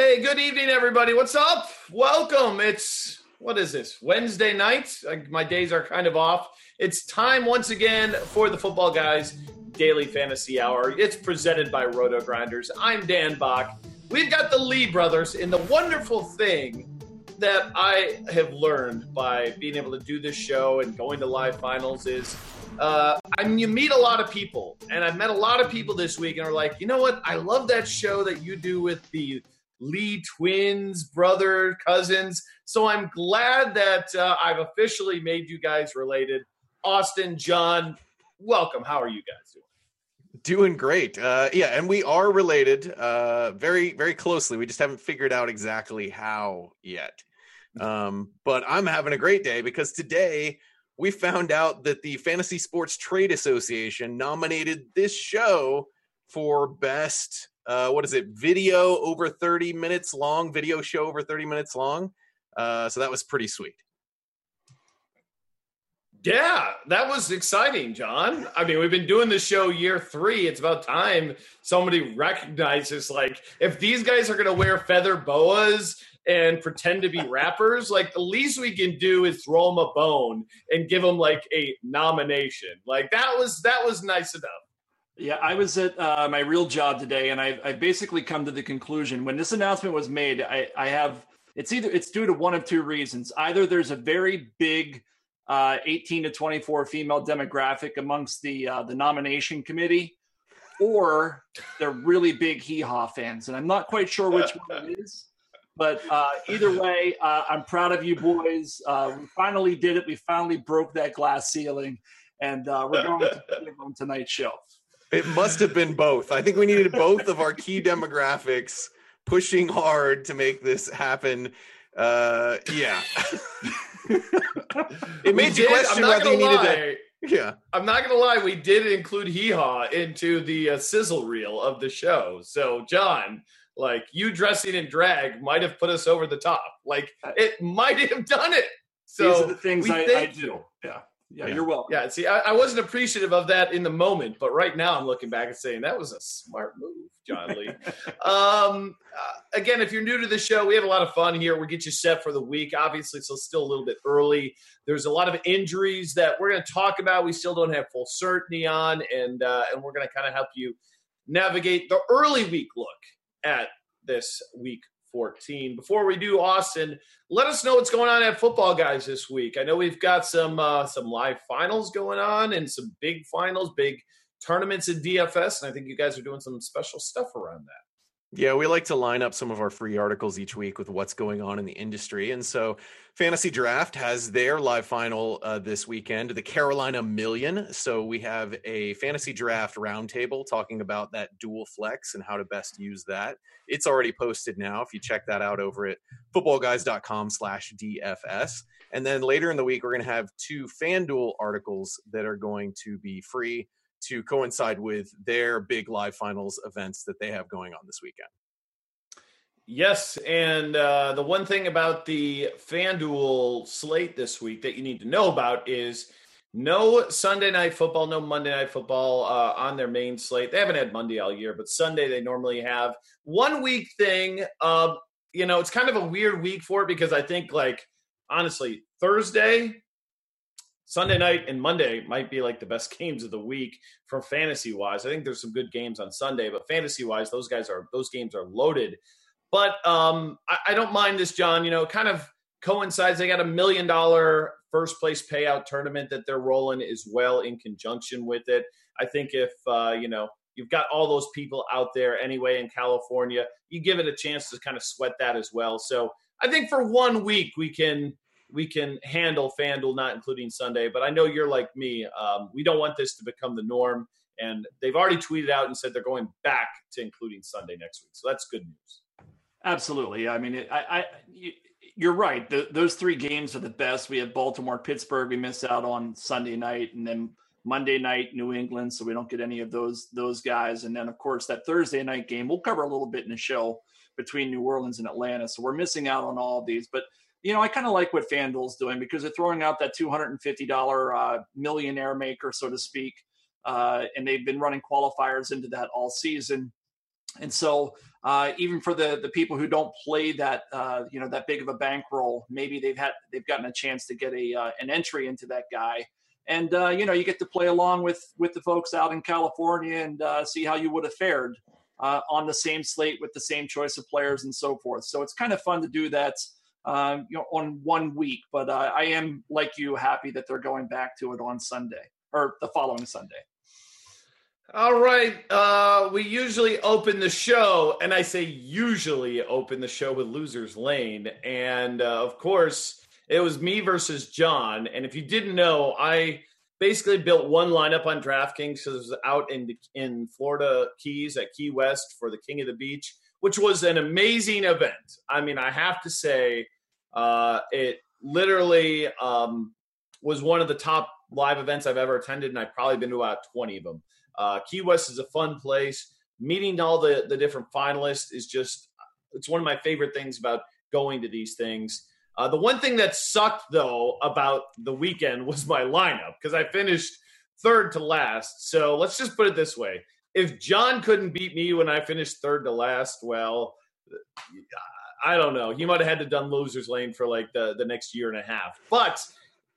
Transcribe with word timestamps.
Hey, 0.00 0.22
good 0.22 0.38
evening, 0.38 0.70
everybody. 0.70 1.12
What's 1.12 1.34
up? 1.34 1.68
Welcome. 1.92 2.58
It's 2.58 3.22
what 3.38 3.58
is 3.58 3.70
this? 3.70 3.98
Wednesday 4.00 4.54
night. 4.54 4.98
My 5.28 5.44
days 5.44 5.74
are 5.74 5.84
kind 5.84 6.06
of 6.06 6.16
off. 6.16 6.48
It's 6.78 7.04
time 7.04 7.44
once 7.44 7.68
again 7.68 8.14
for 8.28 8.48
the 8.48 8.56
Football 8.56 8.92
Guys 8.92 9.32
Daily 9.72 10.06
Fantasy 10.06 10.58
Hour. 10.58 10.98
It's 10.98 11.16
presented 11.16 11.70
by 11.70 11.84
Roto 11.84 12.18
Grinders. 12.22 12.70
I'm 12.80 13.04
Dan 13.04 13.38
Back. 13.38 13.76
We've 14.08 14.30
got 14.30 14.50
the 14.50 14.56
Lee 14.56 14.86
brothers, 14.90 15.34
and 15.34 15.52
the 15.52 15.62
wonderful 15.64 16.24
thing 16.24 16.88
that 17.38 17.70
I 17.74 18.20
have 18.32 18.54
learned 18.54 19.12
by 19.12 19.50
being 19.60 19.76
able 19.76 19.92
to 19.92 20.02
do 20.02 20.18
this 20.18 20.34
show 20.34 20.80
and 20.80 20.96
going 20.96 21.20
to 21.20 21.26
live 21.26 21.60
finals 21.60 22.06
is 22.06 22.38
uh, 22.78 23.20
I 23.36 23.44
mean, 23.44 23.58
you 23.58 23.68
meet 23.68 23.90
a 23.90 23.98
lot 23.98 24.18
of 24.18 24.30
people, 24.30 24.78
and 24.90 25.04
I've 25.04 25.18
met 25.18 25.28
a 25.28 25.34
lot 25.34 25.60
of 25.60 25.70
people 25.70 25.94
this 25.94 26.18
week, 26.18 26.38
and 26.38 26.46
are 26.46 26.52
like, 26.52 26.80
you 26.80 26.86
know 26.86 27.02
what? 27.02 27.20
I 27.26 27.34
love 27.34 27.68
that 27.68 27.86
show 27.86 28.24
that 28.24 28.42
you 28.42 28.56
do 28.56 28.80
with 28.80 29.06
the 29.10 29.42
Lee 29.80 30.22
twins, 30.36 31.04
brother, 31.04 31.76
cousins. 31.84 32.42
So 32.64 32.86
I'm 32.86 33.10
glad 33.14 33.74
that 33.74 34.14
uh, 34.14 34.36
I've 34.42 34.58
officially 34.58 35.20
made 35.20 35.48
you 35.48 35.58
guys 35.58 35.96
related. 35.96 36.42
Austin, 36.84 37.36
John, 37.36 37.96
welcome. 38.38 38.84
How 38.84 39.00
are 39.00 39.08
you 39.08 39.22
guys 39.22 39.52
doing? 39.52 39.64
Doing 40.42 40.76
great. 40.76 41.18
Uh, 41.18 41.50
yeah, 41.52 41.76
and 41.76 41.88
we 41.88 42.02
are 42.02 42.30
related 42.30 42.90
uh, 42.92 43.52
very, 43.52 43.92
very 43.92 44.14
closely. 44.14 44.56
We 44.56 44.66
just 44.66 44.78
haven't 44.78 45.00
figured 45.00 45.32
out 45.32 45.48
exactly 45.48 46.08
how 46.08 46.72
yet. 46.82 47.22
Um, 47.78 48.30
but 48.44 48.64
I'm 48.68 48.86
having 48.86 49.12
a 49.12 49.18
great 49.18 49.44
day 49.44 49.62
because 49.62 49.92
today 49.92 50.58
we 50.98 51.10
found 51.10 51.50
out 51.50 51.84
that 51.84 52.02
the 52.02 52.16
Fantasy 52.18 52.58
Sports 52.58 52.96
Trade 52.96 53.32
Association 53.32 54.16
nominated 54.16 54.84
this 54.94 55.16
show 55.16 55.88
for 56.28 56.68
best 56.68 57.48
uh, 57.70 57.88
what 57.88 58.04
is 58.04 58.12
it? 58.14 58.26
Video 58.30 58.98
over 58.98 59.28
30 59.28 59.72
minutes 59.74 60.12
long, 60.12 60.52
video 60.52 60.82
show 60.82 61.06
over 61.06 61.22
30 61.22 61.46
minutes 61.46 61.76
long. 61.76 62.10
Uh, 62.56 62.88
so 62.88 62.98
that 62.98 63.08
was 63.08 63.22
pretty 63.22 63.46
sweet. 63.46 63.74
Yeah, 66.24 66.72
that 66.88 67.08
was 67.08 67.30
exciting, 67.30 67.94
John. 67.94 68.48
I 68.56 68.64
mean, 68.64 68.80
we've 68.80 68.90
been 68.90 69.06
doing 69.06 69.28
this 69.28 69.46
show 69.46 69.70
year 69.70 70.00
three. 70.00 70.48
It's 70.48 70.58
about 70.58 70.82
time 70.82 71.36
somebody 71.62 72.12
recognizes, 72.16 73.08
like, 73.08 73.40
if 73.60 73.78
these 73.78 74.02
guys 74.02 74.28
are 74.28 74.34
going 74.34 74.46
to 74.46 74.52
wear 74.52 74.78
feather 74.78 75.16
boas 75.16 76.02
and 76.26 76.60
pretend 76.60 77.02
to 77.02 77.08
be 77.08 77.20
rappers, 77.28 77.88
like, 77.88 78.12
the 78.12 78.20
least 78.20 78.60
we 78.60 78.76
can 78.76 78.98
do 78.98 79.26
is 79.26 79.44
throw 79.44 79.68
them 79.68 79.78
a 79.78 79.92
bone 79.94 80.44
and 80.70 80.88
give 80.88 81.02
them 81.02 81.18
like 81.18 81.46
a 81.54 81.76
nomination. 81.84 82.70
Like 82.84 83.12
that 83.12 83.36
was 83.38 83.62
that 83.62 83.84
was 83.84 84.02
nice 84.02 84.34
enough. 84.34 84.50
Yeah, 85.20 85.36
I 85.42 85.52
was 85.52 85.76
at 85.76 85.98
uh, 86.00 86.28
my 86.30 86.38
real 86.38 86.64
job 86.64 86.98
today, 86.98 87.28
and 87.28 87.38
I, 87.38 87.58
I 87.62 87.72
basically 87.74 88.22
come 88.22 88.46
to 88.46 88.50
the 88.50 88.62
conclusion 88.62 89.22
when 89.22 89.36
this 89.36 89.52
announcement 89.52 89.94
was 89.94 90.08
made. 90.08 90.40
I, 90.40 90.68
I 90.74 90.88
have 90.88 91.26
it's 91.54 91.72
either 91.72 91.90
it's 91.90 92.10
due 92.10 92.24
to 92.24 92.32
one 92.32 92.54
of 92.54 92.64
two 92.64 92.82
reasons. 92.82 93.30
Either 93.36 93.66
there's 93.66 93.90
a 93.90 93.96
very 93.96 94.50
big 94.58 95.02
uh, 95.46 95.76
18 95.84 96.22
to 96.22 96.30
24 96.30 96.86
female 96.86 97.22
demographic 97.22 97.98
amongst 97.98 98.40
the 98.40 98.66
uh, 98.66 98.82
the 98.82 98.94
nomination 98.94 99.62
committee, 99.62 100.16
or 100.80 101.44
they're 101.78 101.90
really 101.90 102.32
big 102.32 102.62
hee 102.62 102.80
haw 102.80 103.06
fans, 103.06 103.48
and 103.48 103.56
I'm 103.58 103.66
not 103.66 103.88
quite 103.88 104.08
sure 104.08 104.30
which 104.30 104.52
one 104.68 104.88
it 104.88 105.00
is. 105.00 105.26
But 105.76 106.02
uh, 106.10 106.28
either 106.48 106.80
way, 106.80 107.14
uh, 107.20 107.42
I'm 107.46 107.64
proud 107.64 107.92
of 107.92 108.02
you 108.02 108.16
boys. 108.16 108.80
Uh, 108.86 109.16
we 109.20 109.26
finally 109.26 109.74
did 109.74 109.98
it. 109.98 110.04
We 110.06 110.16
finally 110.16 110.56
broke 110.56 110.94
that 110.94 111.12
glass 111.12 111.52
ceiling, 111.52 111.98
and 112.40 112.68
uh, 112.68 112.88
we're 112.90 113.02
going 113.02 113.20
to 113.20 113.42
on 113.84 113.92
tonight's 113.92 114.32
show. 114.32 114.52
It 115.12 115.26
must 115.28 115.58
have 115.60 115.74
been 115.74 115.94
both. 115.94 116.30
I 116.30 116.40
think 116.40 116.56
we 116.56 116.66
needed 116.66 116.92
both 116.92 117.26
of 117.28 117.40
our 117.40 117.52
key 117.52 117.82
demographics 117.82 118.88
pushing 119.26 119.68
hard 119.68 120.24
to 120.26 120.34
make 120.34 120.62
this 120.62 120.88
happen. 120.88 121.52
Uh, 121.96 122.58
yeah. 122.72 123.02
it 125.24 125.34
made 125.34 125.58
you 125.58 125.66
question 125.68 126.06
whether 126.06 126.32
you 126.32 126.38
needed 126.38 126.62
to. 126.62 126.96
Yeah. 127.22 127.54
I'm 127.72 127.84
not 127.84 128.04
going 128.04 128.16
to 128.16 128.24
lie. 128.24 128.38
We 128.42 128.54
did 128.54 128.86
include 128.86 129.28
hee 129.28 129.50
haw 129.50 129.88
into 129.88 130.40
the 130.40 130.70
uh, 130.70 130.78
sizzle 130.78 131.26
reel 131.26 131.60
of 131.60 131.80
the 131.80 131.88
show. 131.88 132.40
So, 132.42 132.86
John, 132.88 133.42
like 133.76 134.04
you 134.12 134.32
dressing 134.32 134.74
in 134.74 134.88
drag 134.88 135.42
might 135.42 135.62
have 135.62 135.78
put 135.78 135.90
us 135.90 136.06
over 136.06 136.26
the 136.26 136.36
top. 136.36 136.64
Like 136.86 137.12
it 137.36 137.60
might 137.60 137.98
have 137.98 138.26
done 138.26 138.52
it. 138.52 138.66
So 139.06 139.28
these 139.32 139.42
are 139.42 139.46
the 139.48 139.54
things 139.54 139.90
I, 139.90 140.04
I 140.04 140.26
do. 140.26 140.60
Yeah. 140.84 141.00
Yeah, 141.32 141.46
yeah, 141.46 141.54
you're 141.54 141.64
welcome. 141.64 141.92
Yeah, 141.92 142.08
see, 142.08 142.26
I, 142.26 142.40
I, 142.40 142.52
wasn't 142.52 142.80
appreciative 142.80 143.32
of 143.32 143.46
that 143.46 143.72
in 143.72 143.84
the 143.84 143.90
moment, 143.90 144.36
but 144.40 144.52
right 144.52 144.76
now 144.76 144.98
I'm 144.98 145.06
looking 145.06 145.30
back 145.30 145.46
and 145.46 145.56
saying 145.56 145.82
that 145.82 145.96
was 145.96 146.12
a 146.12 146.20
smart 146.20 146.74
move, 146.76 147.08
John 147.24 147.50
Lee. 147.50 147.68
um, 148.24 148.96
uh, 149.16 149.32
again, 149.54 149.80
if 149.80 149.92
you're 149.92 150.02
new 150.02 150.18
to 150.18 150.26
the 150.26 150.38
show, 150.38 150.66
we 150.66 150.74
have 150.74 150.82
a 150.82 150.88
lot 150.88 151.02
of 151.02 151.14
fun 151.14 151.40
here. 151.40 151.60
We 151.60 151.68
get 151.68 151.86
you 151.86 151.92
set 151.92 152.24
for 152.24 152.32
the 152.32 152.42
week. 152.42 152.72
Obviously, 152.76 153.18
it's 153.18 153.30
still 153.44 153.62
a 153.62 153.68
little 153.68 153.84
bit 153.84 153.98
early. 154.04 154.52
There's 154.88 155.04
a 155.04 155.10
lot 155.10 155.32
of 155.32 155.40
injuries 155.44 156.14
that 156.14 156.34
we're 156.40 156.50
going 156.50 156.64
to 156.64 156.72
talk 156.72 156.98
about. 156.98 157.24
We 157.24 157.32
still 157.32 157.54
don't 157.54 157.72
have 157.72 157.86
full 157.92 158.06
certainty 158.08 158.66
on, 158.66 159.00
and 159.14 159.40
uh, 159.44 159.64
and 159.72 159.80
we're 159.80 159.92
going 159.92 160.06
to 160.06 160.12
kind 160.12 160.26
of 160.26 160.34
help 160.34 160.48
you 160.56 160.74
navigate 161.28 161.88
the 161.88 162.00
early 162.10 162.44
week 162.44 162.68
look 162.76 162.88
at 163.44 163.68
this 164.04 164.42
week 164.58 164.80
14. 165.12 165.76
Before 165.76 166.06
we 166.06 166.16
do, 166.16 166.40
Austin, 166.40 166.98
let 167.30 167.46
us 167.46 167.64
know 167.64 167.74
what's 167.74 167.90
going 167.90 168.10
on 168.10 168.22
at 168.22 168.40
Football 168.40 168.74
Guys 168.74 169.06
this 169.06 169.28
week. 169.30 169.56
I 169.58 169.64
know 169.64 169.76
we've 169.76 170.00
got 170.00 170.24
some 170.26 170.58
uh, 170.58 170.86
some 170.86 171.06
live 171.06 171.40
finals 171.48 171.90
going 171.90 172.18
on 172.18 172.52
and 172.52 172.70
some 172.70 172.94
big 173.00 173.26
finals, 173.26 173.70
big 173.76 174.00
tournaments 174.44 174.88
in 174.88 175.02
DFS, 175.02 175.62
and 175.62 175.70
I 175.70 175.72
think 175.72 175.86
you 175.86 175.96
guys 175.96 176.18
are 176.18 176.22
doing 176.22 176.40
some 176.40 176.60
special 176.60 176.98
stuff 176.98 177.34
around 177.36 177.66
that. 177.66 177.89
Yeah, 178.32 178.54
we 178.54 178.68
like 178.68 178.84
to 178.84 178.94
line 178.94 179.22
up 179.22 179.34
some 179.34 179.50
of 179.50 179.60
our 179.60 179.70
free 179.70 179.98
articles 179.98 180.38
each 180.38 180.54
week 180.54 180.78
with 180.78 180.88
what's 180.88 181.14
going 181.14 181.42
on 181.42 181.58
in 181.58 181.64
the 181.64 181.72
industry. 181.72 182.30
And 182.30 182.46
so 182.46 182.76
Fantasy 183.16 183.50
Draft 183.50 183.96
has 183.96 184.30
their 184.30 184.60
live 184.60 184.86
final 184.86 185.40
uh, 185.42 185.58
this 185.58 185.88
weekend, 185.88 186.30
the 186.30 186.42
Carolina 186.42 187.02
Million. 187.02 187.72
So 187.72 188.04
we 188.04 188.20
have 188.20 188.54
a 188.64 188.94
Fantasy 188.94 189.32
Draft 189.32 189.74
roundtable 189.74 190.44
talking 190.48 190.80
about 190.80 191.10
that 191.10 191.30
dual 191.40 191.66
flex 191.66 192.14
and 192.14 192.22
how 192.22 192.36
to 192.36 192.44
best 192.44 192.78
use 192.78 193.02
that. 193.08 193.36
It's 193.66 193.88
already 193.88 194.12
posted 194.12 194.58
now. 194.58 194.80
If 194.80 194.94
you 194.94 195.00
check 195.00 195.26
that 195.26 195.42
out 195.42 195.58
over 195.58 195.86
at 195.86 195.98
footballguys.com 196.32 197.30
slash 197.30 197.74
DFS. 197.82 198.62
And 198.92 199.04
then 199.04 199.22
later 199.22 199.50
in 199.50 199.56
the 199.56 199.64
week, 199.64 199.82
we're 199.82 199.92
going 199.92 200.04
to 200.04 200.12
have 200.12 200.30
two 200.36 200.68
FanDuel 200.80 201.32
articles 201.40 202.00
that 202.12 202.26
are 202.26 202.36
going 202.36 202.74
to 202.84 202.96
be 202.98 203.20
free 203.22 203.66
to 204.08 204.22
coincide 204.22 204.78
with 204.78 205.12
their 205.24 205.60
big 205.60 205.88
live 205.88 206.14
finals 206.14 206.60
events 206.64 207.04
that 207.04 207.18
they 207.20 207.30
have 207.30 207.48
going 207.48 207.72
on 207.72 207.80
this 207.86 208.00
weekend. 208.02 208.28
Yes, 209.66 210.16
and 210.26 210.74
uh, 210.74 211.12
the 211.12 211.22
one 211.22 211.46
thing 211.46 211.68
about 211.68 212.04
the 212.04 212.50
FanDuel 212.58 213.68
slate 213.68 214.16
this 214.16 214.42
week 214.42 214.62
that 214.62 214.74
you 214.74 214.82
need 214.82 215.00
to 215.00 215.06
know 215.06 215.30
about 215.30 215.68
is 215.68 216.10
no 216.52 217.08
Sunday 217.08 217.52
night 217.52 217.74
football, 217.74 218.06
no 218.08 218.20
Monday 218.20 218.50
night 218.50 218.70
football 218.70 219.24
uh, 219.24 219.54
on 219.56 219.76
their 219.76 219.86
main 219.86 220.18
slate. 220.18 220.50
They 220.50 220.58
haven't 220.58 220.74
had 220.74 220.92
Monday 220.92 221.20
all 221.20 221.32
year, 221.32 221.54
but 221.54 221.68
Sunday 221.68 222.08
they 222.08 222.20
normally 222.20 222.60
have 222.60 222.96
one 223.22 223.62
week 223.62 223.88
thing. 223.96 224.44
Uh, 224.60 224.94
you 225.32 225.46
know, 225.46 225.60
it's 225.60 225.70
kind 225.70 225.88
of 225.88 225.94
a 225.94 226.04
weird 226.04 226.42
week 226.42 226.62
for 226.62 226.82
it 226.82 226.88
because 226.88 227.12
I 227.12 227.22
think, 227.22 227.52
like, 227.52 227.86
honestly, 228.28 228.82
Thursday 229.00 229.82
Sunday 230.90 231.18
night 231.18 231.44
and 231.46 231.62
Monday 231.62 232.04
might 232.08 232.32
be 232.32 232.42
like 232.42 232.58
the 232.58 232.66
best 232.66 232.90
games 232.98 233.22
of 233.22 233.30
the 233.30 233.38
week 233.38 233.78
for 234.08 234.20
fantasy 234.20 234.72
wise. 234.72 235.06
I 235.06 235.08
think 235.08 235.22
there's 235.22 235.40
some 235.40 235.52
good 235.52 235.70
games 235.70 236.00
on 236.00 236.10
Sunday, 236.10 236.50
but 236.50 236.66
fantasy 236.66 237.04
wise, 237.04 237.30
those 237.30 237.46
guys 237.46 237.70
are 237.70 237.86
those 237.92 238.10
games 238.10 238.34
are 238.34 238.46
loaded. 238.46 238.96
But 239.52 239.74
um, 239.86 240.36
I, 240.48 240.56
I 240.68 240.74
don't 240.74 240.92
mind 240.92 241.16
this, 241.16 241.30
John. 241.30 241.64
You 241.64 241.70
know, 241.70 241.86
kind 241.86 242.08
of 242.08 242.28
coincides. 242.60 243.20
They 243.20 243.28
got 243.28 243.38
a 243.38 243.44
million 243.44 243.86
dollar 243.86 244.54
first 244.72 244.98
place 244.98 245.30
payout 245.30 245.64
tournament 245.64 246.10
that 246.10 246.26
they're 246.26 246.40
rolling 246.40 246.82
as 246.82 247.04
well 247.08 247.42
in 247.42 247.56
conjunction 247.60 248.26
with 248.26 248.48
it. 248.48 248.64
I 248.98 249.06
think 249.06 249.30
if 249.32 249.52
uh, 249.68 249.96
you 249.96 250.08
know 250.08 250.28
you've 250.56 250.70
got 250.70 250.86
all 250.92 251.06
those 251.06 251.28
people 251.36 251.64
out 251.72 251.90
there 251.94 252.18
anyway 252.18 252.60
in 252.60 252.68
California, 252.68 253.44
you 253.68 253.80
give 253.80 254.00
it 254.00 254.06
a 254.06 254.16
chance 254.16 254.50
to 254.50 254.58
kind 254.58 254.76
of 254.76 254.82
sweat 254.82 255.12
that 255.20 255.36
as 255.36 255.50
well. 255.52 255.78
So 255.78 256.10
I 256.42 256.48
think 256.48 256.68
for 256.68 256.90
one 256.90 257.22
week 257.22 257.52
we 257.56 257.72
can 257.72 258.12
we 258.52 258.66
can 258.66 258.98
handle 259.02 259.52
FanDuel, 259.58 259.96
not 259.96 260.14
including 260.14 260.50
Sunday. 260.50 260.88
But 260.88 261.02
I 261.02 261.10
know 261.10 261.24
you're 261.24 261.48
like 261.48 261.68
me. 261.76 262.06
Um, 262.18 262.50
we 262.54 262.62
don't 262.62 262.78
want 262.78 262.96
this 262.96 263.16
to 263.16 263.24
become 263.24 263.56
the 263.56 263.62
norm. 263.62 264.06
And 264.40 264.66
they've 264.80 264.96
already 264.96 265.16
tweeted 265.16 265.50
out 265.50 265.66
and 265.66 265.76
said 265.76 265.92
they're 265.92 266.02
going 266.02 266.28
back 266.44 266.68
to 266.92 267.02
including 267.02 267.42
Sunday 267.42 267.76
next 267.78 268.02
week. 268.02 268.10
So 268.12 268.28
that's 268.28 268.46
good 268.50 268.62
news. 268.62 269.28
Absolutely. 269.64 270.28
I 270.28 270.38
mean, 270.38 270.64
I, 270.70 270.84
I, 270.90 271.04
you're 271.94 272.14
right. 272.14 272.48
The, 272.48 272.68
those 272.70 272.94
three 272.94 273.16
games 273.16 273.54
are 273.54 273.60
the 273.60 273.68
best. 273.68 274.08
We 274.08 274.18
have 274.18 274.32
Baltimore, 274.32 274.78
Pittsburgh. 274.78 275.28
We 275.28 275.36
miss 275.36 275.64
out 275.64 275.84
on 275.84 276.16
Sunday 276.16 276.56
night, 276.56 276.94
and 276.94 277.06
then 277.06 277.30
Monday 277.64 277.98
night, 277.98 278.30
New 278.32 278.54
England. 278.54 278.92
So 278.92 279.04
we 279.04 279.12
don't 279.12 279.28
get 279.28 279.40
any 279.40 279.60
of 279.60 279.70
those 279.70 280.08
those 280.14 280.40
guys. 280.40 280.84
And 280.84 280.96
then, 280.96 281.08
of 281.08 281.18
course, 281.18 281.44
that 281.46 281.66
Thursday 281.66 282.02
night 282.02 282.26
game 282.26 282.48
we'll 282.48 282.60
cover 282.60 282.82
a 282.82 282.88
little 282.88 283.06
bit 283.06 283.24
in 283.24 283.30
the 283.30 283.36
show 283.36 283.80
between 284.16 284.50
New 284.50 284.62
Orleans 284.62 284.98
and 284.98 285.06
Atlanta. 285.06 285.46
So 285.46 285.62
we're 285.62 285.74
missing 285.74 286.08
out 286.08 286.24
on 286.24 286.38
all 286.38 286.60
of 286.60 286.66
these. 286.66 286.88
But 286.90 287.04
you 287.42 287.52
know, 287.52 287.62
I 287.62 287.68
kind 287.68 287.86
of 287.86 287.92
like 287.92 288.12
what 288.12 288.30
FanDuel's 288.30 288.76
doing 288.76 288.98
because 288.98 289.22
they're 289.22 289.32
throwing 289.34 289.62
out 289.62 289.78
that 289.80 289.94
$250 289.98 291.16
uh, 291.16 291.42
millionaire 291.56 292.14
maker, 292.14 292.52
so 292.52 292.68
to 292.68 292.78
speak. 292.78 293.14
Uh, 293.64 294.04
and 294.16 294.26
they've 294.26 294.44
been 294.44 294.60
running 294.60 294.80
qualifiers 294.90 295.52
into 295.52 295.68
that 295.68 295.88
all 295.94 296.10
season. 296.10 296.72
And 297.40 297.52
so, 297.52 297.94
uh, 298.24 298.52
even 298.58 298.80
for 298.80 298.92
the 298.92 299.20
the 299.22 299.28
people 299.30 299.56
who 299.56 299.66
don't 299.66 299.92
play 300.04 300.32
that, 300.32 300.64
uh, 300.72 301.04
you 301.12 301.20
know, 301.20 301.28
that 301.28 301.46
big 301.46 301.62
of 301.62 301.68
a 301.68 301.74
bankroll, 301.74 302.44
maybe 302.50 302.80
they've 302.80 302.98
had 302.98 303.12
they've 303.32 303.46
gotten 303.46 303.66
a 303.66 303.72
chance 303.72 304.06
to 304.06 304.14
get 304.14 304.34
a 304.34 304.54
uh, 304.54 304.70
an 304.80 304.90
entry 304.90 305.28
into 305.28 305.46
that 305.46 305.64
guy. 305.70 306.04
And 306.48 306.74
uh, 306.74 306.88
you 306.88 307.06
know, 307.06 307.12
you 307.12 307.22
get 307.22 307.38
to 307.38 307.46
play 307.46 307.68
along 307.68 308.02
with 308.02 308.20
with 308.36 308.52
the 308.52 308.62
folks 308.62 308.94
out 308.94 309.12
in 309.12 309.22
California 309.22 309.98
and 309.98 310.22
see 310.48 310.64
how 310.64 310.74
you 310.74 310.90
would 310.90 311.04
have 311.04 311.14
fared 311.14 311.54
on 312.00 312.46
the 312.46 312.54
same 312.54 312.82
slate 312.82 313.18
with 313.20 313.32
the 313.32 313.40
same 313.40 313.68
choice 313.68 313.96
of 313.96 314.08
players 314.08 314.44
and 314.44 314.54
so 314.54 314.76
forth. 314.78 315.04
So 315.04 315.22
it's 315.22 315.34
kind 315.34 315.52
of 315.52 315.62
fun 315.62 315.80
to 315.82 315.88
do 315.88 316.08
that 316.08 316.34
um, 316.84 317.26
you 317.30 317.38
know, 317.38 317.46
on 317.52 317.80
one 317.82 318.14
week. 318.14 318.40
But 318.52 318.68
uh, 318.68 318.92
I 318.94 319.04
am, 319.04 319.44
like 319.50 319.72
you, 319.78 319.96
happy 319.96 320.30
that 320.32 320.46
they're 320.46 320.58
going 320.58 320.88
back 320.88 321.18
to 321.18 321.32
it 321.32 321.40
on 321.40 321.60
Sunday 321.60 322.10
or 322.32 322.56
the 322.60 322.68
following 322.68 323.06
Sunday. 323.06 323.36
All 324.72 325.00
right. 325.00 325.34
Uh, 325.50 326.10
we 326.12 326.22
usually 326.22 326.78
open 326.80 327.18
the 327.18 327.28
show, 327.28 327.98
and 328.00 328.14
I 328.14 328.22
say 328.22 328.44
usually 328.44 329.42
open 329.42 329.80
the 329.80 329.88
show 329.88 330.12
with 330.12 330.28
Losers 330.28 330.76
Lane. 330.76 331.28
And 331.42 332.00
uh, 332.00 332.24
of 332.24 332.38
course, 332.38 333.04
it 333.28 333.40
was 333.40 333.60
me 333.60 333.80
versus 333.80 334.28
John. 334.28 334.86
And 334.86 335.04
if 335.04 335.16
you 335.16 335.22
didn't 335.22 335.56
know, 335.56 335.96
I 335.98 336.42
basically 336.78 337.18
built 337.18 337.48
one 337.48 337.70
lineup 337.70 338.06
on 338.06 338.22
DraftKings 338.22 338.84
because 338.84 338.86
it 338.86 338.92
was 338.92 339.16
out 339.24 339.50
in 339.50 339.76
in 339.94 340.28
Florida 340.28 340.86
Keys 341.00 341.36
at 341.36 341.52
Key 341.52 341.70
West 341.70 342.16
for 342.20 342.30
the 342.30 342.38
King 342.38 342.60
of 342.60 342.68
the 342.68 342.74
Beach 342.74 343.14
which 343.40 343.58
was 343.58 343.82
an 343.82 343.98
amazing 343.98 344.64
event. 344.64 345.18
I 345.28 345.40
mean, 345.40 345.58
I 345.58 345.70
have 345.70 346.00
to 346.02 346.10
say, 346.10 346.66
uh, 347.12 347.60
it 347.72 348.00
literally 348.22 349.08
um, 349.20 349.74
was 350.22 350.42
one 350.42 350.60
of 350.60 350.68
the 350.68 350.74
top 350.74 351.12
live 351.30 351.58
events 351.58 351.86
I've 351.86 351.96
ever 351.96 352.16
attended, 352.16 352.50
and 352.50 352.58
I've 352.58 352.74
probably 352.74 352.98
been 352.98 353.10
to 353.10 353.22
about 353.22 353.38
20 353.52 353.78
of 353.78 353.84
them. 353.84 354.02
Uh, 354.38 354.60
Key 354.60 354.82
West 354.82 355.10
is 355.10 355.18
a 355.18 355.24
fun 355.24 355.58
place. 355.58 356.12
Meeting 356.38 356.80
all 356.80 356.98
the, 356.98 357.24
the 357.28 357.36
different 357.36 357.66
finalists 357.74 358.32
is 358.32 358.46
just, 358.46 358.88
it's 359.32 359.48
one 359.48 359.60
of 359.60 359.64
my 359.64 359.76
favorite 359.76 360.14
things 360.14 360.38
about 360.38 360.62
going 360.92 361.22
to 361.22 361.28
these 361.28 361.54
things. 361.54 362.06
Uh, 362.36 362.48
the 362.48 362.56
one 362.56 362.78
thing 362.78 362.96
that 362.96 363.14
sucked, 363.14 363.64
though, 363.70 364.16
about 364.22 364.62
the 364.78 364.92
weekend 364.92 365.46
was 365.46 365.66
my 365.66 365.82
lineup 365.82 366.34
because 366.40 366.54
I 366.54 366.64
finished 366.64 367.12
third 367.62 367.92
to 367.92 367.98
last. 367.98 368.70
So 368.70 368.96
let's 368.96 369.18
just 369.18 369.36
put 369.36 369.46
it 369.46 369.56
this 369.56 369.76
way 369.76 370.02
if 370.34 370.58
John 370.58 371.02
couldn't 371.02 371.30
beat 371.30 371.54
me 371.54 371.72
when 371.72 371.88
I 371.88 372.04
finished 372.04 372.38
third 372.40 372.64
to 372.64 372.70
last, 372.70 373.18
well, 373.22 373.74
I 375.24 375.36
don't 375.36 375.54
know. 375.54 375.72
He 375.72 375.84
might 375.84 376.00
have 376.00 376.08
had 376.08 376.18
to 376.20 376.26
done 376.26 376.50
losers 376.50 376.88
lane 376.88 377.12
for 377.12 377.26
like 377.26 377.52
the, 377.52 377.74
the 377.76 377.84
next 377.84 378.14
year 378.14 378.28
and 378.28 378.38
a 378.38 378.42
half, 378.42 378.80
but 378.90 379.24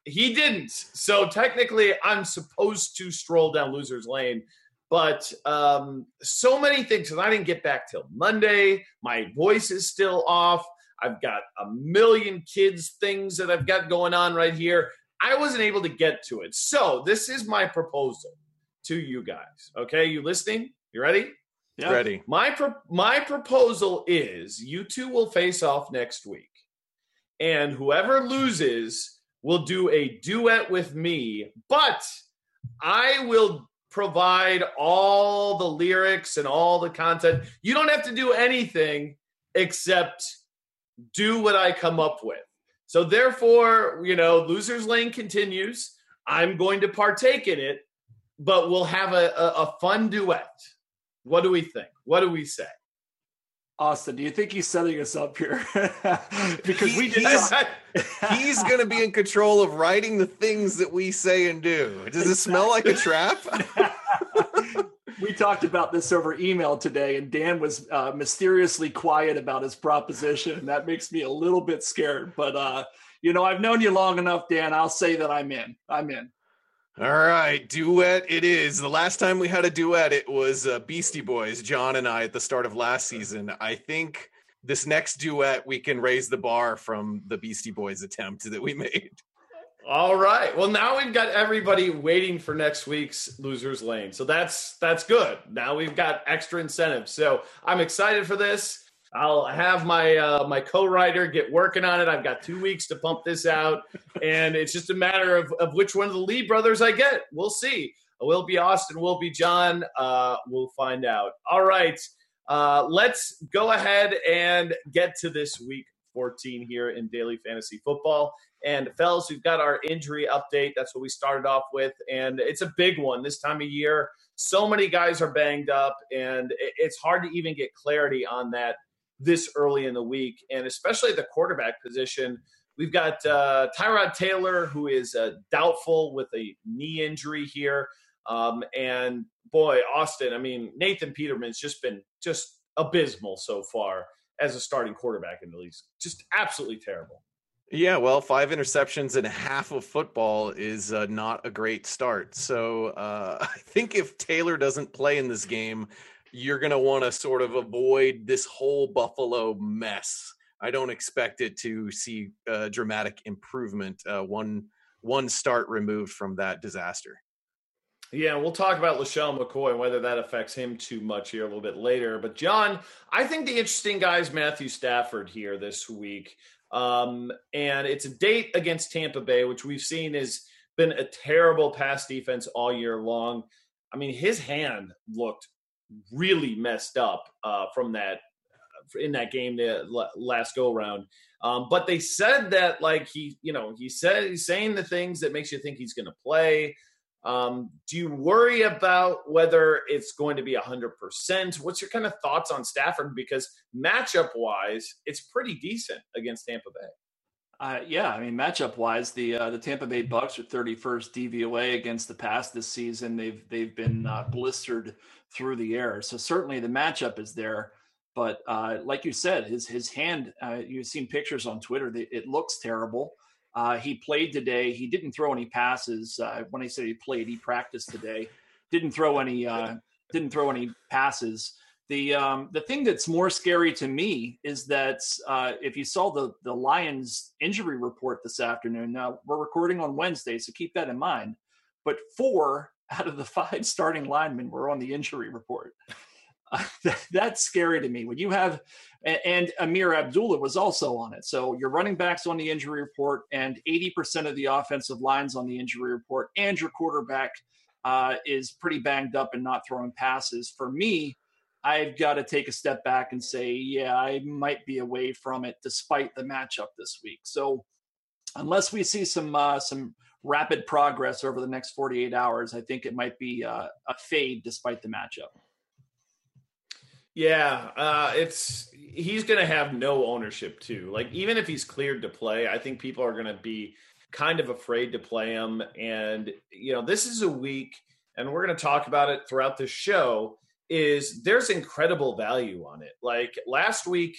he 0.06 0.34
didn't. 0.34 0.72
So 0.72 1.28
technically, 1.28 1.94
I'm 2.04 2.26
supposed 2.26 2.98
to 2.98 3.12
stroll 3.12 3.52
down 3.52 3.72
losers 3.72 4.06
lane. 4.08 4.44
But 4.90 5.32
um, 5.46 6.06
so 6.22 6.60
many 6.60 6.84
things 6.84 7.10
because 7.10 7.18
I 7.18 7.30
didn't 7.30 7.48
get 7.48 7.64
back 7.64 7.90
till 7.90 8.04
Monday. 8.14 8.86
My 9.02 9.32
voice 9.36 9.72
is 9.72 9.90
still 9.90 10.24
off. 10.28 10.64
I've 11.02 11.20
got 11.22 11.42
a 11.60 11.70
million 11.72 12.44
kids 12.44 12.96
things 13.00 13.36
that 13.38 13.50
I've 13.50 13.66
got 13.66 13.90
going 13.90 14.14
on 14.14 14.36
right 14.36 14.54
here. 14.54 14.92
I 15.22 15.36
wasn't 15.36 15.64
able 15.64 15.82
to 15.82 15.90
get 15.90 16.24
to 16.28 16.42
it. 16.42 16.54
So 16.54 17.02
this 17.06 17.28
is 17.28 17.48
my 17.48 17.66
proposal 17.66 18.32
to 18.86 19.00
you 19.00 19.24
guys. 19.24 19.72
Okay, 19.78 20.06
you 20.06 20.22
listening? 20.22 20.72
You 20.92 21.02
ready? 21.02 21.32
Yeah. 21.78 21.92
Ready. 21.92 22.22
My 22.28 22.52
pro- 22.52 22.76
my 22.90 23.20
proposal 23.20 24.04
is 24.08 24.62
you 24.62 24.84
two 24.84 25.10
will 25.10 25.30
face 25.30 25.64
off 25.64 25.92
next 25.92 26.26
week, 26.26 26.52
and 27.40 27.74
whoever 27.74 28.22
loses 28.22 29.20
will 29.42 29.66
do 29.66 29.90
a 29.90 30.20
duet 30.24 30.70
with 30.70 30.94
me. 30.94 31.52
But 31.70 32.06
I 32.82 33.26
will 33.26 33.70
provide 33.90 34.64
all 34.78 35.58
the 35.58 35.70
lyrics 35.70 36.38
and 36.38 36.48
all 36.48 36.80
the 36.80 36.90
content. 36.90 37.44
You 37.62 37.74
don't 37.74 37.90
have 37.90 38.04
to 38.04 38.16
do 38.16 38.34
anything 38.34 39.16
except 39.56 40.26
do 41.14 41.40
what 41.40 41.56
I 41.56 41.72
come 41.72 42.00
up 42.00 42.20
with. 42.24 42.40
So 42.88 43.04
therefore, 43.04 44.02
you 44.04 44.16
know, 44.16 44.46
losers 44.46 44.86
lane 44.86 45.12
continues. 45.12 45.96
I'm 46.28 46.58
going 46.58 46.82
to 46.82 46.88
partake 46.88 47.48
in 47.48 47.60
it 47.60 47.82
but 48.40 48.70
we'll 48.70 48.86
have 48.86 49.14
a, 49.14 49.32
a, 49.38 49.48
a 49.64 49.76
fun 49.80 50.10
duet. 50.10 50.50
What 51.24 51.44
do 51.44 51.52
we 51.52 51.62
think? 51.62 51.88
What 52.04 52.22
do 52.22 52.30
we 52.30 52.46
say? 52.46 52.68
Austin, 53.80 54.16
do 54.16 54.24
you 54.24 54.30
think 54.30 54.52
he's 54.52 54.68
setting 54.68 55.00
us 55.02 55.16
up 55.16 55.38
here? 55.38 55.66
because 56.64 56.92
he, 56.92 56.98
we 56.98 57.10
did 57.10 57.28
he's, 57.28 57.52
he's 58.30 58.64
going 58.64 58.80
to 58.80 58.86
be 58.86 59.04
in 59.04 59.12
control 59.12 59.62
of 59.62 59.74
writing 59.74 60.18
the 60.18 60.28
things 60.28 60.78
that 60.78 60.92
we 60.92 61.12
say 61.12 61.50
and 61.50 61.62
do. 61.62 62.08
Does 62.12 62.30
it 62.30 62.36
smell 62.36 62.70
like 62.70 62.86
a 62.86 62.94
trap? 62.94 63.38
we 65.22 65.34
talked 65.34 65.64
about 65.64 65.92
this 65.92 66.12
over 66.12 66.36
email 66.36 66.78
today, 66.78 67.18
and 67.18 67.32
Dan 67.32 67.60
was 67.60 67.88
uh, 67.92 68.12
mysteriously 68.16 68.90
quiet 68.90 69.38
about 69.38 69.64
his 69.64 69.74
proposition, 69.74 70.60
and 70.60 70.68
that 70.68 70.86
makes 70.86 71.12
me 71.12 71.24
a 71.24 71.30
little 71.30 71.62
bit 71.62 71.84
scared. 71.84 72.34
But 72.38 72.56
uh, 72.56 72.84
you 73.22 73.34
know, 73.34 73.44
I've 73.44 73.62
known 73.62 73.82
you 73.82 73.90
long 73.92 74.20
enough, 74.20 74.44
Dan. 74.50 74.74
I'll 74.74 74.88
say 74.88 75.16
that 75.16 75.32
I'm 75.32 75.52
in. 75.52 75.76
I'm 75.90 76.10
in. 76.12 76.30
All 77.02 77.12
right, 77.12 77.68
duet 77.68 78.28
it 78.30 78.44
is. 78.44 78.80
The 78.80 78.88
last 78.88 79.18
time 79.18 79.40
we 79.40 79.48
had 79.48 79.66
a 79.66 79.70
duet, 79.72 80.14
it 80.14 80.30
was 80.30 80.68
uh, 80.68 80.78
Beastie 80.78 81.22
Boys, 81.22 81.64
John 81.64 81.96
and 81.96 82.08
I, 82.08 82.26
at 82.26 82.34
the 82.34 82.40
start 82.40 82.68
of 82.68 82.76
last 82.76 83.08
season. 83.08 83.52
I 83.60 83.74
think 83.74 84.30
this 84.64 84.86
next 84.86 85.16
duet, 85.16 85.66
we 85.66 85.80
can 85.80 86.00
raise 86.00 86.30
the 86.30 86.38
bar 86.38 86.76
from 86.78 87.24
the 87.26 87.36
Beastie 87.36 87.72
Boys 87.72 88.04
attempt 88.04 88.44
that 88.44 88.62
we 88.62 88.76
made. 88.76 89.10
All 89.90 90.16
right. 90.16 90.56
Well, 90.56 90.70
now 90.70 90.96
we've 90.96 91.16
got 91.16 91.30
everybody 91.30 91.90
waiting 91.90 92.38
for 92.38 92.54
next 92.54 92.86
week's 92.86 93.40
losers 93.40 93.82
lane. 93.82 94.14
So 94.14 94.24
that's 94.24 94.78
that's 94.78 95.04
good. 95.04 95.40
Now 95.50 95.76
we've 95.76 95.96
got 95.96 96.22
extra 96.28 96.62
incentives. 96.62 97.12
So 97.12 97.42
I'm 97.66 97.82
excited 97.82 98.28
for 98.28 98.36
this. 98.36 98.83
I'll 99.16 99.46
have 99.46 99.86
my 99.86 100.18
uh, 100.18 100.48
my 100.48 100.60
co-writer 100.60 101.28
get 101.28 101.52
working 101.52 101.86
on 101.86 102.02
it. 102.02 102.08
I've 102.08 102.24
got 102.24 102.42
two 102.42 102.60
weeks 102.60 102.88
to 102.88 102.96
pump 102.96 103.24
this 103.24 103.46
out, 103.46 103.84
and 104.22 104.56
it's 104.56 104.74
just 104.74 104.90
a 104.90 104.94
matter 104.94 105.38
of, 105.38 105.52
of 105.60 105.74
which 105.74 105.96
one 105.96 106.08
of 106.08 106.14
the 106.14 106.20
Lee 106.20 106.48
brothers 106.48 106.82
I 106.82 106.92
get. 106.92 107.24
We'll 107.32 107.50
see. 107.50 107.94
Will 108.22 108.46
be 108.46 108.58
Austin. 108.58 109.00
Will 109.00 109.20
be 109.20 109.30
John. 109.30 109.84
Uh, 109.98 110.38
we'll 110.48 110.72
find 110.78 111.06
out. 111.06 111.34
All 111.50 111.64
right. 111.64 112.00
Uh, 112.50 112.86
let's 112.90 113.42
go 113.54 113.72
ahead 113.72 114.16
and 114.30 114.74
get 114.92 115.16
to 115.22 115.30
this 115.30 115.60
week 115.60 115.86
14 116.14 116.66
here 116.68 116.92
in 116.92 117.08
daily 117.08 117.40
fantasy 117.46 117.82
football. 117.84 118.34
And 118.66 118.90
fellas, 118.98 119.28
we've 119.30 119.44
got 119.44 119.60
our 119.60 119.80
injury 119.88 120.28
update. 120.32 120.72
That's 120.76 120.96
what 120.96 121.02
we 121.02 121.10
started 121.10 121.46
off 121.48 121.64
with, 121.74 121.94
and 122.12 122.40
it's 122.40 122.62
a 122.62 122.72
big 122.78 122.98
one 122.98 123.22
this 123.22 123.40
time 123.40 123.58
of 123.58 123.68
year. 123.68 124.10
So 124.36 124.68
many 124.68 124.88
guys 124.88 125.22
are 125.22 125.32
banged 125.32 125.70
up, 125.70 125.98
and 126.16 126.54
it's 126.78 126.98
hard 126.98 127.24
to 127.24 127.30
even 127.38 127.56
get 127.56 127.74
clarity 127.74 128.26
on 128.26 128.52
that 128.52 128.78
this 129.20 129.52
early 129.56 129.86
in 129.86 129.94
the 129.94 130.04
week, 130.04 130.44
and 130.52 130.66
especially 130.66 131.14
the 131.14 131.28
quarterback 131.34 131.82
position. 131.82 132.38
We've 132.78 132.92
got 132.92 133.24
uh, 133.26 133.68
Tyrod 133.78 134.14
Taylor, 134.14 134.66
who 134.66 134.88
is 134.88 135.14
uh, 135.16 135.34
doubtful 135.52 136.14
with 136.16 136.28
a 136.36 136.56
knee 136.66 137.06
injury 137.06 137.46
here. 137.46 137.88
Um, 138.28 138.64
and 138.76 139.26
boy, 139.52 139.80
Austin, 139.94 140.34
I 140.34 140.38
mean, 140.38 140.72
Nathan 140.76 141.12
Peterman's 141.12 141.60
just 141.60 141.82
been 141.82 142.02
just 142.22 142.60
abysmal 142.78 143.38
so 143.38 143.64
far 143.72 144.06
as 144.40 144.56
a 144.56 144.60
starting 144.60 144.94
quarterback 144.94 145.40
in 145.44 145.52
the 145.52 145.58
league. 145.58 145.74
Just 146.02 146.24
absolutely 146.36 146.80
terrible. 146.80 147.24
Yeah, 147.72 147.98
well, 147.98 148.22
five 148.22 148.52
interceptions 148.52 149.16
and 149.16 149.26
half 149.26 149.72
of 149.72 149.84
football 149.84 150.52
is 150.52 150.94
uh, 150.94 151.08
not 151.10 151.46
a 151.46 151.50
great 151.50 151.88
start. 151.88 152.36
So 152.36 152.88
uh, 152.88 153.38
I 153.42 153.58
think 153.60 153.96
if 153.96 154.18
Taylor 154.18 154.58
doesn't 154.58 154.94
play 154.94 155.18
in 155.18 155.28
this 155.28 155.46
game, 155.46 155.88
you're 156.34 156.60
going 156.60 156.72
to 156.72 156.80
want 156.80 157.04
to 157.04 157.12
sort 157.12 157.44
of 157.44 157.54
avoid 157.54 158.26
this 158.26 158.46
whole 158.46 158.88
Buffalo 158.88 159.54
mess. 159.54 160.34
I 160.60 160.72
don't 160.72 160.90
expect 160.90 161.42
it 161.42 161.58
to 161.60 161.92
see 161.92 162.32
a 162.48 162.70
dramatic 162.70 163.22
improvement. 163.26 164.02
Uh, 164.06 164.24
one 164.24 164.66
one 165.02 165.30
start 165.30 165.70
removed 165.70 166.12
from 166.12 166.38
that 166.38 166.62
disaster. 166.62 167.20
Yeah, 168.12 168.36
we'll 168.36 168.52
talk 168.52 168.78
about 168.78 169.00
LeSean 169.00 169.38
McCoy 169.38 169.72
and 169.72 169.80
whether 169.80 170.00
that 170.00 170.18
affects 170.18 170.54
him 170.54 170.78
too 170.78 171.02
much 171.02 171.32
here 171.32 171.42
a 171.42 171.46
little 171.46 171.62
bit 171.62 171.78
later. 171.78 172.20
But 172.20 172.36
John, 172.36 172.80
I 173.12 173.26
think 173.26 173.46
the 173.46 173.54
interesting 173.54 174.00
guy 174.00 174.20
is 174.20 174.32
Matthew 174.32 174.70
Stafford 174.70 175.30
here 175.30 175.58
this 175.58 175.90
week. 175.90 176.38
Um, 176.72 177.32
and 177.54 177.86
it's 177.86 178.06
a 178.06 178.10
date 178.10 178.52
against 178.56 178.92
Tampa 178.92 179.20
Bay, 179.20 179.44
which 179.46 179.66
we've 179.66 179.82
seen 179.82 180.14
has 180.14 180.46
been 180.78 180.92
a 180.94 181.06
terrible 181.06 181.72
pass 181.72 182.08
defense 182.08 182.48
all 182.48 182.72
year 182.72 183.02
long. 183.02 183.44
I 183.94 183.98
mean, 183.98 184.14
his 184.14 184.40
hand 184.40 184.94
looked 185.12 185.48
really 186.12 186.56
messed 186.56 186.98
up 186.98 187.26
uh, 187.44 187.66
from 187.74 187.92
that 187.94 188.20
in 189.00 189.12
that 189.14 189.32
game 189.32 189.56
the 189.56 189.86
last 190.16 190.56
go 190.56 190.74
round. 190.74 191.06
Um, 191.42 191.68
but 191.70 191.88
they 191.88 192.00
said 192.00 192.52
that 192.52 192.82
like 192.82 193.08
he, 193.08 193.38
you 193.42 193.54
know, 193.54 193.76
he 193.78 193.90
said 193.90 194.30
he's 194.30 194.46
saying 194.46 194.76
the 194.76 194.84
things 194.84 195.20
that 195.20 195.34
makes 195.34 195.52
you 195.52 195.60
think 195.60 195.78
he's 195.78 195.94
going 195.94 196.06
to 196.06 196.14
play. 196.24 196.76
Um, 197.26 197.70
do 197.88 197.98
you 197.98 198.10
worry 198.10 198.64
about 198.64 199.32
whether 199.32 199.82
it's 199.88 200.14
going 200.14 200.36
to 200.36 200.44
be 200.44 200.56
100%? 200.56 201.60
What's 201.62 201.82
your 201.82 201.90
kind 201.90 202.06
of 202.06 202.14
thoughts 202.22 202.52
on 202.52 202.66
Stafford? 202.66 203.16
Because 203.16 203.50
matchup 203.76 204.30
wise, 204.36 204.96
it's 205.06 205.22
pretty 205.22 205.56
decent 205.56 206.02
against 206.18 206.46
Tampa 206.46 206.70
Bay. 206.70 206.88
Uh, 207.60 207.80
yeah, 207.88 208.10
I 208.10 208.20
mean, 208.20 208.34
matchup 208.34 208.76
wise, 208.76 209.12
the 209.12 209.36
uh, 209.36 209.50
the 209.50 209.58
Tampa 209.58 209.88
Bay 209.88 210.02
Bucks 210.02 210.38
are 210.38 210.44
31st 210.44 211.32
DVOA 211.32 211.76
against 211.76 212.10
the 212.10 212.14
pass 212.14 212.50
this 212.50 212.68
season. 212.68 213.16
They've 213.16 213.42
they've 213.48 213.74
been 213.74 214.06
uh, 214.06 214.26
blistered 214.30 214.96
through 215.36 215.56
the 215.58 215.76
air, 215.76 216.02
so 216.02 216.18
certainly 216.18 216.60
the 216.60 216.68
matchup 216.68 217.20
is 217.20 217.34
there. 217.34 217.72
But 218.16 218.42
uh, 218.48 218.78
like 218.84 219.06
you 219.06 219.12
said, 219.12 219.46
his 219.46 219.68
his 219.68 219.90
hand, 219.90 220.34
uh, 220.42 220.60
you've 220.66 220.88
seen 220.88 221.08
pictures 221.08 221.48
on 221.48 221.60
Twitter. 221.60 221.92
It 221.96 222.28
looks 222.28 222.60
terrible. 222.60 223.14
Uh, 223.56 223.78
he 223.78 223.96
played 223.96 224.32
today. 224.32 224.72
He 224.72 224.88
didn't 224.88 225.12
throw 225.12 225.32
any 225.32 225.46
passes. 225.46 226.20
Uh, 226.20 226.44
when 226.50 226.62
I 226.62 226.68
said 226.68 226.86
he 226.86 226.94
played, 226.96 227.28
he 227.28 227.38
practiced 227.38 227.90
today. 227.90 228.28
Didn't 228.72 228.92
throw 228.92 229.20
any. 229.20 229.48
Uh, 229.48 229.76
didn't 230.12 230.30
throw 230.30 230.52
any 230.52 230.72
passes. 230.92 231.54
The 231.90 232.14
um, 232.14 232.50
the 232.54 232.62
thing 232.62 232.84
that's 232.84 233.08
more 233.08 233.30
scary 233.30 233.74
to 233.74 233.88
me 233.88 234.40
is 234.44 234.66
that 234.68 235.00
uh, 235.28 235.54
if 235.62 235.76
you 235.76 235.84
saw 235.84 236.12
the 236.12 236.34
the 236.44 236.54
Lions 236.54 237.34
injury 237.40 237.78
report 237.78 238.20
this 238.24 238.40
afternoon. 238.40 238.92
Now 238.92 239.20
we're 239.26 239.38
recording 239.38 239.80
on 239.80 239.96
Wednesday, 239.96 240.38
so 240.38 240.52
keep 240.56 240.74
that 240.76 240.90
in 240.90 240.98
mind. 240.98 241.36
But 241.84 241.98
four 242.16 242.73
out 242.92 243.08
of 243.08 243.18
the 243.18 243.26
five 243.26 243.66
starting 243.66 244.06
linemen 244.06 244.50
were 244.50 244.70
on 244.70 244.80
the 244.80 244.94
injury 244.94 245.30
report. 245.30 245.74
that's 247.12 247.44
scary 247.44 247.82
to 247.82 247.90
me. 247.90 248.06
When 248.06 248.18
you 248.18 248.30
have, 248.30 248.62
and 249.04 249.52
Ameer 249.60 249.96
Abdullah 249.96 250.38
was 250.38 250.56
also 250.56 250.96
on 250.98 251.14
it. 251.14 251.26
So 251.26 251.54
your 251.58 251.70
running 251.70 251.96
backs 251.96 252.28
on 252.28 252.38
the 252.38 252.50
injury 252.50 252.82
report, 252.82 253.24
and 253.32 253.60
80% 253.68 254.28
of 254.28 254.36
the 254.36 254.46
offensive 254.46 255.02
lines 255.02 255.36
on 255.36 255.48
the 255.48 255.60
injury 255.60 255.92
report, 255.92 256.30
and 256.38 256.60
your 256.60 256.70
quarterback 256.70 257.32
uh, 257.86 258.16
is 258.26 258.52
pretty 258.52 258.80
banged 258.80 259.16
up 259.16 259.32
and 259.34 259.44
not 259.44 259.64
throwing 259.68 259.92
passes. 259.98 260.54
For 260.56 260.72
me, 260.72 261.18
I've 261.64 261.98
got 261.98 262.16
to 262.16 262.24
take 262.24 262.48
a 262.48 262.52
step 262.52 262.84
back 262.84 263.14
and 263.14 263.24
say, 263.24 263.54
yeah, 263.54 263.96
I 263.96 264.20
might 264.26 264.66
be 264.66 264.80
away 264.80 265.14
from 265.14 265.46
it 265.46 265.56
despite 265.64 266.14
the 266.16 266.24
matchup 266.24 266.68
this 266.78 267.00
week. 267.04 267.20
So 267.24 267.64
unless 268.36 268.74
we 268.74 268.84
see 268.84 269.06
some 269.06 269.36
uh, 269.36 269.60
some 269.60 269.96
rapid 270.24 270.66
progress 270.66 271.24
over 271.24 271.42
the 271.42 271.48
next 271.48 271.72
48 271.72 272.14
hours, 272.14 272.54
I 272.54 272.62
think 272.62 272.86
it 272.86 272.96
might 272.96 273.20
be 273.20 273.44
uh, 273.44 273.68
a 273.88 273.96
fade 274.00 274.44
despite 274.44 274.82
the 274.82 274.90
matchup. 274.90 275.32
Yeah, 277.16 277.70
uh, 277.78 278.14
it's 278.16 278.72
he's 278.74 279.24
going 279.24 279.40
to 279.40 279.46
have 279.46 279.74
no 279.74 280.06
ownership 280.06 280.60
too. 280.60 280.90
Like 280.92 281.12
even 281.12 281.38
if 281.38 281.46
he's 281.48 281.64
cleared 281.64 282.02
to 282.02 282.10
play, 282.10 282.48
I 282.48 282.58
think 282.58 282.80
people 282.80 283.04
are 283.04 283.14
going 283.14 283.26
to 283.26 283.40
be 283.42 283.76
kind 284.12 284.40
of 284.40 284.50
afraid 284.50 284.92
to 284.94 285.00
play 285.00 285.34
him. 285.34 285.62
And 285.80 286.32
you 286.52 286.74
know, 286.74 286.82
this 286.82 287.06
is 287.06 287.22
a 287.22 287.30
week, 287.30 287.76
and 288.18 288.32
we're 288.32 288.46
going 288.46 288.56
to 288.56 288.62
talk 288.62 288.88
about 288.88 289.10
it 289.10 289.22
throughout 289.30 289.58
the 289.58 289.68
show. 289.68 290.40
Is 290.70 291.22
there's 291.22 291.52
incredible 291.52 292.16
value 292.16 292.66
on 292.66 292.82
it. 292.82 292.94
Like 293.04 293.38
last 293.46 293.86
week, 293.86 294.18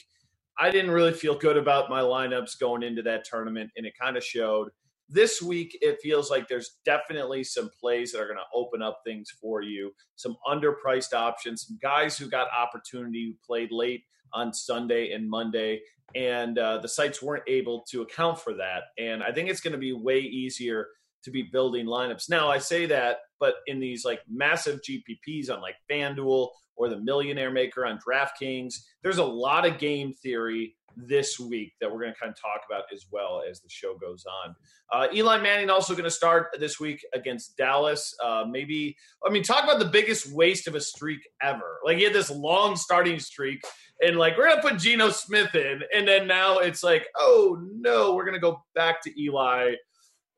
I 0.57 0.71
didn't 0.71 0.93
really 0.93 1.13
feel 1.13 1.37
good 1.37 1.57
about 1.57 1.91
my 1.91 2.01
lineups 2.01 2.61
going 2.61 2.85
into 2.85 3.03
that 3.03 3.25
tournament, 3.25 3.71
and 3.77 3.87
it 3.87 3.95
kind 4.01 4.17
of 4.17 4.23
showed 4.23 4.69
this 5.09 5.43
week 5.43 5.77
it 5.81 5.99
feels 6.03 6.31
like 6.31 6.49
there's 6.49 6.79
definitely 6.85 7.45
some 7.45 7.71
plays 7.81 8.13
that 8.13 8.21
are 8.21 8.27
going 8.27 8.39
to 8.39 8.43
open 8.55 8.83
up 8.83 9.01
things 9.05 9.31
for 9.41 9.63
you 9.63 9.91
some 10.17 10.37
underpriced 10.49 11.13
options 11.13 11.67
some 11.67 11.79
guys 11.83 12.17
who 12.17 12.29
got 12.29 12.49
opportunity 12.57 13.27
who 13.27 13.35
played 13.47 13.71
late 13.71 14.03
on 14.33 14.53
sunday 14.53 15.13
and 15.13 15.29
monday 15.29 15.81
and 16.15 16.59
uh, 16.59 16.79
the 16.79 16.89
sites 16.89 17.23
weren't 17.23 17.43
able 17.49 17.85
to 17.89 18.03
account 18.03 18.39
for 18.39 18.55
that 18.55 18.85
and 18.99 19.23
i 19.23 19.31
think 19.31 19.49
it's 19.49 19.61
going 19.61 19.73
to 19.73 19.79
be 19.79 19.93
way 19.93 20.21
easier 20.21 20.87
to 21.23 21.31
be 21.31 21.43
building 21.43 21.87
lineups. 21.87 22.29
Now 22.29 22.51
i 22.51 22.59
say 22.59 22.87
that 22.87 23.19
but 23.41 23.57
in 23.67 23.81
these 23.81 24.05
like 24.05 24.21
massive 24.31 24.81
gpps 24.81 25.51
on 25.51 25.61
like 25.61 25.77
fanduel 25.91 26.51
or 26.77 26.89
the 26.89 26.99
millionaire 26.99 27.51
maker 27.51 27.87
on 27.87 27.99
draftkings 27.99 28.75
there's 29.03 29.19
a 29.19 29.25
lot 29.25 29.67
of 29.67 29.79
game 29.79 30.13
theory 30.13 30.75
this 30.97 31.39
week 31.39 31.73
that 31.81 31.91
we're 31.91 32.01
going 32.01 32.13
to 32.13 32.19
kind 32.19 32.31
of 32.31 32.41
talk 32.41 32.63
about 32.69 32.85
as 32.93 33.07
well 33.11 33.43
as 33.49 33.61
the 33.61 33.69
show 33.69 33.97
goes 33.97 34.25
on. 34.45 34.55
Uh, 34.93 35.09
Eli 35.13 35.41
Manning 35.41 35.71
also 35.71 35.95
going 35.95 36.05
to 36.05 36.11
start 36.11 36.49
this 36.59 36.79
week 36.79 37.05
against 37.15 37.57
Dallas. 37.57 38.15
Uh, 38.23 38.45
maybe, 38.49 38.97
I 39.27 39.31
mean, 39.31 39.43
talk 39.43 39.65
about 39.65 39.79
the 39.79 39.87
biggest 39.87 40.33
waste 40.33 40.69
of 40.69 40.75
a 40.75 40.81
streak 40.81 41.21
ever. 41.43 41.79
Like 41.85 41.99
he 41.99 42.05
had 42.05 42.13
this 42.13 42.31
long 42.31 42.77
starting 42.77 43.19
streak, 43.19 43.63
and 44.05 44.17
like 44.17 44.37
we're 44.37 44.47
going 44.47 44.61
to 44.61 44.69
put 44.69 44.79
Geno 44.79 45.11
Smith 45.11 45.55
in, 45.55 45.83
and 45.95 46.07
then 46.07 46.27
now 46.27 46.59
it's 46.59 46.83
like, 46.83 47.07
oh 47.17 47.59
no, 47.75 48.15
we're 48.15 48.25
going 48.25 48.35
to 48.35 48.41
go 48.41 48.63
back 48.75 49.03
to 49.03 49.21
Eli. 49.21 49.75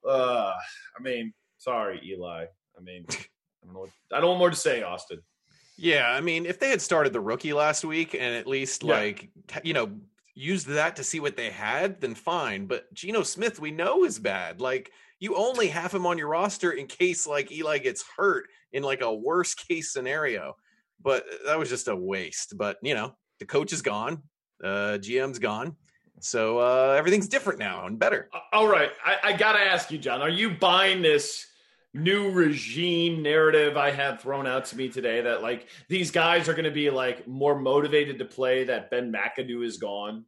Uh, 0.08 0.52
I 0.98 1.02
mean, 1.02 1.32
sorry, 1.58 2.00
Eli. 2.04 2.44
I 2.76 2.80
mean, 2.82 3.04
I 3.10 3.16
don't 3.64 3.74
know. 3.74 3.80
What, 3.80 3.90
I 4.12 4.20
don't 4.20 4.30
want 4.30 4.38
more 4.38 4.50
to 4.50 4.56
say, 4.56 4.82
Austin. 4.82 5.20
Yeah, 5.76 6.08
I 6.08 6.20
mean, 6.20 6.46
if 6.46 6.58
they 6.58 6.70
had 6.70 6.80
started 6.80 7.12
the 7.12 7.20
rookie 7.20 7.52
last 7.52 7.84
week 7.84 8.14
and 8.14 8.34
at 8.34 8.46
least 8.46 8.82
yeah. 8.82 8.94
like 8.94 9.28
you 9.62 9.74
know 9.74 9.90
used 10.34 10.66
that 10.68 10.96
to 10.96 11.04
see 11.04 11.20
what 11.20 11.36
they 11.36 11.50
had, 11.50 12.00
then 12.00 12.14
fine. 12.14 12.66
But 12.66 12.92
Geno 12.92 13.22
Smith, 13.22 13.58
we 13.58 13.70
know 13.70 14.04
is 14.04 14.18
bad. 14.18 14.60
Like 14.60 14.92
you 15.18 15.34
only 15.36 15.68
have 15.68 15.92
him 15.92 16.06
on 16.06 16.18
your 16.18 16.28
roster 16.28 16.72
in 16.72 16.86
case 16.86 17.26
like 17.26 17.50
Eli 17.50 17.78
gets 17.78 18.04
hurt 18.16 18.46
in 18.72 18.82
like 18.82 19.00
a 19.00 19.14
worst 19.14 19.66
case 19.68 19.92
scenario. 19.92 20.56
But 21.02 21.24
uh, 21.24 21.46
that 21.46 21.58
was 21.58 21.68
just 21.68 21.88
a 21.88 21.96
waste. 21.96 22.56
But 22.56 22.78
you 22.82 22.94
know, 22.94 23.14
the 23.38 23.46
coach 23.46 23.72
is 23.72 23.82
gone, 23.82 24.22
uh, 24.62 24.98
GM's 25.00 25.38
gone. 25.38 25.76
So 26.20 26.58
uh, 26.58 26.94
everything's 26.96 27.28
different 27.28 27.58
now 27.58 27.86
and 27.86 27.98
better. 27.98 28.30
All 28.52 28.66
right. 28.66 28.90
I, 29.04 29.16
I 29.22 29.32
got 29.34 29.52
to 29.52 29.60
ask 29.60 29.90
you, 29.90 29.98
John, 29.98 30.22
are 30.22 30.30
you 30.30 30.50
buying 30.50 31.02
this 31.02 31.46
new 31.96 32.30
regime 32.30 33.22
narrative 33.22 33.76
I 33.76 33.90
had 33.90 34.20
thrown 34.20 34.46
out 34.46 34.66
to 34.66 34.76
me 34.76 34.88
today 34.88 35.20
that 35.22 35.42
like 35.42 35.68
these 35.88 36.10
guys 36.10 36.48
are 36.48 36.52
going 36.52 36.64
to 36.64 36.70
be 36.70 36.90
like 36.90 37.26
more 37.26 37.58
motivated 37.58 38.18
to 38.18 38.24
play 38.24 38.64
that 38.64 38.90
Ben 38.90 39.12
McAdoo 39.12 39.64
is 39.64 39.78
gone? 39.78 40.24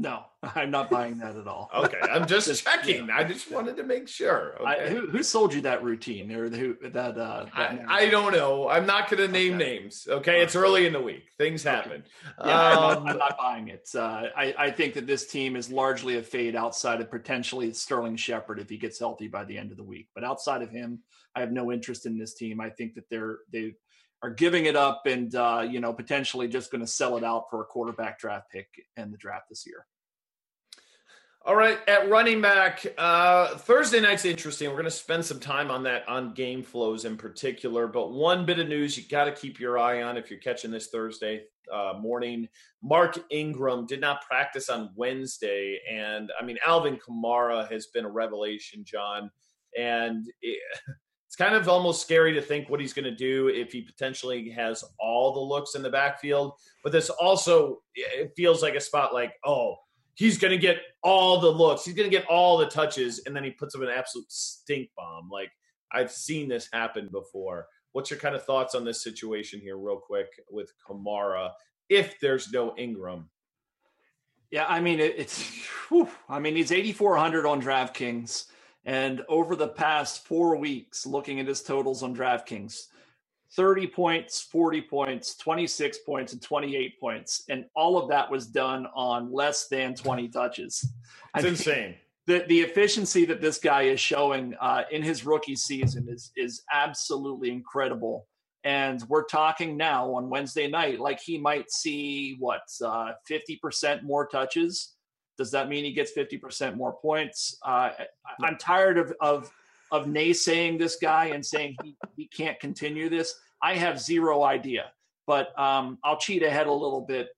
No, 0.00 0.22
I'm 0.54 0.70
not 0.70 0.88
buying 0.88 1.18
that 1.18 1.36
at 1.36 1.46
all. 1.46 1.70
Okay, 1.74 1.98
I'm 2.00 2.26
just, 2.26 2.46
just 2.48 2.64
checking. 2.64 3.08
Yeah. 3.08 3.18
I 3.18 3.24
just 3.24 3.50
wanted 3.50 3.76
to 3.76 3.82
make 3.82 4.08
sure. 4.08 4.54
Okay. 4.60 4.64
I, 4.64 4.88
who, 4.88 5.06
who, 5.08 5.22
sold 5.22 5.52
you 5.52 5.60
that 5.60 5.84
routine 5.84 6.32
or 6.32 6.48
who 6.48 6.74
that? 6.82 7.18
Uh, 7.18 7.44
that 7.44 7.48
I, 7.54 7.84
I, 7.86 8.08
don't 8.08 8.32
know. 8.32 8.66
I'm 8.68 8.86
not 8.86 9.10
going 9.10 9.20
to 9.26 9.28
name 9.28 9.56
okay. 9.56 9.64
names. 9.64 10.08
Okay, 10.08 10.40
it's 10.40 10.56
early 10.56 10.86
in 10.86 10.94
the 10.94 11.00
week. 11.00 11.28
Things 11.36 11.62
happen. 11.62 12.02
Okay. 12.40 12.48
Yeah, 12.48 12.70
um, 12.70 12.78
I'm, 12.78 13.04
not, 13.04 13.10
I'm, 13.10 13.18
not, 13.18 13.38
buying 13.38 13.68
it. 13.68 13.88
Uh, 13.94 14.28
I, 14.34 14.54
I 14.58 14.70
think 14.70 14.94
that 14.94 15.06
this 15.06 15.26
team 15.26 15.54
is 15.54 15.70
largely 15.70 16.16
a 16.16 16.22
fade 16.22 16.56
outside 16.56 17.02
of 17.02 17.10
potentially 17.10 17.70
Sterling 17.74 18.16
Shepard 18.16 18.58
if 18.58 18.70
he 18.70 18.78
gets 18.78 18.98
healthy 18.98 19.28
by 19.28 19.44
the 19.44 19.58
end 19.58 19.70
of 19.70 19.76
the 19.76 19.84
week. 19.84 20.08
But 20.14 20.24
outside 20.24 20.62
of 20.62 20.70
him, 20.70 21.00
I 21.36 21.40
have 21.40 21.52
no 21.52 21.70
interest 21.70 22.06
in 22.06 22.18
this 22.18 22.32
team. 22.34 22.58
I 22.58 22.70
think 22.70 22.94
that 22.94 23.04
they're 23.10 23.40
they 23.52 23.74
are 24.22 24.30
giving 24.30 24.66
it 24.66 24.76
up 24.76 25.02
and 25.06 25.34
uh, 25.34 25.66
you 25.68 25.80
know 25.80 25.92
potentially 25.92 26.48
just 26.48 26.70
going 26.70 26.80
to 26.80 26.86
sell 26.86 27.16
it 27.16 27.24
out 27.24 27.44
for 27.50 27.62
a 27.62 27.64
quarterback 27.64 28.18
draft 28.18 28.50
pick 28.50 28.68
in 28.96 29.10
the 29.10 29.16
draft 29.16 29.48
this 29.48 29.66
year. 29.66 29.86
All 31.42 31.56
right, 31.56 31.78
at 31.88 32.10
running 32.10 32.42
back, 32.42 32.84
uh, 32.98 33.56
Thursday 33.56 33.98
night's 33.98 34.26
interesting. 34.26 34.68
We're 34.68 34.74
going 34.74 34.84
to 34.84 34.90
spend 34.90 35.24
some 35.24 35.40
time 35.40 35.70
on 35.70 35.82
that 35.84 36.06
on 36.06 36.34
game 36.34 36.62
flows 36.62 37.06
in 37.06 37.16
particular. 37.16 37.86
But 37.86 38.12
one 38.12 38.44
bit 38.44 38.58
of 38.58 38.68
news 38.68 38.98
you 38.98 39.04
got 39.08 39.24
to 39.24 39.32
keep 39.32 39.58
your 39.58 39.78
eye 39.78 40.02
on 40.02 40.18
if 40.18 40.30
you're 40.30 40.38
catching 40.38 40.70
this 40.70 40.88
Thursday 40.88 41.44
uh, 41.72 41.94
morning. 41.98 42.46
Mark 42.82 43.18
Ingram 43.30 43.86
did 43.86 44.02
not 44.02 44.20
practice 44.20 44.68
on 44.68 44.90
Wednesday, 44.96 45.80
and 45.90 46.30
I 46.38 46.44
mean 46.44 46.58
Alvin 46.66 46.98
Kamara 46.98 47.70
has 47.72 47.86
been 47.86 48.04
a 48.04 48.10
revelation, 48.10 48.84
John, 48.84 49.30
and. 49.78 50.26
It, 50.42 50.60
it's 50.86 51.09
kind 51.40 51.54
of 51.54 51.66
almost 51.70 52.02
scary 52.02 52.34
to 52.34 52.42
think 52.42 52.68
what 52.68 52.80
he's 52.80 52.92
going 52.92 53.06
to 53.06 53.14
do 53.14 53.48
if 53.48 53.72
he 53.72 53.80
potentially 53.80 54.50
has 54.50 54.84
all 54.98 55.32
the 55.32 55.40
looks 55.40 55.74
in 55.74 55.80
the 55.82 55.88
backfield. 55.88 56.52
But 56.84 56.92
this 56.92 57.08
also 57.08 57.78
it 57.94 58.32
feels 58.36 58.62
like 58.62 58.74
a 58.74 58.80
spot 58.80 59.14
like, 59.14 59.32
oh, 59.46 59.76
he's 60.16 60.36
going 60.36 60.50
to 60.50 60.58
get 60.58 60.82
all 61.02 61.40
the 61.40 61.50
looks, 61.50 61.86
he's 61.86 61.94
going 61.94 62.10
to 62.10 62.14
get 62.14 62.26
all 62.26 62.58
the 62.58 62.66
touches, 62.66 63.22
and 63.24 63.34
then 63.34 63.42
he 63.42 63.52
puts 63.52 63.74
up 63.74 63.80
an 63.80 63.88
absolute 63.88 64.30
stink 64.30 64.90
bomb. 64.98 65.30
Like 65.30 65.50
I've 65.90 66.12
seen 66.12 66.46
this 66.46 66.68
happen 66.74 67.08
before. 67.10 67.66
What's 67.92 68.10
your 68.10 68.20
kind 68.20 68.34
of 68.34 68.44
thoughts 68.44 68.74
on 68.74 68.84
this 68.84 69.02
situation 69.02 69.60
here, 69.60 69.78
real 69.78 69.96
quick, 69.98 70.28
with 70.50 70.70
Kamara? 70.86 71.52
If 71.88 72.20
there's 72.20 72.52
no 72.52 72.74
Ingram, 72.76 73.30
yeah, 74.50 74.66
I 74.68 74.80
mean 74.80 75.00
it, 75.00 75.14
it's. 75.16 75.40
Whew, 75.88 76.08
I 76.28 76.38
mean 76.38 76.54
he's 76.54 76.70
8,400 76.70 77.46
on 77.46 77.62
DraftKings. 77.62 78.44
And 78.84 79.22
over 79.28 79.56
the 79.56 79.68
past 79.68 80.26
four 80.26 80.56
weeks, 80.56 81.06
looking 81.06 81.40
at 81.40 81.46
his 81.46 81.62
totals 81.62 82.02
on 82.02 82.16
DraftKings, 82.16 82.86
30 83.52 83.86
points, 83.88 84.40
40 84.40 84.82
points, 84.82 85.34
26 85.36 85.98
points, 85.98 86.32
and 86.32 86.40
28 86.40 87.00
points. 87.00 87.44
And 87.48 87.66
all 87.74 87.98
of 87.98 88.08
that 88.08 88.30
was 88.30 88.46
done 88.46 88.86
on 88.94 89.32
less 89.32 89.66
than 89.68 89.94
20 89.94 90.28
touches. 90.32 90.88
It's 91.36 91.44
I 91.44 91.48
insane. 91.48 91.94
The, 92.26 92.44
the 92.48 92.60
efficiency 92.60 93.24
that 93.24 93.40
this 93.40 93.58
guy 93.58 93.82
is 93.82 93.98
showing 93.98 94.54
uh, 94.60 94.84
in 94.90 95.02
his 95.02 95.26
rookie 95.26 95.56
season 95.56 96.08
is, 96.08 96.30
is 96.36 96.62
absolutely 96.72 97.50
incredible. 97.50 98.28
And 98.62 99.02
we're 99.08 99.24
talking 99.24 99.76
now 99.76 100.14
on 100.14 100.28
Wednesday 100.28 100.68
night, 100.68 101.00
like 101.00 101.18
he 101.18 101.38
might 101.38 101.70
see 101.70 102.36
what, 102.38 102.62
uh, 102.84 103.12
50% 103.28 104.02
more 104.02 104.26
touches 104.26 104.94
does 105.40 105.50
that 105.52 105.70
mean 105.70 105.86
he 105.86 105.92
gets 105.92 106.12
50% 106.12 106.76
more 106.76 106.92
points? 106.92 107.56
Uh, 107.64 107.92
I'm 108.42 108.58
tired 108.58 108.98
of, 108.98 109.14
of, 109.22 109.50
of 109.90 110.04
naysaying 110.04 110.78
this 110.78 110.96
guy 110.96 111.28
and 111.28 111.44
saying 111.44 111.76
he, 111.82 111.96
he 112.14 112.26
can't 112.26 112.60
continue 112.60 113.08
this. 113.08 113.34
I 113.62 113.74
have 113.74 113.98
zero 113.98 114.44
idea, 114.44 114.92
but 115.26 115.58
um, 115.58 115.96
I'll 116.04 116.18
cheat 116.18 116.42
ahead 116.42 116.66
a 116.66 116.72
little 116.72 117.00
bit 117.00 117.30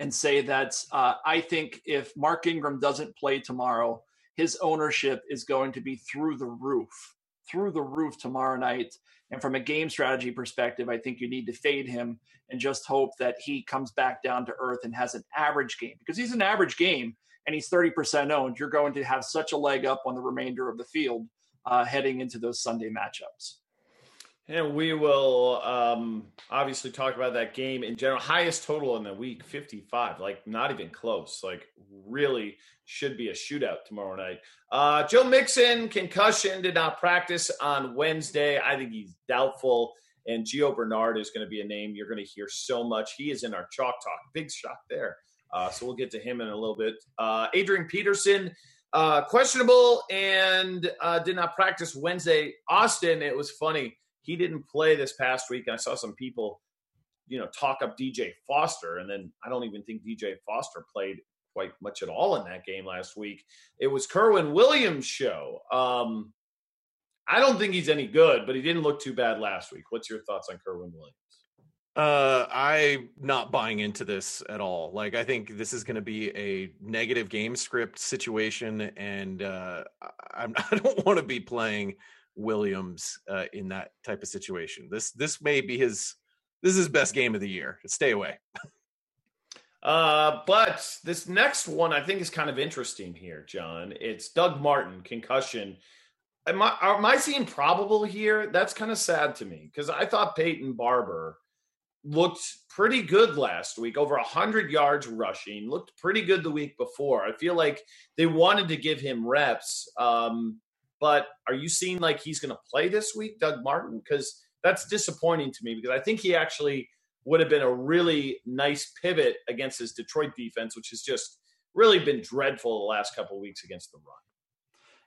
and 0.00 0.12
say 0.12 0.40
that 0.40 0.74
uh, 0.90 1.14
I 1.24 1.40
think 1.40 1.80
if 1.84 2.16
Mark 2.16 2.48
Ingram 2.48 2.80
doesn't 2.80 3.16
play 3.16 3.38
tomorrow, 3.38 4.02
his 4.34 4.58
ownership 4.60 5.22
is 5.30 5.44
going 5.44 5.70
to 5.70 5.80
be 5.80 5.96
through 6.10 6.36
the 6.36 6.46
roof, 6.46 7.14
through 7.50 7.72
the 7.72 7.82
roof 7.82 8.18
tomorrow 8.18 8.58
night. 8.58 8.94
And 9.30 9.40
from 9.40 9.54
a 9.54 9.60
game 9.60 9.88
strategy 9.88 10.30
perspective, 10.30 10.88
I 10.88 10.98
think 10.98 11.20
you 11.20 11.28
need 11.28 11.46
to 11.46 11.52
fade 11.52 11.88
him 11.88 12.18
and 12.50 12.60
just 12.60 12.86
hope 12.86 13.16
that 13.18 13.36
he 13.42 13.62
comes 13.62 13.92
back 13.92 14.22
down 14.22 14.44
to 14.46 14.54
earth 14.58 14.80
and 14.84 14.94
has 14.94 15.14
an 15.14 15.24
average 15.36 15.78
game 15.78 15.94
because 15.98 16.16
he's 16.16 16.32
an 16.32 16.42
average 16.42 16.76
game 16.76 17.16
and 17.46 17.54
he's 17.54 17.70
30% 17.70 18.30
owned. 18.30 18.58
You're 18.58 18.68
going 18.68 18.92
to 18.94 19.04
have 19.04 19.24
such 19.24 19.52
a 19.52 19.56
leg 19.56 19.86
up 19.86 20.02
on 20.04 20.14
the 20.14 20.20
remainder 20.20 20.68
of 20.68 20.78
the 20.78 20.84
field 20.84 21.26
uh, 21.66 21.84
heading 21.84 22.20
into 22.20 22.38
those 22.38 22.62
Sunday 22.62 22.90
matchups. 22.90 23.56
And 24.50 24.74
we 24.74 24.94
will 24.94 25.62
um, 25.62 26.24
obviously 26.50 26.90
talk 26.90 27.14
about 27.14 27.34
that 27.34 27.54
game 27.54 27.84
in 27.84 27.94
general. 27.94 28.18
Highest 28.20 28.64
total 28.64 28.96
in 28.96 29.04
the 29.04 29.14
week, 29.14 29.44
55. 29.44 30.18
Like, 30.18 30.44
not 30.44 30.72
even 30.72 30.90
close. 30.90 31.42
Like, 31.44 31.68
really 32.04 32.56
should 32.84 33.16
be 33.16 33.28
a 33.28 33.32
shootout 33.32 33.84
tomorrow 33.86 34.16
night. 34.16 34.40
Uh, 34.72 35.06
Joe 35.06 35.22
Mixon, 35.22 35.88
concussion, 35.88 36.62
did 36.62 36.74
not 36.74 36.98
practice 36.98 37.52
on 37.60 37.94
Wednesday. 37.94 38.58
I 38.58 38.74
think 38.74 38.90
he's 38.90 39.14
doubtful. 39.28 39.92
And 40.26 40.44
Gio 40.44 40.74
Bernard 40.74 41.16
is 41.16 41.30
going 41.30 41.46
to 41.46 41.50
be 41.50 41.60
a 41.60 41.64
name 41.64 41.94
you're 41.94 42.08
going 42.08 42.18
to 42.18 42.24
hear 42.24 42.48
so 42.50 42.82
much. 42.82 43.12
He 43.16 43.30
is 43.30 43.44
in 43.44 43.54
our 43.54 43.68
chalk 43.70 43.94
talk. 44.02 44.18
Big 44.34 44.50
shot 44.50 44.78
there. 44.90 45.16
Uh, 45.54 45.70
so 45.70 45.86
we'll 45.86 45.94
get 45.94 46.10
to 46.10 46.18
him 46.18 46.40
in 46.40 46.48
a 46.48 46.56
little 46.56 46.76
bit. 46.76 46.94
Uh, 47.20 47.46
Adrian 47.54 47.84
Peterson, 47.84 48.50
uh, 48.94 49.22
questionable 49.22 50.02
and 50.10 50.90
uh, 51.00 51.20
did 51.20 51.36
not 51.36 51.54
practice 51.54 51.94
Wednesday. 51.94 52.52
Austin, 52.68 53.22
it 53.22 53.36
was 53.36 53.52
funny. 53.52 53.96
He 54.22 54.36
didn't 54.36 54.68
play 54.68 54.96
this 54.96 55.14
past 55.14 55.50
week. 55.50 55.68
I 55.70 55.76
saw 55.76 55.94
some 55.94 56.14
people, 56.14 56.60
you 57.28 57.38
know, 57.38 57.48
talk 57.58 57.78
up 57.82 57.96
DJ 57.98 58.32
Foster. 58.46 58.98
And 58.98 59.08
then 59.08 59.32
I 59.44 59.48
don't 59.48 59.64
even 59.64 59.82
think 59.82 60.02
DJ 60.02 60.34
Foster 60.46 60.84
played 60.92 61.18
quite 61.52 61.72
much 61.82 62.02
at 62.02 62.08
all 62.08 62.36
in 62.36 62.44
that 62.44 62.64
game 62.64 62.86
last 62.86 63.16
week. 63.16 63.44
It 63.78 63.88
was 63.88 64.06
Kerwynn 64.06 64.52
Williams' 64.52 65.06
show. 65.06 65.60
Um, 65.72 66.32
I 67.28 67.38
don't 67.38 67.58
think 67.58 67.74
he's 67.74 67.88
any 67.88 68.06
good, 68.06 68.46
but 68.46 68.56
he 68.56 68.62
didn't 68.62 68.82
look 68.82 69.00
too 69.00 69.14
bad 69.14 69.40
last 69.40 69.72
week. 69.72 69.84
What's 69.90 70.10
your 70.10 70.22
thoughts 70.24 70.48
on 70.50 70.56
Kerwynn 70.56 70.92
Williams? 70.92 71.14
Uh, 71.96 72.46
I'm 72.50 73.10
not 73.20 73.50
buying 73.50 73.80
into 73.80 74.04
this 74.04 74.42
at 74.48 74.60
all. 74.60 74.92
Like, 74.92 75.14
I 75.14 75.24
think 75.24 75.56
this 75.56 75.72
is 75.72 75.84
going 75.84 75.96
to 75.96 76.00
be 76.00 76.30
a 76.36 76.72
negative 76.80 77.28
game 77.28 77.56
script 77.56 77.98
situation, 77.98 78.80
and 78.96 79.42
uh, 79.42 79.84
I'm, 80.32 80.54
I 80.70 80.76
don't 80.76 81.04
want 81.04 81.18
to 81.18 81.24
be 81.24 81.40
playing 81.40 81.96
Williams 82.36 83.18
uh, 83.28 83.44
in 83.52 83.68
that 83.68 83.90
type 84.04 84.22
of 84.22 84.28
situation. 84.28 84.88
This 84.90 85.12
this 85.12 85.42
may 85.42 85.60
be 85.60 85.78
his 85.78 86.14
this 86.62 86.72
is 86.72 86.78
his 86.78 86.88
best 86.88 87.14
game 87.14 87.34
of 87.34 87.40
the 87.40 87.48
year. 87.48 87.78
Stay 87.86 88.10
away. 88.10 88.38
uh, 89.82 90.40
but 90.46 90.96
this 91.04 91.28
next 91.28 91.68
one 91.68 91.92
I 91.92 92.02
think 92.02 92.20
is 92.20 92.30
kind 92.30 92.50
of 92.50 92.58
interesting 92.58 93.14
here, 93.14 93.44
John. 93.46 93.94
It's 94.00 94.30
Doug 94.30 94.60
Martin 94.60 95.02
concussion. 95.02 95.76
Am 96.46 96.62
I, 96.62 96.76
am 96.80 97.04
I 97.04 97.16
seeing 97.16 97.44
probable 97.44 98.02
here? 98.02 98.46
That's 98.46 98.72
kind 98.72 98.90
of 98.90 98.98
sad 98.98 99.34
to 99.36 99.44
me 99.44 99.70
because 99.70 99.90
I 99.90 100.06
thought 100.06 100.36
Peyton 100.36 100.72
Barber 100.72 101.36
looked 102.04 102.40
pretty 102.68 103.02
good 103.02 103.36
last 103.36 103.78
week, 103.78 103.98
over 103.98 104.14
100 104.14 104.70
yards 104.70 105.06
rushing, 105.06 105.68
looked 105.68 105.96
pretty 105.98 106.22
good 106.22 106.42
the 106.42 106.50
week 106.50 106.76
before. 106.78 107.24
I 107.24 107.32
feel 107.32 107.54
like 107.54 107.82
they 108.16 108.26
wanted 108.26 108.68
to 108.68 108.76
give 108.76 109.00
him 109.00 109.26
reps. 109.26 109.90
Um, 109.98 110.60
but 111.00 111.28
are 111.48 111.54
you 111.54 111.68
seeing 111.68 111.98
like 111.98 112.20
he's 112.20 112.40
going 112.40 112.54
to 112.54 112.60
play 112.70 112.88
this 112.88 113.14
week, 113.16 113.40
Doug 113.40 113.64
Martin? 113.64 114.02
Because 114.04 114.42
that's 114.62 114.86
disappointing 114.86 115.50
to 115.52 115.58
me 115.62 115.74
because 115.74 115.90
I 115.90 116.02
think 116.02 116.20
he 116.20 116.34
actually 116.36 116.88
would 117.24 117.40
have 117.40 117.48
been 117.48 117.62
a 117.62 117.72
really 117.72 118.38
nice 118.46 118.92
pivot 119.00 119.36
against 119.48 119.78
his 119.78 119.92
Detroit 119.92 120.32
defense, 120.36 120.76
which 120.76 120.90
has 120.90 121.02
just 121.02 121.38
really 121.74 121.98
been 121.98 122.22
dreadful 122.22 122.80
the 122.80 122.84
last 122.86 123.14
couple 123.14 123.36
of 123.36 123.40
weeks 123.40 123.64
against 123.64 123.92
the 123.92 123.98
run. 123.98 124.16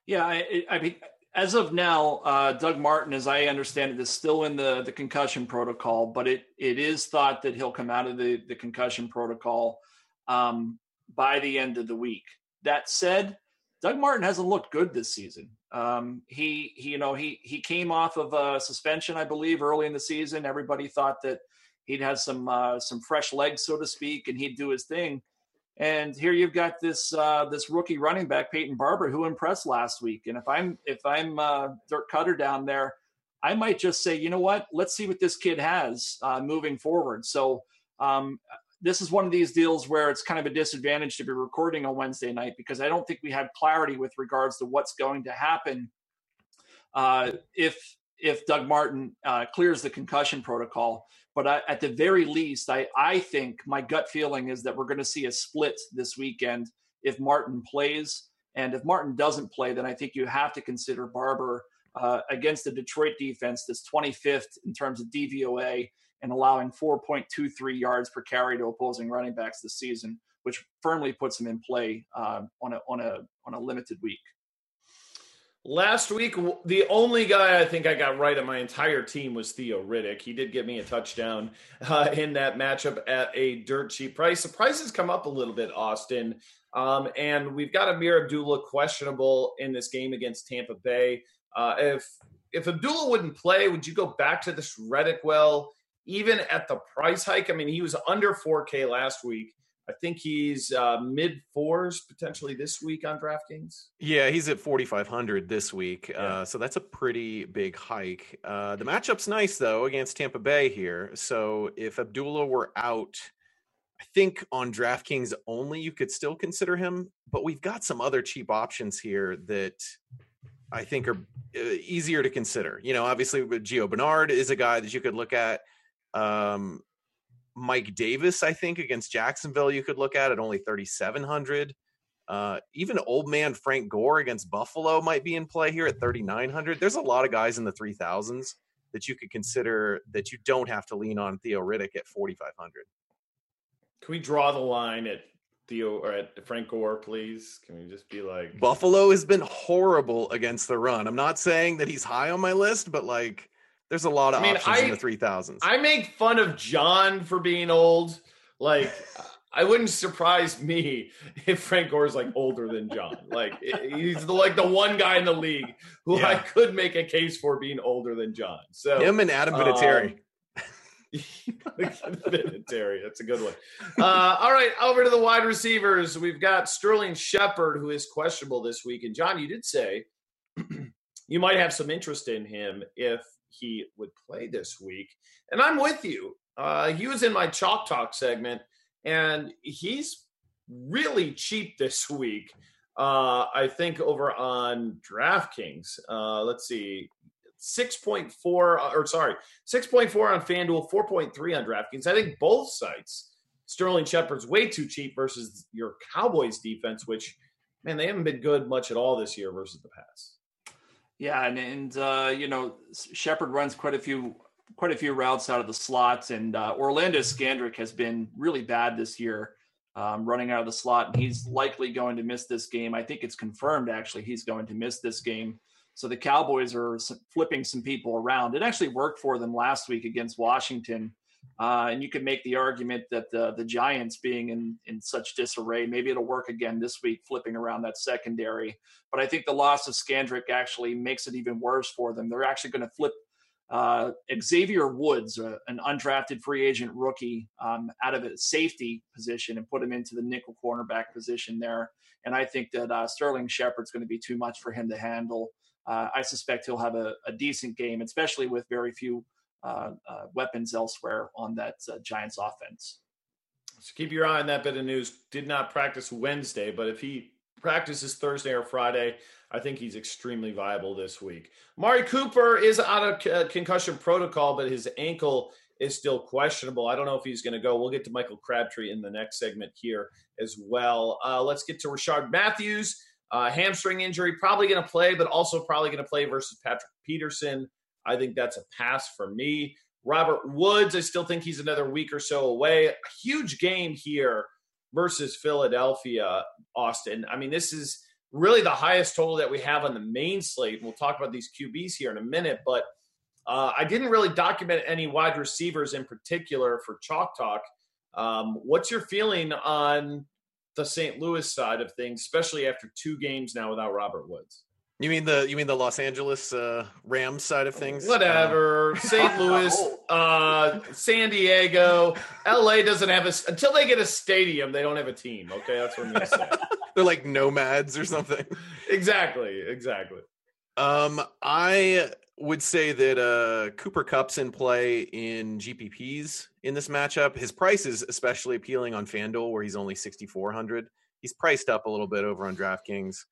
Yeah, 0.06 0.25
I, 0.25 0.65
I 0.69 0.79
mean, 0.79 0.95
as 1.36 1.56
of 1.56 1.73
now, 1.73 2.21
uh, 2.25 2.53
Doug 2.53 2.77
Martin, 2.79 3.13
as 3.13 3.27
I 3.27 3.45
understand 3.45 3.91
it, 3.91 3.99
is 3.99 4.10
still 4.10 4.43
in 4.43 4.56
the, 4.56 4.84
the 4.84 4.91
concussion 4.91 5.45
protocol, 5.45 6.08
but 6.08 6.27
it, 6.27 6.43
it 6.58 6.77
is 6.77 7.08
thought 7.08 7.41
that 7.41 7.56
he'll 7.56 7.71
come 7.71 7.89
out 7.89 8.08
of 8.08 8.17
the, 8.17 8.41
the 8.47 8.56
concussion 8.56 9.08
protocol 9.08 9.79
um, 10.27 10.79
by 11.15 11.39
the 11.39 11.58
end 11.58 11.77
of 11.77 11.88
the 11.88 11.95
week. 11.95 12.23
That 12.63 12.89
said, 12.89 13.38
Doug 13.82 13.97
Martin 13.97 14.23
hasn't 14.23 14.47
looked 14.47 14.71
good 14.71 14.93
this 14.93 15.13
season. 15.13 15.49
Um, 15.73 16.21
he, 16.27 16.73
he, 16.75 16.91
you 16.91 16.97
know, 16.99 17.15
he 17.15 17.39
he 17.41 17.59
came 17.59 17.91
off 17.91 18.17
of 18.17 18.33
a 18.33 18.59
suspension, 18.59 19.17
I 19.17 19.23
believe, 19.23 19.62
early 19.62 19.88
in 19.88 19.93
the 19.93 19.99
season. 19.99 20.45
Everybody 20.45 20.88
thought 20.88 21.17
that 21.23 21.39
he'd 21.86 22.01
have 22.01 22.19
some 22.19 22.47
uh, 22.47 22.79
some 22.79 23.01
fresh 23.01 23.33
legs, 23.33 23.65
so 23.65 23.79
to 23.79 23.88
speak, 23.88 24.27
and 24.27 24.38
he'd 24.38 24.55
do 24.55 24.69
his 24.69 24.83
thing. 24.83 25.21
And 25.77 26.15
here 26.15 26.33
you've 26.33 26.53
got 26.53 26.79
this 26.79 27.13
uh, 27.13 27.45
this 27.45 27.69
rookie 27.69 27.97
running 27.97 28.27
back 28.27 28.51
Peyton 28.51 28.77
Barber 28.77 29.09
who 29.09 29.25
impressed 29.25 29.65
last 29.65 30.01
week. 30.01 30.27
And 30.27 30.38
if 30.38 30.47
I'm 30.47 30.77
if 30.86 31.03
I'm 31.05 31.39
uh, 31.39 31.69
Dirk 31.89 32.09
Koetter 32.12 32.38
down 32.38 32.65
there, 32.65 32.93
I 33.41 33.55
might 33.55 33.79
just 33.79 34.03
say, 34.03 34.15
you 34.15 34.29
know 34.29 34.39
what, 34.39 34.67
let's 34.71 34.95
see 34.95 35.07
what 35.07 35.19
this 35.19 35.36
kid 35.36 35.59
has 35.59 36.17
uh, 36.21 36.39
moving 36.39 36.77
forward. 36.77 37.25
So 37.25 37.63
um, 37.99 38.39
this 38.84 39.02
is 39.02 39.10
one 39.10 39.26
of 39.26 39.32
these 39.32 39.54
deals 39.54 39.88
where 39.88 40.10
it's 40.10 40.22
kind 40.22 40.39
of 40.39 40.46
a 40.46 40.54
disadvantage 40.54 41.15
to 41.15 41.24
be 41.24 41.32
recording 41.32 41.86
on 41.86 41.96
Wednesday 41.96 42.34
night 42.34 42.54
because 42.58 42.82
I 42.82 42.89
don't 42.89 43.08
think 43.08 43.22
we 43.24 43.32
have 43.32 43.48
clarity 43.56 43.96
with 43.96 44.12
regards 44.17 44.58
to 44.58 44.65
what's 44.65 44.93
going 44.93 45.24
to 45.24 45.32
happen 45.32 45.89
uh, 46.93 47.32
if 47.56 47.78
if 48.19 48.46
Doug 48.46 48.67
Martin 48.67 49.15
uh, 49.26 49.46
clears 49.54 49.82
the 49.82 49.89
concussion 49.89 50.41
protocol. 50.41 51.06
But 51.36 51.48
I, 51.48 51.62
at 51.67 51.80
the 51.80 51.89
very 51.89 52.26
least, 52.26 52.69
I, 52.69 52.88
I 52.96 53.19
think 53.19 53.60
my 53.65 53.82
gut 53.82 54.10
feeling 54.10 54.50
is 54.50 54.63
that 54.63 54.76
we're 54.76 54.86
going 54.86 55.00
to 55.00 55.06
see 55.06 55.26
a 55.26 55.32
split 55.32 55.80
this 55.91 56.17
weekend 56.17 56.69
if 57.02 57.19
Martin 57.19 57.63
plays. 57.69 58.30
And 58.56 58.74
if 58.74 58.86
Martin 58.86 59.15
doesn't 59.15 59.52
play, 59.52 59.74
then 59.74 59.86
I 59.86 59.93
think 59.93 60.13
you 60.15 60.26
have 60.26 60.54
to 60.54 60.62
consider 60.62 61.08
Barber 61.08 61.65
uh, 62.00 62.22
against 62.30 62.63
the 62.65 62.72
Detroit 62.72 63.13
defense 63.19 63.65
that's 63.67 63.84
25th 63.93 64.58
in 64.65 64.74
terms 64.74 65.02
of 65.02 65.08
DVOA 65.08 65.89
and 66.23 66.31
allowing 66.31 66.71
4.23 66.71 67.79
yards 67.79 68.09
per 68.09 68.21
carry 68.21 68.57
to 68.57 68.65
opposing 68.65 69.09
running 69.09 69.36
backs 69.36 69.62
this 69.62 69.77
season, 69.77 70.19
which 70.43 70.65
firmly 70.81 71.13
puts 71.13 71.39
him 71.39 71.47
in 71.47 71.59
play 71.59 72.05
uh, 72.15 72.41
on 72.62 72.73
a 72.73 72.79
on 72.89 73.01
a 73.01 73.19
on 73.45 73.53
a 73.53 73.59
limited 73.59 73.99
week. 74.01 74.19
Last 75.65 76.12
week, 76.12 76.36
the 76.65 76.86
only 76.89 77.25
guy 77.25 77.62
I 77.62 77.63
think 77.63 77.86
I 77.86 77.93
got 77.93 78.19
right 78.19 78.38
on 78.38 78.45
my 78.45 78.57
entire 78.57 79.01
team 79.01 79.33
was 79.33 79.53
Theo 79.53 79.81
Riddick. 79.81 80.21
He 80.21 80.33
did 80.33 80.51
give 80.51 80.65
me 80.65 80.79
a 80.79 80.83
touchdown 80.83 81.51
uh, 81.81 82.09
in 82.12 82.33
that 82.33 82.57
matchup 82.57 83.01
at 83.07 83.29
a 83.33 83.57
dirt 83.57 83.89
cheap 83.91 84.13
price. 84.13 84.43
The 84.43 84.49
price 84.49 84.81
has 84.81 84.91
come 84.91 85.09
up 85.09 85.25
a 85.25 85.29
little 85.29 85.53
bit, 85.53 85.71
Austin. 85.73 86.36
Um, 86.73 87.07
and 87.17 87.55
we've 87.55 87.71
got 87.71 87.88
Ameer 87.88 88.23
Abdullah 88.23 88.63
questionable 88.63 89.53
in 89.57 89.71
this 89.71 89.88
game 89.88 90.12
against 90.12 90.47
Tampa 90.47 90.75
Bay. 90.75 91.23
Uh, 91.55 91.75
if 91.77 92.09
if 92.51 92.67
Abdullah 92.67 93.09
wouldn't 93.09 93.36
play, 93.36 93.69
would 93.69 93.88
you 93.88 93.93
go 93.93 94.15
back 94.17 94.41
to 94.41 94.51
this 94.51 94.77
Riddick 94.77 95.19
well, 95.23 95.71
even 96.05 96.41
at 96.51 96.67
the 96.67 96.77
price 96.93 97.23
hike? 97.23 97.49
I 97.49 97.53
mean, 97.53 97.67
he 97.67 97.81
was 97.81 97.95
under 98.07 98.33
4K 98.33 98.89
last 98.89 99.23
week. 99.23 99.53
I 99.89 99.93
think 99.99 100.17
he's 100.17 100.71
uh, 100.71 101.01
mid 101.01 101.41
fours 101.53 102.01
potentially 102.01 102.55
this 102.55 102.81
week 102.81 103.05
on 103.05 103.19
DraftKings. 103.19 103.87
Yeah, 103.99 104.29
he's 104.29 104.47
at 104.47 104.59
4,500 104.59 105.49
this 105.49 105.73
week. 105.73 106.09
Yeah. 106.09 106.21
Uh, 106.21 106.45
so 106.45 106.57
that's 106.57 106.77
a 106.77 106.81
pretty 106.81 107.43
big 107.43 107.75
hike. 107.75 108.39
Uh, 108.45 108.77
the 108.77 108.85
matchup's 108.85 109.27
nice, 109.27 109.57
though, 109.57 109.85
against 109.85 110.15
Tampa 110.15 110.39
Bay 110.39 110.69
here. 110.69 111.11
So 111.15 111.69
if 111.75 111.99
Abdullah 111.99 112.45
were 112.45 112.71
out, 112.77 113.17
I 113.99 114.05
think 114.13 114.45
on 114.53 114.71
DraftKings 114.71 115.33
only, 115.47 115.81
you 115.81 115.91
could 115.91 116.11
still 116.11 116.35
consider 116.35 116.77
him. 116.77 117.11
But 117.29 117.43
we've 117.43 117.61
got 117.61 117.83
some 117.83 117.99
other 117.99 118.21
cheap 118.21 118.49
options 118.49 118.99
here 118.99 119.37
that 119.47 119.81
I 120.71 120.85
think 120.85 121.09
are 121.09 121.17
uh, 121.57 121.59
easier 121.59 122.23
to 122.23 122.29
consider. 122.29 122.79
You 122.83 122.93
know, 122.93 123.03
obviously, 123.03 123.41
Gio 123.41 123.89
Bernard 123.89 124.31
is 124.31 124.49
a 124.49 124.55
guy 124.55 124.79
that 124.79 124.93
you 124.93 125.01
could 125.01 125.13
look 125.13 125.33
at. 125.33 125.61
Um, 126.13 126.82
Mike 127.56 127.93
Davis, 127.95 128.43
I 128.43 128.54
think, 128.54 128.80
against 128.80 129.12
Jacksonville, 129.12 129.71
you 129.71 129.84
could 129.84 129.97
look 129.97 130.15
at 130.15 130.32
at 130.32 130.39
only 130.39 130.58
3,700. 130.58 131.73
Uh, 132.28 132.60
even 132.73 132.97
old 133.06 133.28
man 133.28 133.54
Frank 133.54 133.89
Gore 133.89 134.19
against 134.19 134.49
Buffalo 134.49 135.02
might 135.02 135.23
be 135.23 135.36
in 135.36 135.45
play 135.45 135.71
here 135.71 135.88
at 135.88 135.99
3,900. 135.99 136.80
There's 136.80 136.95
a 136.95 137.02
lot 137.02 137.26
of 137.26 137.32
guys 137.32 137.58
in 137.58 137.65
the 137.65 137.73
3,000s 137.73 138.56
that 138.93 139.08
you 139.08 139.15
could 139.15 139.30
consider 139.30 140.02
that 140.12 140.32
you 140.32 140.38
don't 140.45 140.69
have 140.69 140.86
to 140.88 140.95
lean 140.95 141.17
on 141.17 141.38
Theo 141.39 141.60
Riddick 141.60 141.95
at 141.95 142.08
4,500. 142.08 142.86
Can 144.02 144.12
we 144.12 144.19
draw 144.19 144.52
the 144.52 144.60
line 144.60 145.08
at 145.08 145.21
Theo 145.67 145.97
or 145.97 146.12
at 146.12 146.45
Frank 146.45 146.69
Gore, 146.69 146.97
please? 146.97 147.60
Can 147.65 147.80
we 147.80 147.89
just 147.89 148.10
be 148.10 148.21
like 148.21 148.60
Buffalo 148.60 149.12
has 149.12 149.26
been 149.26 149.41
horrible 149.41 150.30
against 150.32 150.67
the 150.67 150.78
run. 150.78 151.08
I'm 151.08 151.15
not 151.15 151.39
saying 151.39 151.78
that 151.78 151.88
he's 151.88 152.04
high 152.04 152.32
on 152.32 152.39
my 152.39 152.54
list, 152.54 152.91
but 152.91 153.04
like 153.04 153.49
there's 153.93 154.06
a 154.06 154.10
lot 154.10 154.34
of 154.34 154.39
I 154.39 154.43
mean, 154.43 154.56
options 154.56 154.77
I, 154.79 154.79
in 154.86 154.89
the 154.89 154.97
three 154.97 155.17
thousands. 155.17 155.60
I 155.62 155.77
make 155.77 156.15
fun 156.17 156.39
of 156.39 156.56
John 156.56 157.23
for 157.23 157.39
being 157.39 157.69
old. 157.69 158.19
Like, 158.60 158.91
I 159.53 159.65
wouldn't 159.65 159.91
surprise 159.91 160.60
me 160.60 161.12
if 161.45 161.60
Frank 161.60 161.91
Gore's 161.91 162.15
like 162.15 162.29
older 162.34 162.67
than 162.67 162.89
John. 162.89 163.17
Like, 163.29 163.53
he's 163.62 164.25
the, 164.25 164.34
like 164.34 164.56
the 164.56 164.65
one 164.65 164.97
guy 164.97 165.19
in 165.19 165.25
the 165.25 165.34
league 165.34 165.75
who 166.08 166.17
yeah. 166.17 166.27
I 166.27 166.36
could 166.38 166.73
make 166.73 166.95
a 166.95 167.03
case 167.03 167.38
for 167.38 167.60
being 167.60 167.79
older 167.79 168.15
than 168.15 168.34
John. 168.34 168.62
So 168.71 168.99
him 168.99 169.19
and 169.19 169.29
Adam 169.29 169.53
Vinatieri. 169.53 170.13
Um, 170.13 170.19
Vinatieri, 171.79 173.03
that's 173.03 173.19
a 173.19 173.23
good 173.23 173.43
one. 173.43 173.53
Uh, 173.99 174.38
all 174.39 174.53
right, 174.53 174.71
over 174.82 175.03
to 175.03 175.10
the 175.12 175.19
wide 175.19 175.45
receivers. 175.45 176.17
We've 176.17 176.41
got 176.41 176.67
Sterling 176.67 177.13
Shepard, 177.13 177.77
who 177.77 177.91
is 177.91 178.08
questionable 178.12 178.63
this 178.63 178.84
week. 178.84 179.03
And 179.03 179.13
John, 179.13 179.38
you 179.38 179.47
did 179.47 179.63
say 179.63 180.06
you 181.27 181.39
might 181.39 181.58
have 181.58 181.71
some 181.71 181.91
interest 181.91 182.27
in 182.27 182.43
him 182.43 182.84
if 182.95 183.21
he 183.59 183.85
would 183.97 184.09
play 184.29 184.47
this 184.47 184.79
week. 184.81 185.09
And 185.51 185.61
I'm 185.61 185.79
with 185.79 186.03
you. 186.03 186.35
Uh, 186.57 186.93
he 186.93 187.07
was 187.07 187.23
in 187.23 187.33
my 187.33 187.47
Chalk 187.47 187.87
Talk 187.87 188.13
segment, 188.13 188.61
and 189.05 189.53
he's 189.61 190.25
really 190.69 191.31
cheap 191.31 191.77
this 191.77 192.09
week. 192.09 192.51
Uh, 192.97 193.45
I 193.53 193.67
think 193.75 193.99
over 193.99 194.31
on 194.33 194.97
DraftKings. 195.09 195.99
Uh, 196.07 196.43
let's 196.43 196.67
see, 196.67 197.09
6.4, 197.59 198.77
uh, 198.77 198.91
or 198.93 199.05
sorry, 199.05 199.35
6.4 199.67 200.33
on 200.33 200.41
FanDuel, 200.41 200.91
4.3 200.91 201.57
on 201.57 201.65
DraftKings. 201.65 202.05
I 202.05 202.13
think 202.13 202.37
both 202.39 202.69
sites, 202.71 203.31
Sterling 203.65 204.05
Shepard's 204.05 204.45
way 204.45 204.67
too 204.67 204.85
cheap 204.85 205.15
versus 205.15 205.65
your 205.71 205.95
Cowboys 206.13 206.59
defense, 206.59 207.07
which, 207.07 207.35
man, 207.83 207.97
they 207.97 208.05
haven't 208.05 208.25
been 208.25 208.41
good 208.41 208.67
much 208.67 208.91
at 208.91 208.97
all 208.97 209.15
this 209.15 209.37
year 209.37 209.51
versus 209.51 209.81
the 209.81 209.89
past. 209.89 210.33
Yeah, 211.23 211.45
and 211.45 211.57
and 211.57 211.97
uh, 211.97 212.33
you 212.38 212.49
know 212.49 212.73
Shepard 213.13 213.51
runs 213.51 213.75
quite 213.75 213.93
a 213.93 213.99
few 213.99 214.36
quite 214.75 214.91
a 214.91 214.97
few 214.97 215.13
routes 215.13 215.49
out 215.49 215.62
of 215.62 215.67
the 215.67 215.73
slots, 215.73 216.31
and 216.31 216.53
uh, 216.53 216.75
Orlando 216.77 217.19
Scandrick 217.19 217.77
has 217.77 217.93
been 217.93 218.27
really 218.36 218.62
bad 218.62 218.97
this 218.97 219.21
year, 219.21 219.53
um, 219.95 220.25
running 220.25 220.51
out 220.51 220.59
of 220.59 220.65
the 220.65 220.73
slot, 220.73 221.13
and 221.13 221.15
he's 221.15 221.47
likely 221.47 221.93
going 221.93 222.17
to 222.17 222.23
miss 222.23 222.45
this 222.47 222.65
game. 222.65 222.93
I 222.93 223.01
think 223.03 223.23
it's 223.23 223.36
confirmed 223.36 223.89
actually 223.89 224.23
he's 224.23 224.43
going 224.43 224.65
to 224.65 224.73
miss 224.73 224.99
this 224.99 225.21
game. 225.21 225.62
So 225.93 226.09
the 226.09 226.17
Cowboys 226.17 226.75
are 226.75 226.99
flipping 227.33 227.63
some 227.63 227.81
people 227.81 228.17
around. 228.17 228.53
It 228.53 228.62
actually 228.62 228.89
worked 228.89 229.19
for 229.19 229.39
them 229.39 229.55
last 229.55 229.88
week 229.88 230.03
against 230.03 230.38
Washington. 230.38 231.13
Uh, 231.60 231.89
and 231.91 232.01
you 232.01 232.10
could 232.10 232.23
make 232.23 232.43
the 232.43 232.56
argument 232.56 233.03
that 233.12 233.29
the, 233.32 233.53
the 233.56 233.63
Giants 233.63 234.17
being 234.17 234.49
in, 234.49 234.77
in 234.88 234.99
such 234.99 235.36
disarray, 235.36 235.86
maybe 235.86 236.10
it'll 236.10 236.25
work 236.25 236.49
again 236.49 236.79
this 236.79 236.99
week, 237.03 237.21
flipping 237.27 237.56
around 237.56 237.84
that 237.84 237.97
secondary. 237.97 238.77
But 239.12 239.21
I 239.21 239.27
think 239.27 239.45
the 239.45 239.53
loss 239.53 239.88
of 239.88 239.93
Scandrick 239.93 240.49
actually 240.51 240.95
makes 240.95 241.27
it 241.27 241.36
even 241.36 241.60
worse 241.60 241.91
for 241.91 242.13
them. 242.13 242.27
They're 242.27 242.43
actually 242.43 242.71
going 242.71 242.82
to 242.82 242.89
flip 242.95 243.13
uh, 243.69 244.12
Xavier 244.41 244.88
Woods, 244.88 245.39
uh, 245.39 245.58
an 245.67 245.79
undrafted 245.88 246.41
free 246.41 246.65
agent 246.65 246.91
rookie, 246.93 247.47
um, 247.63 247.91
out 248.03 248.13
of 248.13 248.23
a 248.23 248.38
safety 248.38 249.03
position 249.15 249.58
and 249.58 249.69
put 249.69 249.82
him 249.82 249.93
into 249.93 250.15
the 250.15 250.21
nickel 250.21 250.56
cornerback 250.63 251.06
position 251.13 251.60
there. 251.60 251.89
And 252.25 252.36
I 252.36 252.45
think 252.45 252.69
that 252.71 252.91
uh, 252.91 253.08
Sterling 253.08 253.47
Shepard's 253.47 253.91
going 253.91 254.01
to 254.01 254.08
be 254.08 254.19
too 254.19 254.38
much 254.38 254.60
for 254.62 254.71
him 254.71 254.89
to 254.89 254.97
handle. 254.97 255.49
Uh, 255.88 256.10
I 256.15 256.21
suspect 256.21 256.65
he'll 256.65 256.77
have 256.77 256.95
a, 256.95 257.13
a 257.27 257.32
decent 257.32 257.77
game, 257.77 258.01
especially 258.01 258.47
with 258.47 258.65
very 258.69 258.91
few 258.91 259.25
weapons 260.34 260.73
elsewhere 260.73 261.30
on 261.36 261.56
that 261.56 261.76
uh, 261.91 261.97
Giants 262.04 262.38
offense. 262.38 262.99
So 263.80 263.91
keep 263.95 264.12
your 264.12 264.26
eye 264.26 264.39
on 264.39 264.47
that 264.47 264.63
bit 264.63 264.78
of 264.78 264.86
news. 264.86 265.19
Did 265.32 265.47
not 265.47 265.71
practice 265.71 266.12
Wednesday, 266.12 266.71
but 266.71 266.88
if 266.88 267.02
he 267.02 267.32
practices 267.62 268.15
Thursday 268.15 268.54
or 268.54 268.63
Friday, 268.63 269.17
I 269.52 269.60
think 269.60 269.78
he's 269.78 269.95
extremely 269.95 270.52
viable 270.52 270.95
this 270.95 271.21
week. 271.21 271.52
Mari 271.78 272.04
Cooper 272.04 272.58
is 272.58 272.80
out 272.80 273.28
of 273.28 273.49
concussion 273.49 273.97
protocol, 273.97 274.56
but 274.56 274.69
his 274.69 274.88
ankle 274.97 275.52
is 275.80 275.97
still 275.97 276.19
questionable. 276.19 276.88
I 276.88 276.95
don't 276.95 277.06
know 277.06 277.15
if 277.15 277.23
he's 277.23 277.41
going 277.41 277.54
to 277.54 277.60
go. 277.60 277.78
We'll 277.78 277.89
get 277.89 278.04
to 278.06 278.12
Michael 278.12 278.38
Crabtree 278.38 278.91
in 278.91 279.02
the 279.02 279.10
next 279.10 279.39
segment 279.39 279.71
here 279.76 280.10
as 280.41 280.58
well. 280.62 281.19
Uh, 281.26 281.43
let's 281.43 281.63
get 281.63 281.80
to 281.82 281.88
Rishard 281.89 282.32
Matthews. 282.32 283.02
Uh, 283.32 283.49
hamstring 283.49 284.02
injury, 284.02 284.34
probably 284.39 284.67
going 284.67 284.82
to 284.82 284.88
play, 284.88 285.15
but 285.15 285.28
also 285.28 285.63
probably 285.63 285.89
going 285.89 286.04
to 286.04 286.10
play 286.10 286.26
versus 286.26 286.60
Patrick 286.63 286.84
Peterson. 287.06 287.67
I 288.05 288.15
think 288.15 288.35
that's 288.35 288.57
a 288.57 288.63
pass 288.77 289.09
for 289.15 289.33
me. 289.33 289.75
Robert 290.05 290.41
Woods, 290.53 290.95
I 290.95 290.99
still 290.99 291.23
think 291.23 291.43
he's 291.43 291.59
another 291.59 291.89
week 291.89 292.13
or 292.13 292.19
so 292.19 292.47
away. 292.47 292.87
A 292.87 292.93
huge 293.23 293.59
game 293.59 293.93
here 293.93 294.45
versus 294.93 295.35
Philadelphia, 295.35 296.43
Austin. 296.75 297.25
I 297.31 297.37
mean, 297.37 297.49
this 297.49 297.71
is 297.71 298.03
really 298.31 298.61
the 298.61 298.69
highest 298.69 299.15
total 299.15 299.37
that 299.37 299.49
we 299.49 299.59
have 299.59 299.85
on 299.85 299.93
the 299.93 299.99
main 299.99 300.41
slate. 300.41 300.81
We'll 300.83 300.93
talk 300.93 301.17
about 301.17 301.31
these 301.31 301.49
QBs 301.59 301.93
here 301.95 302.11
in 302.11 302.17
a 302.17 302.23
minute, 302.23 302.59
but 302.65 302.83
uh, 303.47 303.71
I 303.77 303.83
didn't 303.83 304.09
really 304.09 304.29
document 304.29 304.83
any 304.87 305.07
wide 305.07 305.37
receivers 305.37 305.93
in 305.93 306.05
particular 306.05 306.81
for 306.85 306.97
Chalk 307.01 307.37
Talk. 307.37 307.61
Um, 308.15 308.55
what's 308.63 308.91
your 308.91 309.01
feeling 309.01 309.53
on 309.53 310.25
the 310.75 310.85
St. 310.85 311.19
Louis 311.19 311.51
side 311.51 311.81
of 311.81 311.93
things, 311.93 312.21
especially 312.21 312.67
after 312.67 312.91
two 312.95 313.17
games 313.19 313.53
now 313.55 313.69
without 313.69 313.93
Robert 313.93 314.29
Woods? 314.29 314.62
You 314.99 315.10
mean 315.10 315.25
the 315.25 315.45
you 315.49 315.58
mean 315.58 315.67
the 315.67 315.75
Los 315.75 315.99
Angeles 315.99 316.53
uh, 316.53 316.86
Rams 317.03 317.43
side 317.43 317.67
of 317.67 317.75
things? 317.75 318.08
Whatever. 318.08 318.93
Uh, 318.93 318.99
St. 318.99 319.39
Louis, 319.39 319.88
uh, 320.08 320.79
San 320.91 321.29
Diego, 321.29 322.15
LA 322.45 322.84
doesn't 322.84 323.10
have 323.10 323.25
a 323.25 323.34
until 323.49 323.73
they 323.73 323.88
get 323.88 323.99
a 323.99 324.06
stadium. 324.06 324.71
They 324.71 324.82
don't 324.82 324.95
have 324.95 325.08
a 325.08 325.13
team. 325.13 325.51
Okay, 325.51 325.77
that's 325.79 325.97
what 325.97 326.08
I'm 326.08 326.13
gonna 326.13 326.25
say. 326.25 326.47
They're 326.95 327.03
like 327.03 327.25
nomads 327.25 327.97
or 327.97 328.06
something. 328.06 328.45
Exactly. 328.89 329.62
Exactly. 329.67 330.19
Um, 330.77 331.21
I 331.41 332.12
would 332.38 332.62
say 332.62 332.91
that 332.91 333.17
uh, 333.17 333.71
Cooper 333.75 334.03
Kupp's 334.03 334.38
in 334.38 334.51
play 334.51 335.01
in 335.01 335.60
GPPs 335.60 336.47
in 336.63 336.73
this 336.73 336.88
matchup. 336.88 337.36
His 337.36 337.51
price 337.51 337.86
is 337.86 338.03
especially 338.03 338.56
appealing 338.56 338.93
on 338.93 339.06
FanDuel, 339.06 339.51
where 339.51 339.63
he's 339.63 339.75
only 339.75 339.95
6,400. 339.95 340.88
He's 341.21 341.34
priced 341.34 341.69
up 341.69 341.86
a 341.86 341.89
little 341.89 342.08
bit 342.08 342.23
over 342.23 342.47
on 342.47 342.56
DraftKings. 342.56 343.25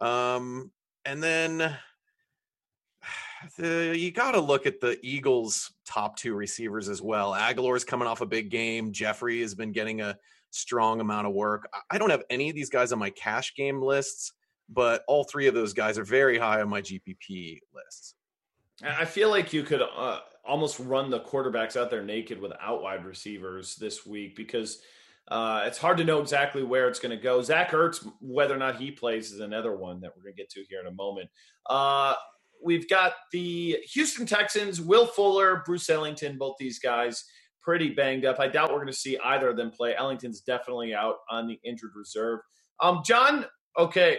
Um, 0.00 0.70
and 1.04 1.22
then 1.22 1.58
the, 3.56 3.94
you 3.96 4.10
got 4.10 4.32
to 4.32 4.40
look 4.40 4.66
at 4.66 4.80
the 4.80 4.98
Eagles' 5.02 5.72
top 5.86 6.16
two 6.16 6.34
receivers 6.34 6.88
as 6.88 7.02
well. 7.02 7.32
Agholor's 7.32 7.84
coming 7.84 8.08
off 8.08 8.20
a 8.20 8.26
big 8.26 8.50
game. 8.50 8.92
Jeffery 8.92 9.40
has 9.40 9.54
been 9.54 9.72
getting 9.72 10.00
a 10.00 10.16
strong 10.50 11.00
amount 11.00 11.26
of 11.26 11.32
work. 11.32 11.68
I 11.90 11.98
don't 11.98 12.10
have 12.10 12.24
any 12.30 12.48
of 12.48 12.54
these 12.54 12.70
guys 12.70 12.92
on 12.92 12.98
my 12.98 13.10
cash 13.10 13.54
game 13.54 13.80
lists, 13.80 14.32
but 14.68 15.02
all 15.08 15.24
three 15.24 15.46
of 15.46 15.54
those 15.54 15.72
guys 15.72 15.98
are 15.98 16.04
very 16.04 16.38
high 16.38 16.60
on 16.60 16.68
my 16.68 16.82
GPP 16.82 17.60
lists. 17.74 18.14
I 18.82 19.04
feel 19.04 19.30
like 19.30 19.52
you 19.52 19.62
could 19.62 19.82
uh, 19.82 20.20
almost 20.44 20.78
run 20.80 21.10
the 21.10 21.20
quarterbacks 21.20 21.76
out 21.76 21.90
there 21.90 22.02
naked 22.02 22.40
without 22.40 22.82
wide 22.82 23.04
receivers 23.04 23.76
this 23.76 24.04
week 24.04 24.34
because 24.34 24.82
uh, 25.32 25.62
it's 25.64 25.78
hard 25.78 25.96
to 25.96 26.04
know 26.04 26.20
exactly 26.20 26.62
where 26.62 26.88
it's 26.88 26.98
going 26.98 27.16
to 27.16 27.22
go. 27.22 27.40
Zach 27.40 27.70
Ertz, 27.70 28.06
whether 28.20 28.54
or 28.54 28.58
not 28.58 28.76
he 28.76 28.90
plays, 28.90 29.32
is 29.32 29.40
another 29.40 29.74
one 29.74 29.98
that 30.02 30.12
we're 30.14 30.24
going 30.24 30.34
to 30.34 30.36
get 30.36 30.50
to 30.50 30.64
here 30.68 30.78
in 30.80 30.86
a 30.86 30.92
moment. 30.92 31.30
Uh, 31.70 32.14
we've 32.62 32.86
got 32.86 33.14
the 33.32 33.78
Houston 33.94 34.26
Texans, 34.26 34.78
Will 34.78 35.06
Fuller, 35.06 35.62
Bruce 35.64 35.88
Ellington, 35.88 36.36
both 36.36 36.56
these 36.58 36.78
guys 36.78 37.24
pretty 37.62 37.94
banged 37.94 38.26
up. 38.26 38.40
I 38.40 38.48
doubt 38.48 38.72
we're 38.72 38.80
going 38.80 38.88
to 38.88 38.92
see 38.92 39.16
either 39.24 39.48
of 39.48 39.56
them 39.56 39.70
play. 39.70 39.96
Ellington's 39.96 40.42
definitely 40.42 40.92
out 40.92 41.16
on 41.30 41.46
the 41.46 41.58
injured 41.64 41.92
reserve. 41.96 42.40
Um, 42.82 43.00
John, 43.02 43.46
okay, 43.78 44.18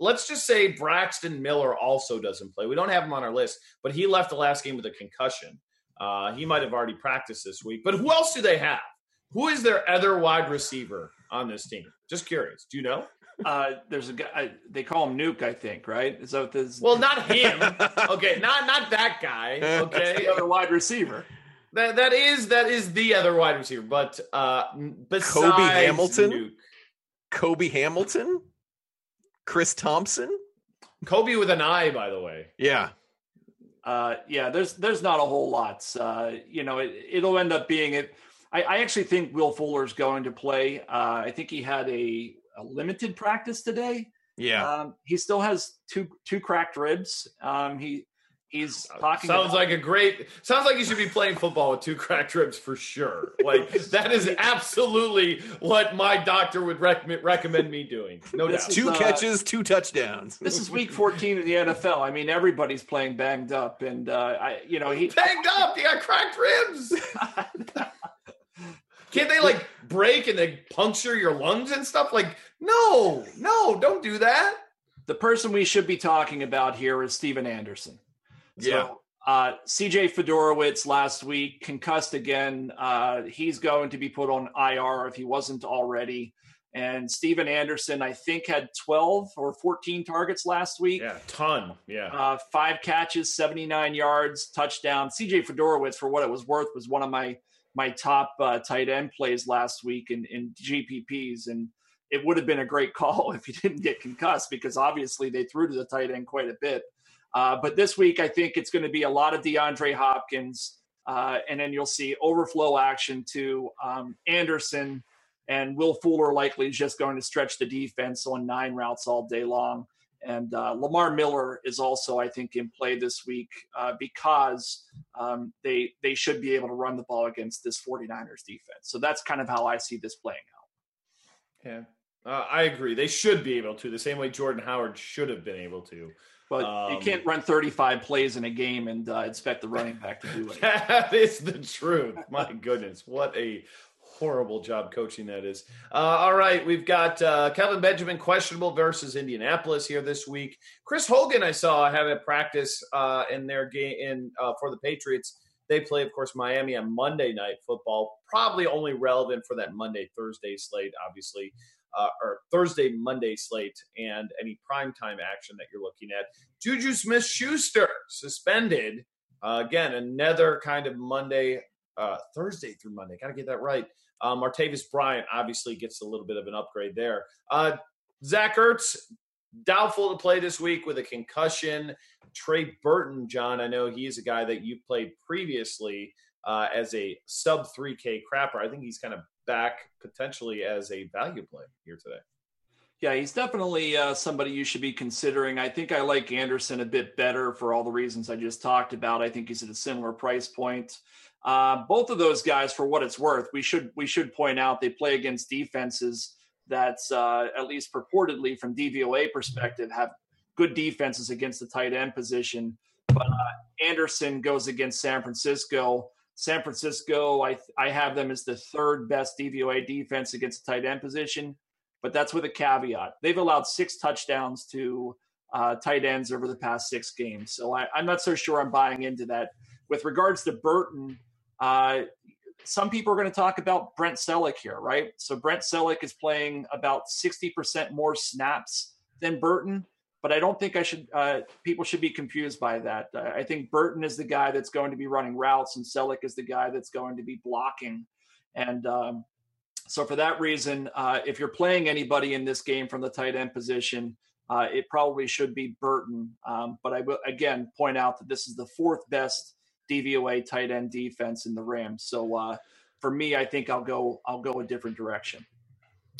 let's 0.00 0.26
just 0.26 0.46
say 0.46 0.72
Braxton 0.72 1.42
Miller 1.42 1.76
also 1.76 2.18
doesn't 2.18 2.54
play. 2.54 2.64
We 2.64 2.76
don't 2.76 2.88
have 2.88 3.04
him 3.04 3.12
on 3.12 3.24
our 3.24 3.34
list, 3.34 3.58
but 3.82 3.92
he 3.92 4.06
left 4.06 4.30
the 4.30 4.36
last 4.36 4.64
game 4.64 4.76
with 4.76 4.86
a 4.86 4.90
concussion. 4.92 5.60
Uh, 6.00 6.32
he 6.32 6.46
might 6.46 6.62
have 6.62 6.72
already 6.72 6.94
practiced 6.94 7.44
this 7.44 7.62
week. 7.62 7.82
But 7.84 7.92
who 7.92 8.10
else 8.10 8.32
do 8.32 8.40
they 8.40 8.56
have? 8.56 8.80
Who 9.32 9.48
is 9.48 9.62
their 9.62 9.88
other 9.88 10.18
wide 10.18 10.50
receiver 10.50 11.12
on 11.30 11.48
this 11.48 11.68
team? 11.68 11.84
Just 12.08 12.26
curious. 12.26 12.66
Do 12.70 12.76
you 12.78 12.82
know? 12.82 13.04
Uh, 13.44 13.72
there's 13.88 14.08
a 14.08 14.14
guy. 14.14 14.50
They 14.70 14.82
call 14.82 15.08
him 15.08 15.16
Nuke, 15.16 15.42
I 15.42 15.52
think. 15.52 15.86
Right? 15.86 16.18
Is 16.20 16.32
that 16.32 16.40
what 16.40 16.52
this? 16.52 16.80
Well, 16.80 16.98
not 16.98 17.30
him. 17.30 17.60
okay, 18.10 18.38
not 18.40 18.66
not 18.66 18.90
that 18.90 19.18
guy. 19.22 19.60
Okay, 19.62 20.16
the 20.18 20.32
other 20.32 20.46
wide 20.46 20.70
receiver. 20.70 21.24
That 21.74 21.96
that 21.96 22.12
is 22.12 22.48
that 22.48 22.66
is 22.66 22.92
the 22.94 23.14
other 23.14 23.34
wide 23.36 23.56
receiver. 23.56 23.82
But 23.82 24.18
uh, 24.32 24.64
besides 25.08 25.32
Cobi 25.34 25.62
Hamilton, 25.62 26.30
Nuke, 26.30 26.50
Cobi 27.30 27.68
Hamilton, 27.68 28.40
Chris 29.44 29.74
Thompson. 29.74 30.36
Cobi 31.04 31.36
with 31.36 31.50
an 31.50 31.60
eye, 31.60 31.90
by 31.90 32.10
the 32.10 32.20
way. 32.20 32.46
Yeah, 32.58 32.88
Uh, 33.84 34.16
yeah, 34.28 34.50
there's 34.50 34.72
there's 34.74 35.00
not 35.02 35.20
a 35.20 35.22
whole 35.22 35.48
lot. 35.48 35.84
Uh, 35.98 36.32
you 36.50 36.64
know, 36.64 36.78
it, 36.78 36.92
it'll 37.08 37.38
end 37.38 37.52
up 37.52 37.68
being 37.68 37.94
it. 37.94 38.14
I, 38.52 38.62
I 38.62 38.78
actually 38.78 39.04
think 39.04 39.34
Will 39.34 39.52
Fuller's 39.52 39.92
going 39.92 40.24
to 40.24 40.30
play. 40.32 40.80
Uh, 40.80 41.22
I 41.26 41.32
think 41.34 41.50
he 41.50 41.62
had 41.62 41.88
a, 41.88 42.34
a 42.56 42.62
limited 42.64 43.14
practice 43.16 43.62
today. 43.62 44.08
yeah. 44.36 44.66
Um, 44.68 44.94
he 45.04 45.16
still 45.16 45.40
has 45.40 45.74
two 45.90 46.08
two 46.24 46.40
cracked 46.40 46.76
ribs. 46.76 47.28
Um, 47.42 47.78
he 47.78 48.06
he's 48.48 48.86
talking. 49.00 49.28
Sounds 49.28 49.46
about- 49.50 49.54
like 49.54 49.70
a 49.70 49.76
great. 49.76 50.26
Sounds 50.42 50.64
like 50.64 50.78
you 50.78 50.84
should 50.86 50.96
be 50.96 51.08
playing 51.08 51.36
football 51.36 51.72
with 51.72 51.80
two 51.80 51.94
cracked 51.94 52.34
ribs 52.34 52.56
for 52.58 52.74
sure. 52.74 53.32
Like 53.44 53.70
that 53.90 54.10
is 54.12 54.30
absolutely 54.38 55.40
what 55.60 55.94
my 55.94 56.16
doctor 56.16 56.64
would 56.64 56.80
recommend 56.80 57.22
recommend 57.22 57.70
me 57.70 57.82
doing. 57.84 58.22
No 58.32 58.48
doubt. 58.48 58.66
is- 58.68 58.74
two 58.74 58.88
uh, 58.88 58.96
catches, 58.96 59.42
two 59.42 59.62
touchdowns. 59.62 60.38
this 60.38 60.58
is 60.58 60.70
week 60.70 60.90
14 60.90 61.38
in 61.38 61.44
the 61.44 61.52
NFL. 61.52 61.98
I 62.00 62.10
mean, 62.10 62.30
everybody's 62.30 62.82
playing 62.82 63.16
banged 63.18 63.52
up, 63.52 63.82
and 63.82 64.08
uh, 64.08 64.38
I, 64.40 64.60
you 64.66 64.78
know, 64.80 64.92
he 64.92 65.08
Banged 65.08 65.46
up. 65.58 65.76
He 65.76 65.82
got 65.82 66.00
cracked 66.00 66.38
ribs. 66.38 66.94
Can't 69.10 69.28
they 69.28 69.40
like 69.40 69.66
break 69.88 70.28
and 70.28 70.38
they 70.38 70.60
puncture 70.70 71.16
your 71.16 71.32
lungs 71.34 71.70
and 71.72 71.86
stuff? 71.86 72.12
Like, 72.12 72.36
no, 72.60 73.24
no, 73.38 73.78
don't 73.80 74.02
do 74.02 74.18
that. 74.18 74.54
the 75.06 75.14
person 75.14 75.52
we 75.52 75.64
should 75.64 75.86
be 75.86 75.96
talking 75.96 76.42
about 76.42 76.76
here 76.76 77.02
is 77.02 77.14
Stephen 77.14 77.46
Anderson. 77.46 77.98
Yeah. 78.58 78.88
uh, 79.26 79.52
CJ 79.66 80.12
Fiedorowicz 80.14 80.84
last 80.86 81.22
week 81.24 81.62
concussed 81.62 82.12
again. 82.14 82.72
Uh, 82.76 83.22
he's 83.22 83.58
going 83.58 83.90
to 83.90 83.98
be 83.98 84.08
put 84.08 84.28
on 84.28 84.48
IR 84.58 85.06
if 85.08 85.14
he 85.16 85.24
wasn't 85.24 85.64
already. 85.64 86.34
And 86.74 87.10
Stephen 87.10 87.48
Anderson, 87.48 88.02
I 88.02 88.12
think, 88.12 88.46
had 88.46 88.68
12 88.84 89.30
or 89.38 89.54
14 89.54 90.04
targets 90.04 90.44
last 90.44 90.78
week. 90.80 91.00
Yeah, 91.00 91.16
ton. 91.26 91.72
Yeah. 91.86 92.08
Uh, 92.08 92.38
five 92.52 92.80
catches, 92.82 93.34
79 93.34 93.94
yards, 93.94 94.50
touchdown. 94.50 95.08
CJ 95.08 95.46
Fiedorowicz, 95.46 95.94
for 95.94 96.10
what 96.10 96.22
it 96.22 96.30
was 96.30 96.46
worth, 96.46 96.68
was 96.74 96.86
one 96.86 97.02
of 97.02 97.08
my 97.10 97.38
my 97.74 97.90
top 97.90 98.34
uh, 98.40 98.58
tight 98.58 98.88
end 98.88 99.12
plays 99.16 99.46
last 99.46 99.84
week 99.84 100.10
in, 100.10 100.24
in 100.26 100.54
GPPs. 100.60 101.48
And 101.48 101.68
it 102.10 102.24
would 102.24 102.36
have 102.36 102.46
been 102.46 102.60
a 102.60 102.66
great 102.66 102.94
call 103.00 103.32
if 103.32 103.46
he 103.46 103.52
didn't 103.52 103.82
get 103.82 104.00
concussed 104.00 104.50
because 104.50 104.76
obviously 104.76 105.30
they 105.30 105.44
threw 105.44 105.68
to 105.68 105.74
the 105.74 105.84
tight 105.84 106.10
end 106.10 106.26
quite 106.26 106.48
a 106.48 106.56
bit. 106.60 106.82
Uh, 107.34 107.56
but 107.60 107.76
this 107.76 107.98
week, 107.98 108.20
I 108.20 108.28
think 108.28 108.54
it's 108.56 108.70
going 108.70 108.84
to 108.84 108.88
be 108.88 109.02
a 109.02 109.10
lot 109.10 109.34
of 109.34 109.42
DeAndre 109.42 109.94
Hopkins. 109.94 110.78
Uh, 111.06 111.38
and 111.48 111.58
then 111.58 111.72
you'll 111.72 111.86
see 111.86 112.14
overflow 112.20 112.78
action 112.78 113.24
to 113.32 113.70
um, 113.82 114.16
Anderson 114.26 115.02
and 115.48 115.76
Will 115.76 115.94
Fuller 115.94 116.32
likely 116.32 116.68
is 116.68 116.76
just 116.76 116.98
going 116.98 117.16
to 117.16 117.22
stretch 117.22 117.58
the 117.58 117.66
defense 117.66 118.26
on 118.26 118.46
nine 118.46 118.74
routes 118.74 119.06
all 119.06 119.26
day 119.26 119.44
long. 119.44 119.86
And 120.26 120.52
uh, 120.52 120.72
Lamar 120.72 121.14
Miller 121.14 121.60
is 121.64 121.78
also, 121.78 122.18
I 122.18 122.28
think, 122.28 122.56
in 122.56 122.70
play 122.76 122.98
this 122.98 123.24
week 123.26 123.50
uh, 123.76 123.92
because 124.00 124.84
um, 125.18 125.52
they 125.62 125.92
they 126.02 126.14
should 126.14 126.40
be 126.40 126.54
able 126.54 126.68
to 126.68 126.74
run 126.74 126.96
the 126.96 127.04
ball 127.04 127.26
against 127.26 127.62
this 127.62 127.80
49ers 127.80 128.44
defense. 128.46 128.82
So 128.82 128.98
that's 128.98 129.22
kind 129.22 129.40
of 129.40 129.48
how 129.48 129.66
I 129.66 129.76
see 129.76 129.96
this 129.96 130.16
playing 130.16 130.38
out. 130.56 131.70
Yeah. 131.70 131.80
Uh, 132.30 132.44
I 132.50 132.62
agree. 132.64 132.94
They 132.94 133.06
should 133.06 133.42
be 133.44 133.54
able 133.58 133.74
to, 133.76 133.90
the 133.90 133.98
same 133.98 134.18
way 134.18 134.28
Jordan 134.28 134.62
Howard 134.62 134.98
should 134.98 135.28
have 135.30 135.44
been 135.44 135.56
able 135.56 135.80
to. 135.82 136.10
But 136.50 136.60
you 136.90 136.96
Um, 136.96 137.02
can't 137.02 137.24
run 137.26 137.42
35 137.42 138.02
plays 138.02 138.36
in 138.36 138.44
a 138.44 138.50
game 138.50 138.88
and 138.88 139.08
uh, 139.08 139.18
expect 139.20 139.60
the 139.60 139.68
running 139.68 139.96
back 139.96 140.20
to 140.22 140.28
do 140.28 140.50
it. 140.52 140.60
That 140.60 141.12
is 141.12 141.38
the 141.38 141.58
truth. 141.58 142.16
My 142.30 142.50
goodness, 142.52 143.06
what 143.06 143.36
a 143.36 143.64
horrible 144.18 144.60
job 144.60 144.92
coaching 144.92 145.26
that 145.26 145.44
is. 145.44 145.64
Uh, 145.92 145.96
all 146.18 146.34
right, 146.34 146.64
we've 146.66 146.84
got 146.86 147.20
uh, 147.22 147.50
Kelvin 147.50 147.80
Benjamin 147.80 148.18
questionable 148.18 148.72
versus 148.72 149.16
Indianapolis 149.16 149.86
here 149.86 150.02
this 150.02 150.26
week. 150.26 150.58
Chris 150.84 151.06
Hogan, 151.06 151.42
I 151.42 151.52
saw 151.52 151.90
have 151.90 152.06
a 152.06 152.16
practice 152.16 152.82
uh, 152.92 153.24
in 153.30 153.46
their 153.46 153.68
game 153.68 153.96
in 153.98 154.30
uh, 154.42 154.52
for 154.60 154.70
the 154.70 154.78
Patriots. 154.78 155.38
They 155.68 155.80
play, 155.80 156.02
of 156.02 156.12
course, 156.12 156.34
Miami 156.34 156.76
on 156.76 156.94
Monday 156.94 157.32
Night 157.32 157.56
Football. 157.66 158.18
Probably 158.28 158.66
only 158.66 158.94
relevant 158.94 159.44
for 159.46 159.54
that 159.56 159.74
Monday 159.74 160.10
Thursday 160.16 160.56
slate, 160.56 160.92
obviously, 161.06 161.52
uh, 161.98 162.08
or 162.22 162.40
Thursday 162.50 162.90
Monday 162.90 163.36
slate, 163.36 163.76
and 163.98 164.30
any 164.40 164.58
primetime 164.70 165.18
action 165.20 165.56
that 165.58 165.66
you're 165.72 165.82
looking 165.82 166.08
at. 166.18 166.26
Juju 166.62 166.94
Smith 166.94 167.24
Schuster 167.24 167.88
suspended 168.08 169.04
uh, 169.42 169.62
again, 169.64 169.94
another 169.94 170.60
kind 170.62 170.86
of 170.86 170.96
Monday, 170.96 171.60
uh, 171.96 172.16
Thursday 172.34 172.72
through 172.72 172.94
Monday. 172.94 173.16
Got 173.20 173.28
to 173.28 173.34
get 173.34 173.46
that 173.46 173.60
right. 173.60 173.86
Um, 174.20 174.40
Martavis 174.40 174.82
Bryant 174.90 175.26
obviously 175.32 175.76
gets 175.76 176.02
a 176.02 176.04
little 176.04 176.26
bit 176.26 176.36
of 176.36 176.46
an 176.46 176.54
upgrade 176.54 176.94
there. 176.94 177.24
Uh, 177.50 177.76
Zach 178.24 178.56
Ertz, 178.56 178.96
doubtful 179.64 180.10
to 180.10 180.16
play 180.16 180.40
this 180.40 180.60
week 180.60 180.86
with 180.86 180.98
a 180.98 181.02
concussion. 181.02 181.94
Trey 182.34 182.76
Burton, 182.82 183.28
John, 183.28 183.60
I 183.60 183.66
know 183.66 183.90
he's 183.90 184.18
a 184.18 184.22
guy 184.22 184.44
that 184.44 184.62
you 184.62 184.78
played 184.86 185.12
previously 185.26 186.14
uh, 186.46 186.68
as 186.74 186.94
a 186.94 187.18
sub 187.26 187.66
3K 187.76 188.22
crapper. 188.32 188.56
I 188.56 188.68
think 188.68 188.82
he's 188.82 188.98
kind 188.98 189.14
of 189.14 189.20
back 189.46 189.90
potentially 190.00 190.62
as 190.62 190.90
a 190.92 191.08
value 191.08 191.46
play 191.46 191.64
here 191.84 191.98
today. 192.02 192.20
Yeah, 193.00 193.14
he's 193.14 193.32
definitely 193.32 193.96
uh, 193.96 194.12
somebody 194.12 194.50
you 194.50 194.64
should 194.64 194.80
be 194.80 194.92
considering. 194.92 195.58
I 195.58 195.68
think 195.68 195.92
I 195.92 196.00
like 196.00 196.32
Anderson 196.32 196.80
a 196.80 196.84
bit 196.84 197.16
better 197.16 197.52
for 197.52 197.72
all 197.72 197.84
the 197.84 197.92
reasons 197.92 198.28
I 198.28 198.34
just 198.34 198.60
talked 198.60 198.92
about. 198.92 199.22
I 199.22 199.30
think 199.30 199.46
he's 199.46 199.62
at 199.62 199.68
a 199.68 199.74
similar 199.74 200.12
price 200.12 200.48
point. 200.48 200.98
Uh, 201.44 201.84
both 201.88 202.10
of 202.10 202.18
those 202.18 202.42
guys, 202.42 202.72
for 202.72 202.86
what 202.86 203.02
it's 203.02 203.18
worth, 203.18 203.48
we 203.52 203.62
should 203.62 203.90
we 203.96 204.06
should 204.06 204.32
point 204.32 204.58
out 204.58 204.80
they 204.80 204.90
play 204.90 205.14
against 205.14 205.48
defenses 205.48 206.36
that's 206.66 207.10
uh, 207.10 207.48
at 207.56 207.66
least 207.66 207.92
purportedly 207.92 208.58
from 208.58 208.74
DVOA 208.74 209.32
perspective 209.32 209.90
have 209.90 210.10
good 210.56 210.74
defenses 210.74 211.30
against 211.30 211.60
the 211.60 211.66
tight 211.66 211.94
end 211.94 212.14
position. 212.14 212.76
But 213.08 213.26
uh, 213.26 213.88
Anderson 213.88 214.40
goes 214.40 214.68
against 214.68 215.00
San 215.00 215.22
Francisco. 215.22 216.10
San 216.34 216.62
Francisco, 216.62 217.42
I 217.42 217.56
I 217.78 217.88
have 217.90 218.14
them 218.14 218.30
as 218.30 218.44
the 218.44 218.56
third 218.56 219.08
best 219.08 219.38
DVOA 219.38 219.86
defense 219.86 220.34
against 220.34 220.66
the 220.66 220.72
tight 220.72 220.84
end 220.84 221.00
position 221.00 221.56
but 222.02 222.12
that's 222.12 222.32
with 222.32 222.44
a 222.44 222.48
caveat. 222.48 223.14
They've 223.22 223.38
allowed 223.38 223.66
six 223.66 223.96
touchdowns 223.98 224.66
to 224.66 225.16
uh, 225.52 225.76
tight 225.76 226.04
ends 226.04 226.32
over 226.32 226.46
the 226.46 226.56
past 226.56 226.88
six 226.88 227.12
games. 227.12 227.52
So 227.52 227.74
I, 227.74 227.86
I'm 227.94 228.06
not 228.06 228.20
so 228.20 228.34
sure 228.34 228.60
I'm 228.60 228.70
buying 228.70 229.02
into 229.02 229.26
that. 229.26 229.50
With 229.88 230.04
regards 230.04 230.44
to 230.44 230.52
Burton, 230.52 231.18
uh, 231.60 232.02
some 232.64 232.90
people 232.90 233.12
are 233.12 233.16
going 233.16 233.28
to 233.28 233.34
talk 233.34 233.58
about 233.58 233.96
Brent 233.96 234.16
Celek 234.16 234.58
here, 234.58 234.78
right? 234.78 235.12
So 235.16 235.36
Brent 235.36 235.62
Celek 235.62 236.02
is 236.02 236.12
playing 236.12 236.66
about 236.72 237.02
60% 237.08 237.92
more 237.92 238.14
snaps 238.14 238.94
than 239.20 239.40
Burton, 239.40 239.86
but 240.22 240.32
I 240.32 240.38
don't 240.38 240.58
think 240.58 240.76
I 240.76 240.82
should. 240.82 241.08
Uh, 241.14 241.40
people 241.64 241.84
should 241.84 242.00
be 242.00 242.10
confused 242.10 242.60
by 242.60 242.78
that. 242.80 243.08
I 243.14 243.42
think 243.42 243.70
Burton 243.70 244.04
is 244.04 244.16
the 244.16 244.24
guy 244.24 244.50
that's 244.50 244.70
going 244.70 244.90
to 244.90 244.96
be 244.96 245.06
running 245.06 245.36
routes, 245.36 245.76
and 245.76 245.84
Celek 245.84 246.18
is 246.24 246.34
the 246.34 246.42
guy 246.42 246.70
that's 246.70 246.90
going 246.90 247.16
to 247.16 247.22
be 247.22 247.40
blocking. 247.44 248.06
And 248.54 248.86
um, 248.86 249.24
so 249.86 250.04
for 250.04 250.16
that 250.16 250.40
reason, 250.40 250.90
uh, 250.94 251.20
if 251.26 251.38
you're 251.38 251.48
playing 251.48 251.88
anybody 251.88 252.34
in 252.34 252.44
this 252.44 252.60
game 252.62 252.88
from 252.88 253.00
the 253.00 253.10
tight 253.10 253.36
end 253.36 253.54
position, 253.54 254.16
uh, 254.50 254.66
it 254.72 254.88
probably 254.88 255.26
should 255.26 255.54
be 255.54 255.76
Burton. 255.80 256.36
Um, 256.46 256.78
but 256.82 256.92
I 256.92 257.00
will 257.02 257.18
again 257.26 257.70
point 257.76 257.96
out 257.96 258.18
that 258.18 258.28
this 258.28 258.48
is 258.48 258.56
the 258.56 258.66
fourth 258.76 259.08
best 259.10 259.54
DVOA 259.88 260.44
tight 260.44 260.70
end 260.70 260.90
defense 260.90 261.46
in 261.46 261.54
the 261.54 261.62
Rams. 261.62 262.04
So 262.04 262.34
uh, 262.34 262.56
for 263.00 263.10
me, 263.10 263.36
I 263.36 263.44
think 263.44 263.70
I'll 263.70 263.84
go 263.84 264.20
I'll 264.26 264.42
go 264.42 264.60
a 264.60 264.64
different 264.64 264.96
direction. 264.96 265.44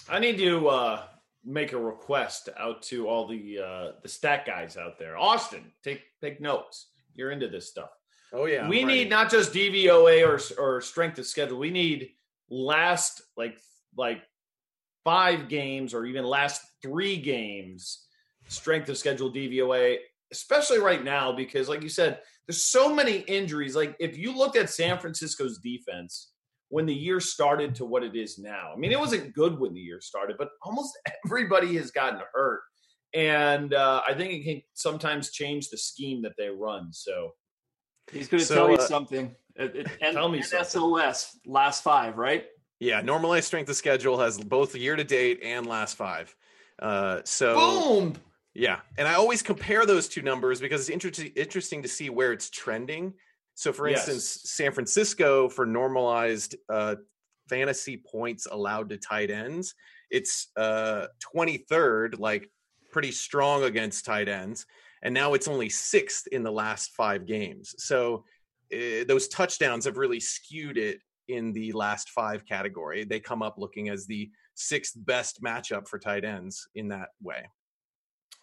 I 0.09 0.19
need 0.19 0.39
to 0.39 0.69
uh, 0.69 1.03
make 1.45 1.73
a 1.73 1.79
request 1.79 2.49
out 2.59 2.83
to 2.85 3.09
all 3.09 3.27
the 3.27 3.59
uh, 3.59 3.93
the 4.03 4.09
stat 4.09 4.47
guys 4.47 4.77
out 4.77 4.99
there. 4.99 5.17
Austin, 5.17 5.73
take 5.83 6.03
take 6.21 6.41
notes. 6.41 6.89
You're 7.15 7.31
into 7.31 7.49
this 7.49 7.69
stuff. 7.69 7.91
Oh 8.33 8.45
yeah. 8.45 8.69
we 8.69 8.85
need 8.85 9.09
not 9.09 9.31
just 9.31 9.53
DVOA 9.53 10.27
or 10.27 10.63
or 10.63 10.81
strength 10.81 11.19
of 11.19 11.27
schedule. 11.27 11.59
We 11.59 11.71
need 11.71 12.11
last 12.51 13.23
like 13.37 13.59
like 13.97 14.23
five 15.05 15.49
games 15.49 15.95
or 15.95 16.05
even 16.05 16.25
last 16.25 16.63
three 16.83 17.17
games 17.17 18.05
strength 18.49 18.89
of 18.89 18.99
schedule 18.99 19.33
DVOA, 19.33 19.99
especially 20.33 20.79
right 20.79 21.05
now 21.05 21.33
because 21.33 21.69
like 21.69 21.83
you 21.83 21.89
said, 21.89 22.21
there's 22.49 22.65
so 22.65 22.93
many 22.93 23.19
injuries. 23.19 23.77
Like 23.77 23.95
if 24.01 24.17
you 24.17 24.37
looked 24.37 24.57
at 24.57 24.71
San 24.71 24.99
Francisco's 24.99 25.59
defense 25.59 26.33
when 26.71 26.87
the 26.87 26.95
year 26.95 27.21
started 27.21 27.75
to 27.77 27.85
what 27.85 28.03
it 28.03 28.15
is 28.15 28.39
now. 28.39 28.73
I 28.75 28.77
mean, 28.79 28.93
it 28.93 28.99
wasn't 28.99 29.35
good 29.35 29.59
when 29.59 29.73
the 29.73 29.81
year 29.81 30.01
started, 30.01 30.37
but 30.39 30.51
almost 30.63 30.99
everybody 31.27 31.77
has 31.77 31.91
gotten 31.91 32.21
hurt. 32.33 32.61
And 33.15 33.73
uh, 33.73 34.03
I 34.07 34.15
think 34.15 34.33
it 34.33 34.45
can 34.45 34.63
sometimes 34.75 35.31
change 35.31 35.71
the 35.71 35.79
scheme 35.79 36.23
that 36.23 36.33
they 36.37 36.49
run. 36.49 36.93
So 36.93 37.33
he's 38.13 38.29
going 38.29 38.41
to 38.41 38.47
so, 38.47 38.55
tell 38.55 38.71
you 38.71 38.77
uh, 38.77 38.87
something. 38.87 39.35
It, 39.57 39.77
it, 39.77 39.87
and, 40.03 40.15
tell 40.15 40.29
me 40.29 40.41
NSOS, 40.41 40.67
something. 40.67 41.53
last 41.53 41.83
five, 41.83 42.19
right? 42.19 42.47
Yeah, 42.81 43.01
normalized 43.01 43.47
strength 43.47 43.71
of 43.71 43.77
schedule 43.77 44.19
has 44.21 44.39
both 44.39 44.75
year 44.77 44.95
to 44.95 45.05
date 45.05 45.41
and 45.43 45.67
last 45.67 45.97
five. 45.97 46.35
Uh, 46.79 47.23
so 47.25 47.55
boom. 47.55 48.15
Yeah, 48.59 48.81
and 48.97 49.07
I 49.07 49.15
always 49.15 49.41
compare 49.41 49.87
those 49.87 50.09
two 50.09 50.21
numbers 50.21 50.61
because 50.61 50.81
it's 50.81 50.91
interesting 50.91 51.31
interesting 51.37 51.81
to 51.83 51.89
see 51.89 52.11
where 52.11 52.33
it's 52.33 52.51
trending. 52.51 53.15
So, 53.55 53.73
for 53.73 53.89
yes. 53.89 54.09
instance, 54.09 54.51
San 54.51 54.73
Francisco 54.73 55.49
for 55.49 55.65
normalized 55.65 56.57
uh, 56.69 56.97
fantasy 57.49 58.03
points 58.05 58.49
allowed 58.51 58.89
to 58.89 58.97
tight 58.97 59.31
ends, 59.31 59.77
it's 60.11 60.49
uh, 60.57 61.07
23rd, 61.37 62.19
like 62.19 62.51
pretty 62.91 63.13
strong 63.13 63.63
against 63.63 64.05
tight 64.05 64.29
ends, 64.29 64.67
and 65.03 65.15
now 65.15 65.35
it's 65.35 65.47
only 65.47 65.69
sixth 65.69 66.27
in 66.27 66.43
the 66.43 66.51
last 66.51 66.91
five 66.97 67.27
games. 67.27 67.77
So, 67.79 68.25
uh, 68.75 69.05
those 69.07 69.29
touchdowns 69.29 69.85
have 69.85 69.99
really 69.99 70.21
skewed 70.21 70.79
it 70.79 70.99
in 71.29 71.53
the 71.53 71.71
last 71.73 72.11
five 72.11 72.45
category. 72.45 73.05
They 73.05 73.21
come 73.21 73.43
up 73.43 73.55
looking 73.57 73.89
as 73.89 74.07
the 74.07 74.31
sixth 74.55 74.95
best 74.97 75.41
matchup 75.45 75.87
for 75.87 76.01
tight 76.01 76.25
ends 76.25 76.67
in 76.75 76.89
that 76.89 77.11
way. 77.23 77.45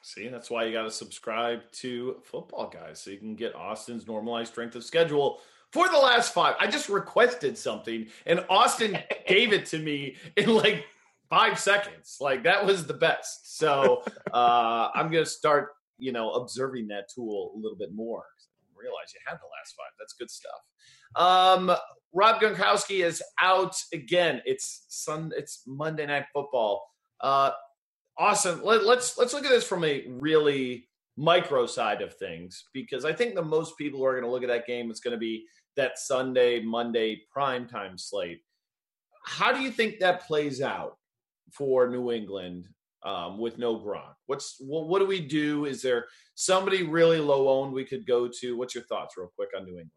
See, 0.05 0.27
that's 0.27 0.51
why 0.51 0.65
you 0.65 0.71
got 0.71 0.83
to 0.83 0.91
subscribe 0.91 1.61
to 1.71 2.17
Football 2.21 2.69
Guys 2.69 3.01
so 3.01 3.09
you 3.09 3.17
can 3.17 3.33
get 3.33 3.55
Austin's 3.55 4.05
normalized 4.05 4.51
strength 4.51 4.75
of 4.75 4.83
schedule 4.83 5.41
for 5.71 5.89
the 5.89 5.97
last 5.97 6.31
five. 6.31 6.53
I 6.59 6.67
just 6.67 6.89
requested 6.89 7.57
something 7.57 8.05
and 8.27 8.45
Austin 8.47 8.99
gave 9.27 9.51
it 9.51 9.65
to 9.65 9.79
me 9.79 10.17
in 10.37 10.53
like 10.53 10.85
five 11.27 11.57
seconds. 11.57 12.17
Like 12.21 12.43
that 12.43 12.63
was 12.63 12.85
the 12.85 12.93
best. 12.93 13.57
So 13.57 14.03
uh, 14.31 14.89
I'm 14.93 15.09
going 15.09 15.23
to 15.23 15.29
start, 15.29 15.69
you 15.97 16.11
know, 16.11 16.33
observing 16.33 16.87
that 16.89 17.09
tool 17.09 17.53
a 17.55 17.57
little 17.57 17.77
bit 17.77 17.91
more. 17.91 18.25
Realize 18.77 19.11
you 19.11 19.21
had 19.25 19.37
the 19.37 19.49
last 19.57 19.75
five. 19.75 19.91
That's 19.97 20.13
good 20.13 20.29
stuff. 20.29 20.61
Um, 21.15 21.75
Rob 22.13 22.39
Gronkowski 22.39 23.03
is 23.03 23.23
out 23.41 23.75
again. 23.91 24.43
It's 24.45 24.85
Sun. 24.87 25.31
It's 25.35 25.63
Monday 25.65 26.05
Night 26.05 26.25
Football. 26.31 26.91
Uh, 27.21 27.51
awesome. 28.17 28.63
Let, 28.63 28.85
let's 28.85 29.17
let's 29.17 29.33
look 29.33 29.45
at 29.45 29.51
this 29.51 29.67
from 29.67 29.83
a 29.83 30.05
really 30.07 30.87
micro 31.17 31.65
side 31.65 32.01
of 32.01 32.13
things 32.15 32.65
because 32.73 33.05
I 33.05 33.13
think 33.13 33.35
the 33.35 33.41
most 33.41 33.77
people 33.77 33.99
who 33.99 34.05
are 34.05 34.13
going 34.13 34.25
to 34.25 34.29
look 34.29 34.43
at 34.43 34.49
that 34.49 34.67
game 34.67 34.91
is 34.91 34.99
going 34.99 35.13
to 35.13 35.17
be 35.19 35.45
that 35.77 35.97
Sunday, 35.97 36.61
Monday 36.61 37.21
prime 37.31 37.67
time 37.67 37.97
slate. 37.97 38.41
How 39.25 39.51
do 39.51 39.59
you 39.59 39.71
think 39.71 39.99
that 39.99 40.27
plays 40.27 40.61
out 40.61 40.97
for 41.51 41.89
New 41.89 42.11
England 42.11 42.67
um, 43.03 43.37
with 43.37 43.57
no 43.57 43.79
Gronk? 43.79 44.13
What's 44.27 44.57
well, 44.61 44.87
what 44.87 44.99
do 44.99 45.05
we 45.05 45.19
do? 45.19 45.65
Is 45.65 45.81
there 45.81 46.05
somebody 46.35 46.83
really 46.83 47.19
low 47.19 47.47
owned 47.49 47.73
we 47.73 47.85
could 47.85 48.05
go 48.05 48.29
to? 48.39 48.57
What's 48.57 48.75
your 48.75 48.85
thoughts, 48.85 49.15
real 49.17 49.31
quick, 49.35 49.49
on 49.55 49.65
New 49.65 49.71
England? 49.71 49.91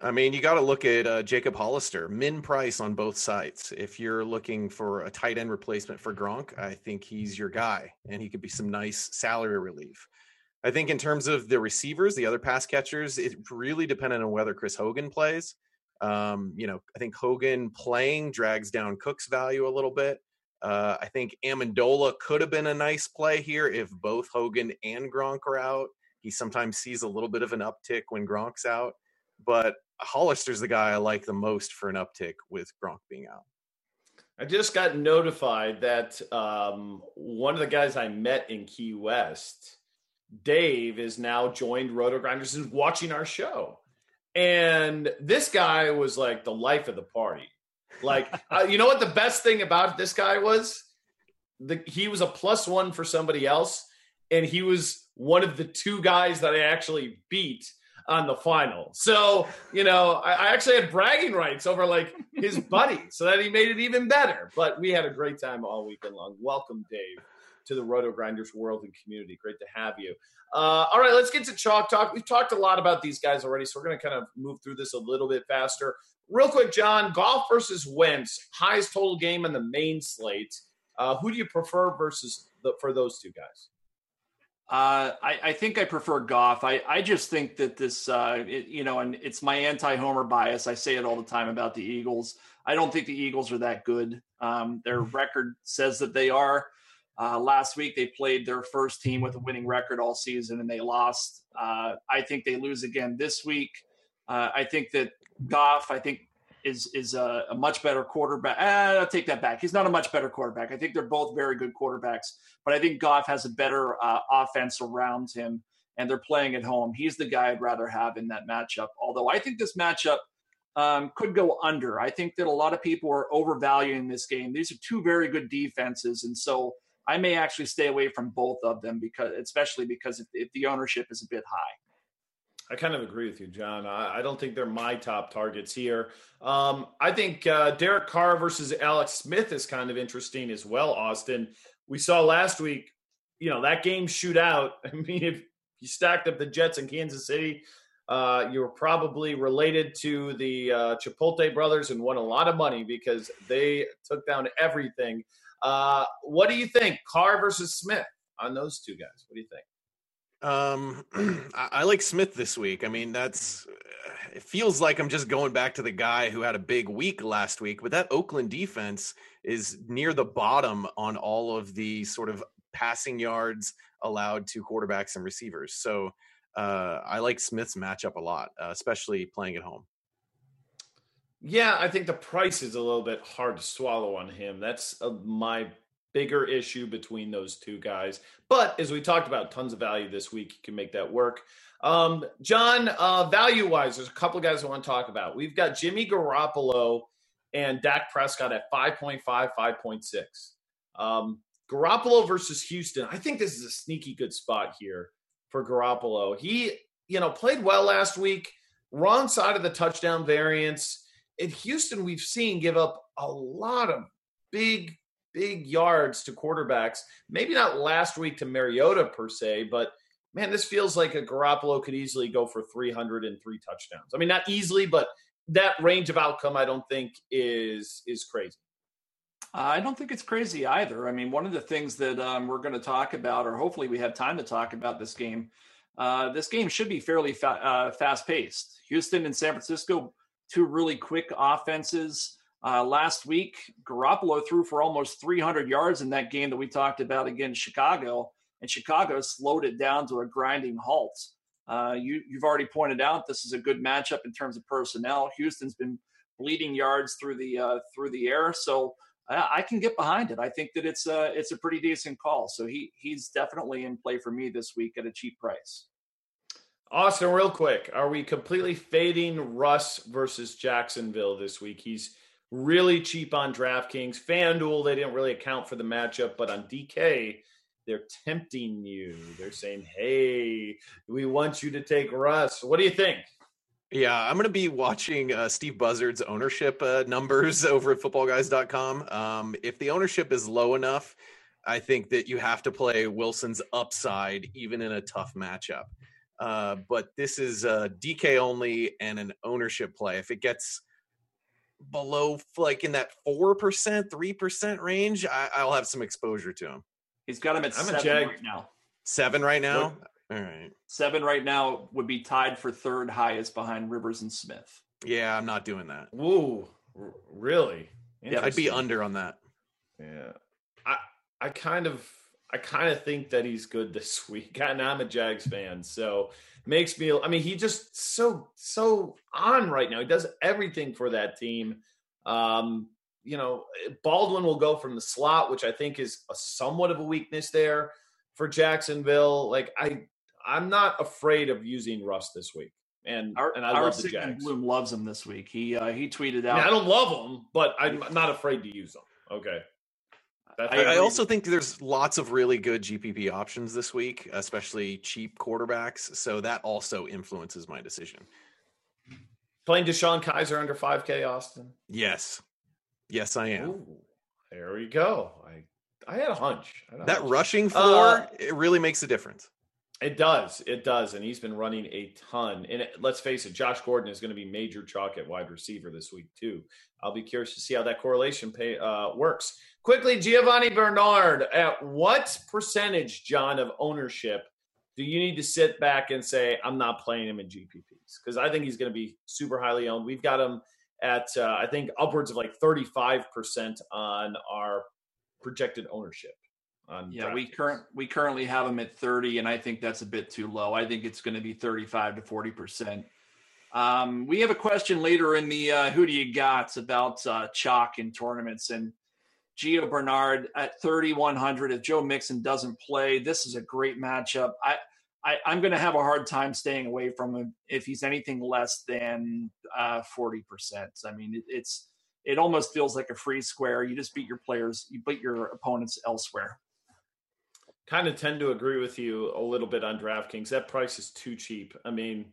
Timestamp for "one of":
37.14-37.60, 55.14-55.56, 231.30-231.52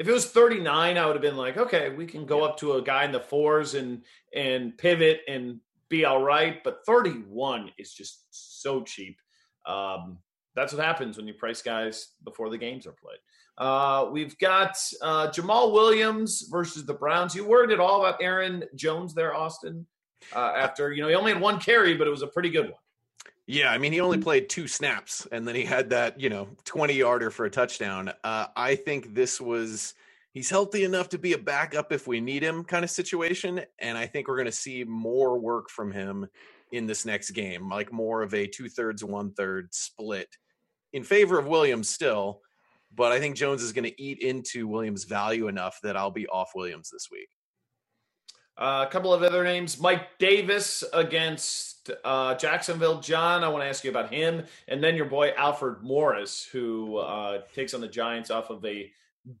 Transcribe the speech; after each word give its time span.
if 0.00 0.08
it 0.08 0.12
was 0.12 0.24
39, 0.24 0.96
I 0.96 1.04
would 1.04 1.14
have 1.14 1.20
been 1.20 1.36
like, 1.36 1.58
okay, 1.58 1.90
we 1.90 2.06
can 2.06 2.24
go 2.24 2.38
yeah. 2.38 2.44
up 2.46 2.56
to 2.60 2.72
a 2.72 2.82
guy 2.82 3.04
in 3.04 3.12
the 3.12 3.20
fours 3.20 3.74
and 3.74 4.02
and 4.34 4.76
pivot 4.78 5.20
and 5.28 5.60
be 5.90 6.06
all 6.06 6.22
right. 6.22 6.64
But 6.64 6.86
31 6.86 7.70
is 7.76 7.92
just 7.92 8.24
so 8.30 8.82
cheap. 8.82 9.18
Um, 9.66 10.16
that's 10.54 10.72
what 10.72 10.82
happens 10.82 11.18
when 11.18 11.26
you 11.26 11.34
price 11.34 11.60
guys 11.60 12.14
before 12.24 12.48
the 12.48 12.56
games 12.56 12.86
are 12.86 12.92
played. 12.92 13.18
Uh, 13.58 14.08
we've 14.10 14.38
got 14.38 14.74
uh, 15.02 15.28
Jamaal 15.28 15.70
Williams 15.70 16.48
versus 16.50 16.86
the 16.86 16.94
Browns. 16.94 17.34
You 17.34 17.44
worried 17.44 17.70
at 17.70 17.78
all 17.78 18.00
about 18.00 18.22
Aaron 18.22 18.64
Jones 18.76 19.12
there, 19.12 19.34
Austin? 19.36 19.86
Uh, 20.34 20.54
after 20.56 20.92
you 20.92 21.02
know 21.02 21.08
he 21.08 21.14
only 21.14 21.34
had 21.34 21.42
one 21.42 21.60
carry, 21.60 21.94
but 21.94 22.06
it 22.06 22.10
was 22.10 22.22
a 22.22 22.26
pretty 22.26 22.48
good 22.48 22.70
one. 22.70 22.80
Yeah, 23.52 23.72
I 23.72 23.78
mean, 23.78 23.90
he 23.90 23.98
only 23.98 24.18
played 24.18 24.48
two 24.48 24.68
snaps, 24.68 25.26
and 25.32 25.46
then 25.46 25.56
he 25.56 25.64
had 25.64 25.90
that, 25.90 26.20
you 26.20 26.28
know, 26.30 26.50
twenty 26.64 26.94
yarder 26.94 27.30
for 27.30 27.46
a 27.46 27.50
touchdown. 27.50 28.12
Uh, 28.22 28.46
I 28.54 28.76
think 28.76 29.12
this 29.12 29.40
was 29.40 29.94
he's 30.32 30.48
healthy 30.48 30.84
enough 30.84 31.08
to 31.08 31.18
be 31.18 31.32
a 31.32 31.38
backup 31.38 31.90
if 31.90 32.06
we 32.06 32.20
need 32.20 32.44
him 32.44 32.62
kind 32.62 32.84
of 32.84 32.92
situation, 32.92 33.60
and 33.80 33.98
I 33.98 34.06
think 34.06 34.28
we're 34.28 34.36
going 34.36 34.46
to 34.46 34.52
see 34.52 34.84
more 34.84 35.36
work 35.36 35.68
from 35.68 35.90
him 35.90 36.28
in 36.70 36.86
this 36.86 37.04
next 37.04 37.32
game, 37.32 37.68
like 37.68 37.92
more 37.92 38.22
of 38.22 38.34
a 38.34 38.46
two 38.46 38.68
thirds, 38.68 39.02
one 39.02 39.32
third 39.32 39.74
split 39.74 40.28
in 40.92 41.02
favor 41.02 41.36
of 41.36 41.48
Williams 41.48 41.88
still. 41.88 42.42
But 42.94 43.10
I 43.10 43.18
think 43.18 43.34
Jones 43.34 43.64
is 43.64 43.72
going 43.72 43.82
to 43.82 44.00
eat 44.00 44.20
into 44.20 44.68
Williams' 44.68 45.02
value 45.02 45.48
enough 45.48 45.80
that 45.82 45.96
I'll 45.96 46.12
be 46.12 46.28
off 46.28 46.52
Williams 46.54 46.90
this 46.92 47.08
week. 47.10 47.30
Uh, 48.56 48.84
a 48.86 48.90
couple 48.90 49.12
of 49.12 49.22
other 49.22 49.42
names 49.42 49.80
Mike 49.80 50.18
Davis 50.18 50.84
against 50.92 51.90
uh, 52.04 52.34
Jacksonville. 52.34 53.00
John, 53.00 53.42
I 53.42 53.48
want 53.48 53.64
to 53.64 53.68
ask 53.68 53.84
you 53.84 53.90
about 53.90 54.12
him. 54.12 54.44
And 54.68 54.82
then 54.82 54.96
your 54.96 55.06
boy 55.06 55.32
Alfred 55.36 55.82
Morris, 55.82 56.46
who 56.50 56.98
uh, 56.98 57.42
takes 57.54 57.72
on 57.74 57.80
the 57.80 57.88
Giants 57.88 58.30
off 58.30 58.50
of 58.50 58.64
a 58.64 58.90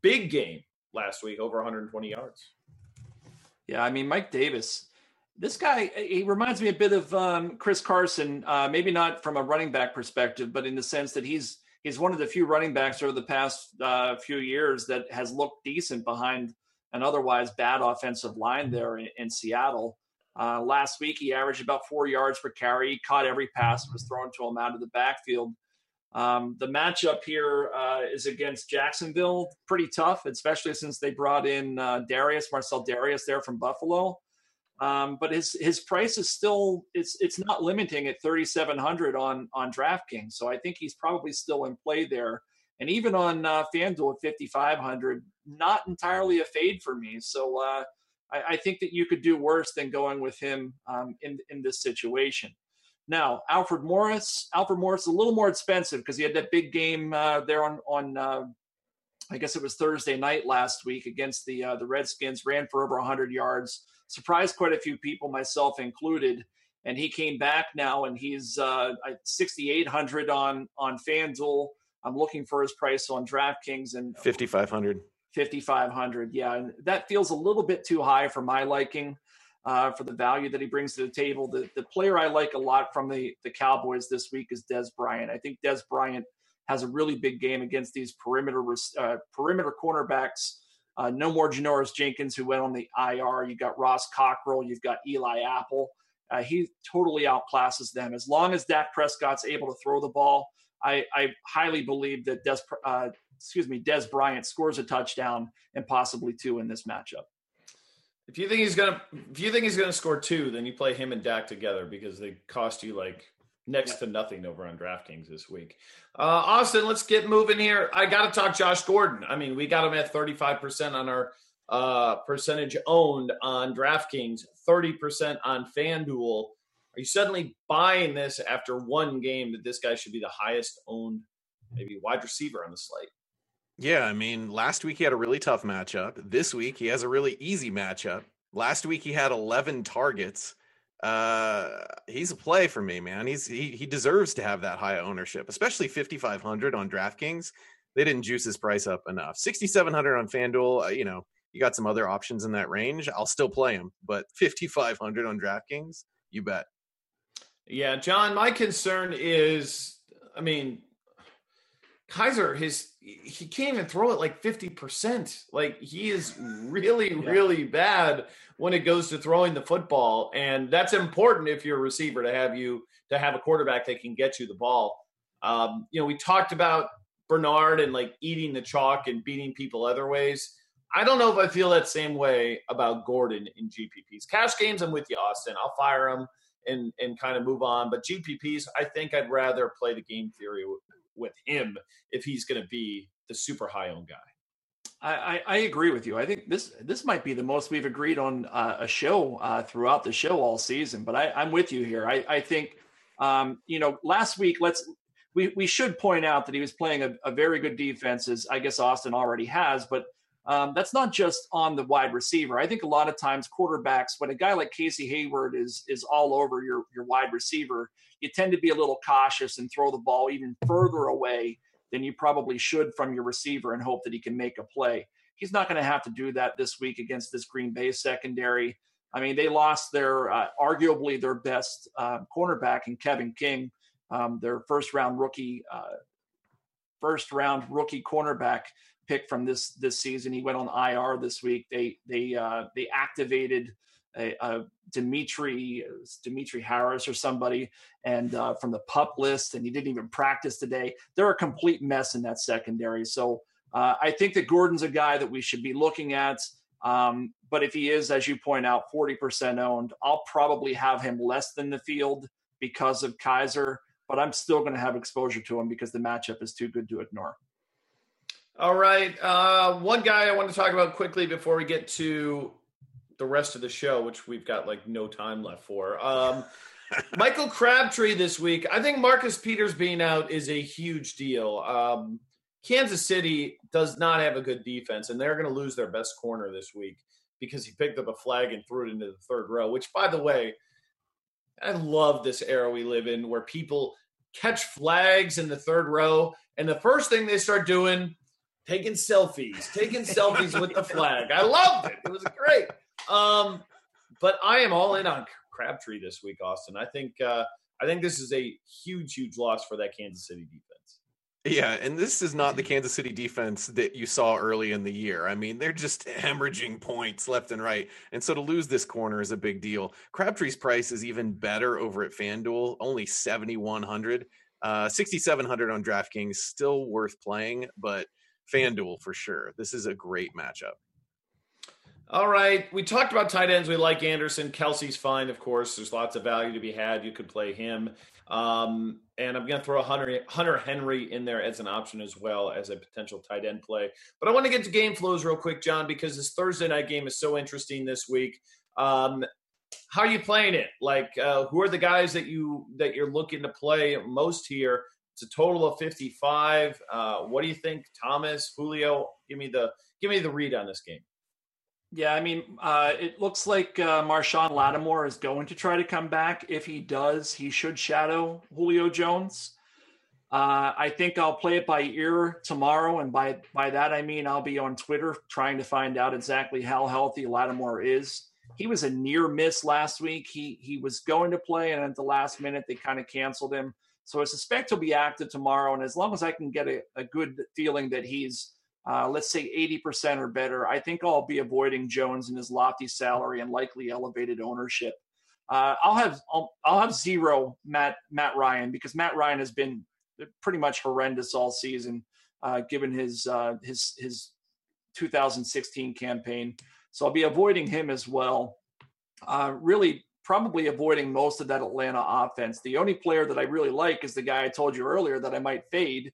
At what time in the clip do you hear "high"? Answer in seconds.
78.02-78.26, 144.78-144.98, 193.68-193.90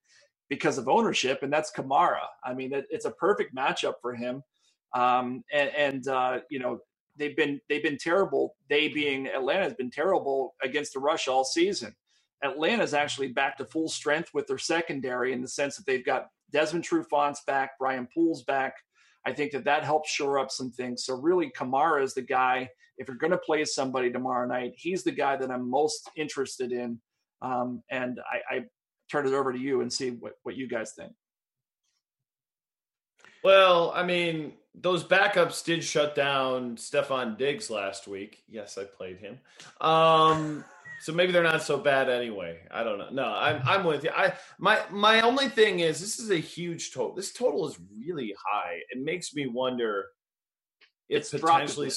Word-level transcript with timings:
because 0.49 0.79
of 0.79 0.89
ownership, 0.89 1.43
and 1.43 1.53
that's 1.53 1.73
Kamara. 1.73 2.27
I 2.45 2.55
mean, 2.55 2.73
it, 2.73 2.87
it's 2.91 3.05
a 3.05 3.11
perfect 3.11 3.55
matchup 3.55 3.95
for 4.01 4.15
him. 4.15 4.43
Um, 4.95 5.43
and, 5.53 5.71
and 5.77 6.09
uh, 6.09 6.39
you 6.51 6.59
know, 6.59 6.81
they've 7.17 7.37
been 7.37 7.61
they've 7.69 7.83
been 7.83 7.99
terrible. 7.99 8.55
They 8.69 8.89
being 8.89 9.27
Atlanta 9.27 9.65
has 9.65 9.75
been 9.75 9.91
terrible 9.91 10.55
against 10.63 10.95
the 10.95 11.01
rush 11.01 11.29
all 11.29 11.45
season. 11.45 11.95
Atlanta's 12.43 12.95
actually 12.95 13.29
back 13.29 13.57
to 13.59 13.65
full 13.65 13.89
strength 13.89 14.31
with 14.35 14.47
their 14.47 14.59
secondary 14.59 15.33
in 15.33 15.41
the 15.41 15.49
sense 15.49 15.77
that 15.77 15.87
they've 15.87 16.05
got 16.05 16.29
Desmond 16.53 16.85
Trufant's 16.85 17.43
back, 17.47 17.73
Brian 17.79 18.07
Poole's 18.15 18.45
back. 18.45 18.75
I 19.27 19.33
think 19.33 19.51
that 19.53 19.65
that 19.65 19.85
helps 19.85 20.09
shore 20.09 20.39
up 20.39 20.53
some 20.53 20.71
things. 20.71 21.05
So 21.05 21.17
really, 21.17 21.51
Kamara 21.51 22.03
is 22.03 22.15
the 22.15 22.23
guy. 22.23 22.71
If 22.97 23.09
you're 23.09 23.17
going 23.17 23.33
to 23.33 23.39
play 23.39 23.65
somebody 23.65 24.11
tomorrow 24.11 24.47
night, 24.47 24.75
he's 24.77 25.03
the 25.03 25.11
guy 25.11 25.37
that 25.37 25.51
I'm 25.51 25.69
most 25.69 26.09
interested 26.17 26.71
in. 26.73 27.01
Um, 27.43 27.83
and 27.91 28.21
I, 28.31 28.57
I, 28.57 28.65
turn 29.09 29.25
it 29.25 29.35
over 29.35 29.53
to 29.53 29.59
you 29.59 29.83
and 29.83 29.93
see 29.93 30.11
what, 30.11 30.33
what 30.43 30.57
you 30.57 30.67
guys 30.67 30.93
think. 30.93 31.13
Well, 33.45 33.93
I 33.95 34.03
mean, 34.03 34.55
those 34.75 35.05
backups 35.05 35.65
did 35.65 35.85
shut 35.85 36.17
down 36.17 36.77
Stefon 36.77 37.39
Diggs 37.39 37.71
last 37.71 38.09
week. 38.09 38.43
Yes, 38.49 38.77
I 38.79 38.85
played 38.85 39.19
him. 39.19 39.39
Um, 39.81 40.65
so 41.01 41.13
maybe 41.13 41.33
they're 41.33 41.43
not 41.43 41.63
so 41.63 41.79
bad 41.79 42.09
anyway. 42.09 42.59
I 42.71 42.83
don't 42.83 42.99
know. 42.99 43.09
No, 43.11 43.25
I'm 43.25 43.61
I'm 43.65 43.85
with 43.85 44.05
you. 44.05 44.11
I 44.15 44.35
my 44.59 44.81
my 44.91 45.21
only 45.21 45.49
thing 45.49 45.81
is 45.81 46.01
this 46.01 46.19
is 46.19 46.31
a 46.31 46.37
huge 46.39 46.93
total. 46.93 47.15
This 47.15 47.33
total 47.33 47.67
is 47.69 47.79
really 47.99 48.35
high. 48.45 48.81
It 48.91 49.03
makes 49.03 49.35
me 49.35 49.47
wonder 49.47 50.07
if 51.09 51.21
it's 51.21 51.31
potentially 51.31 51.91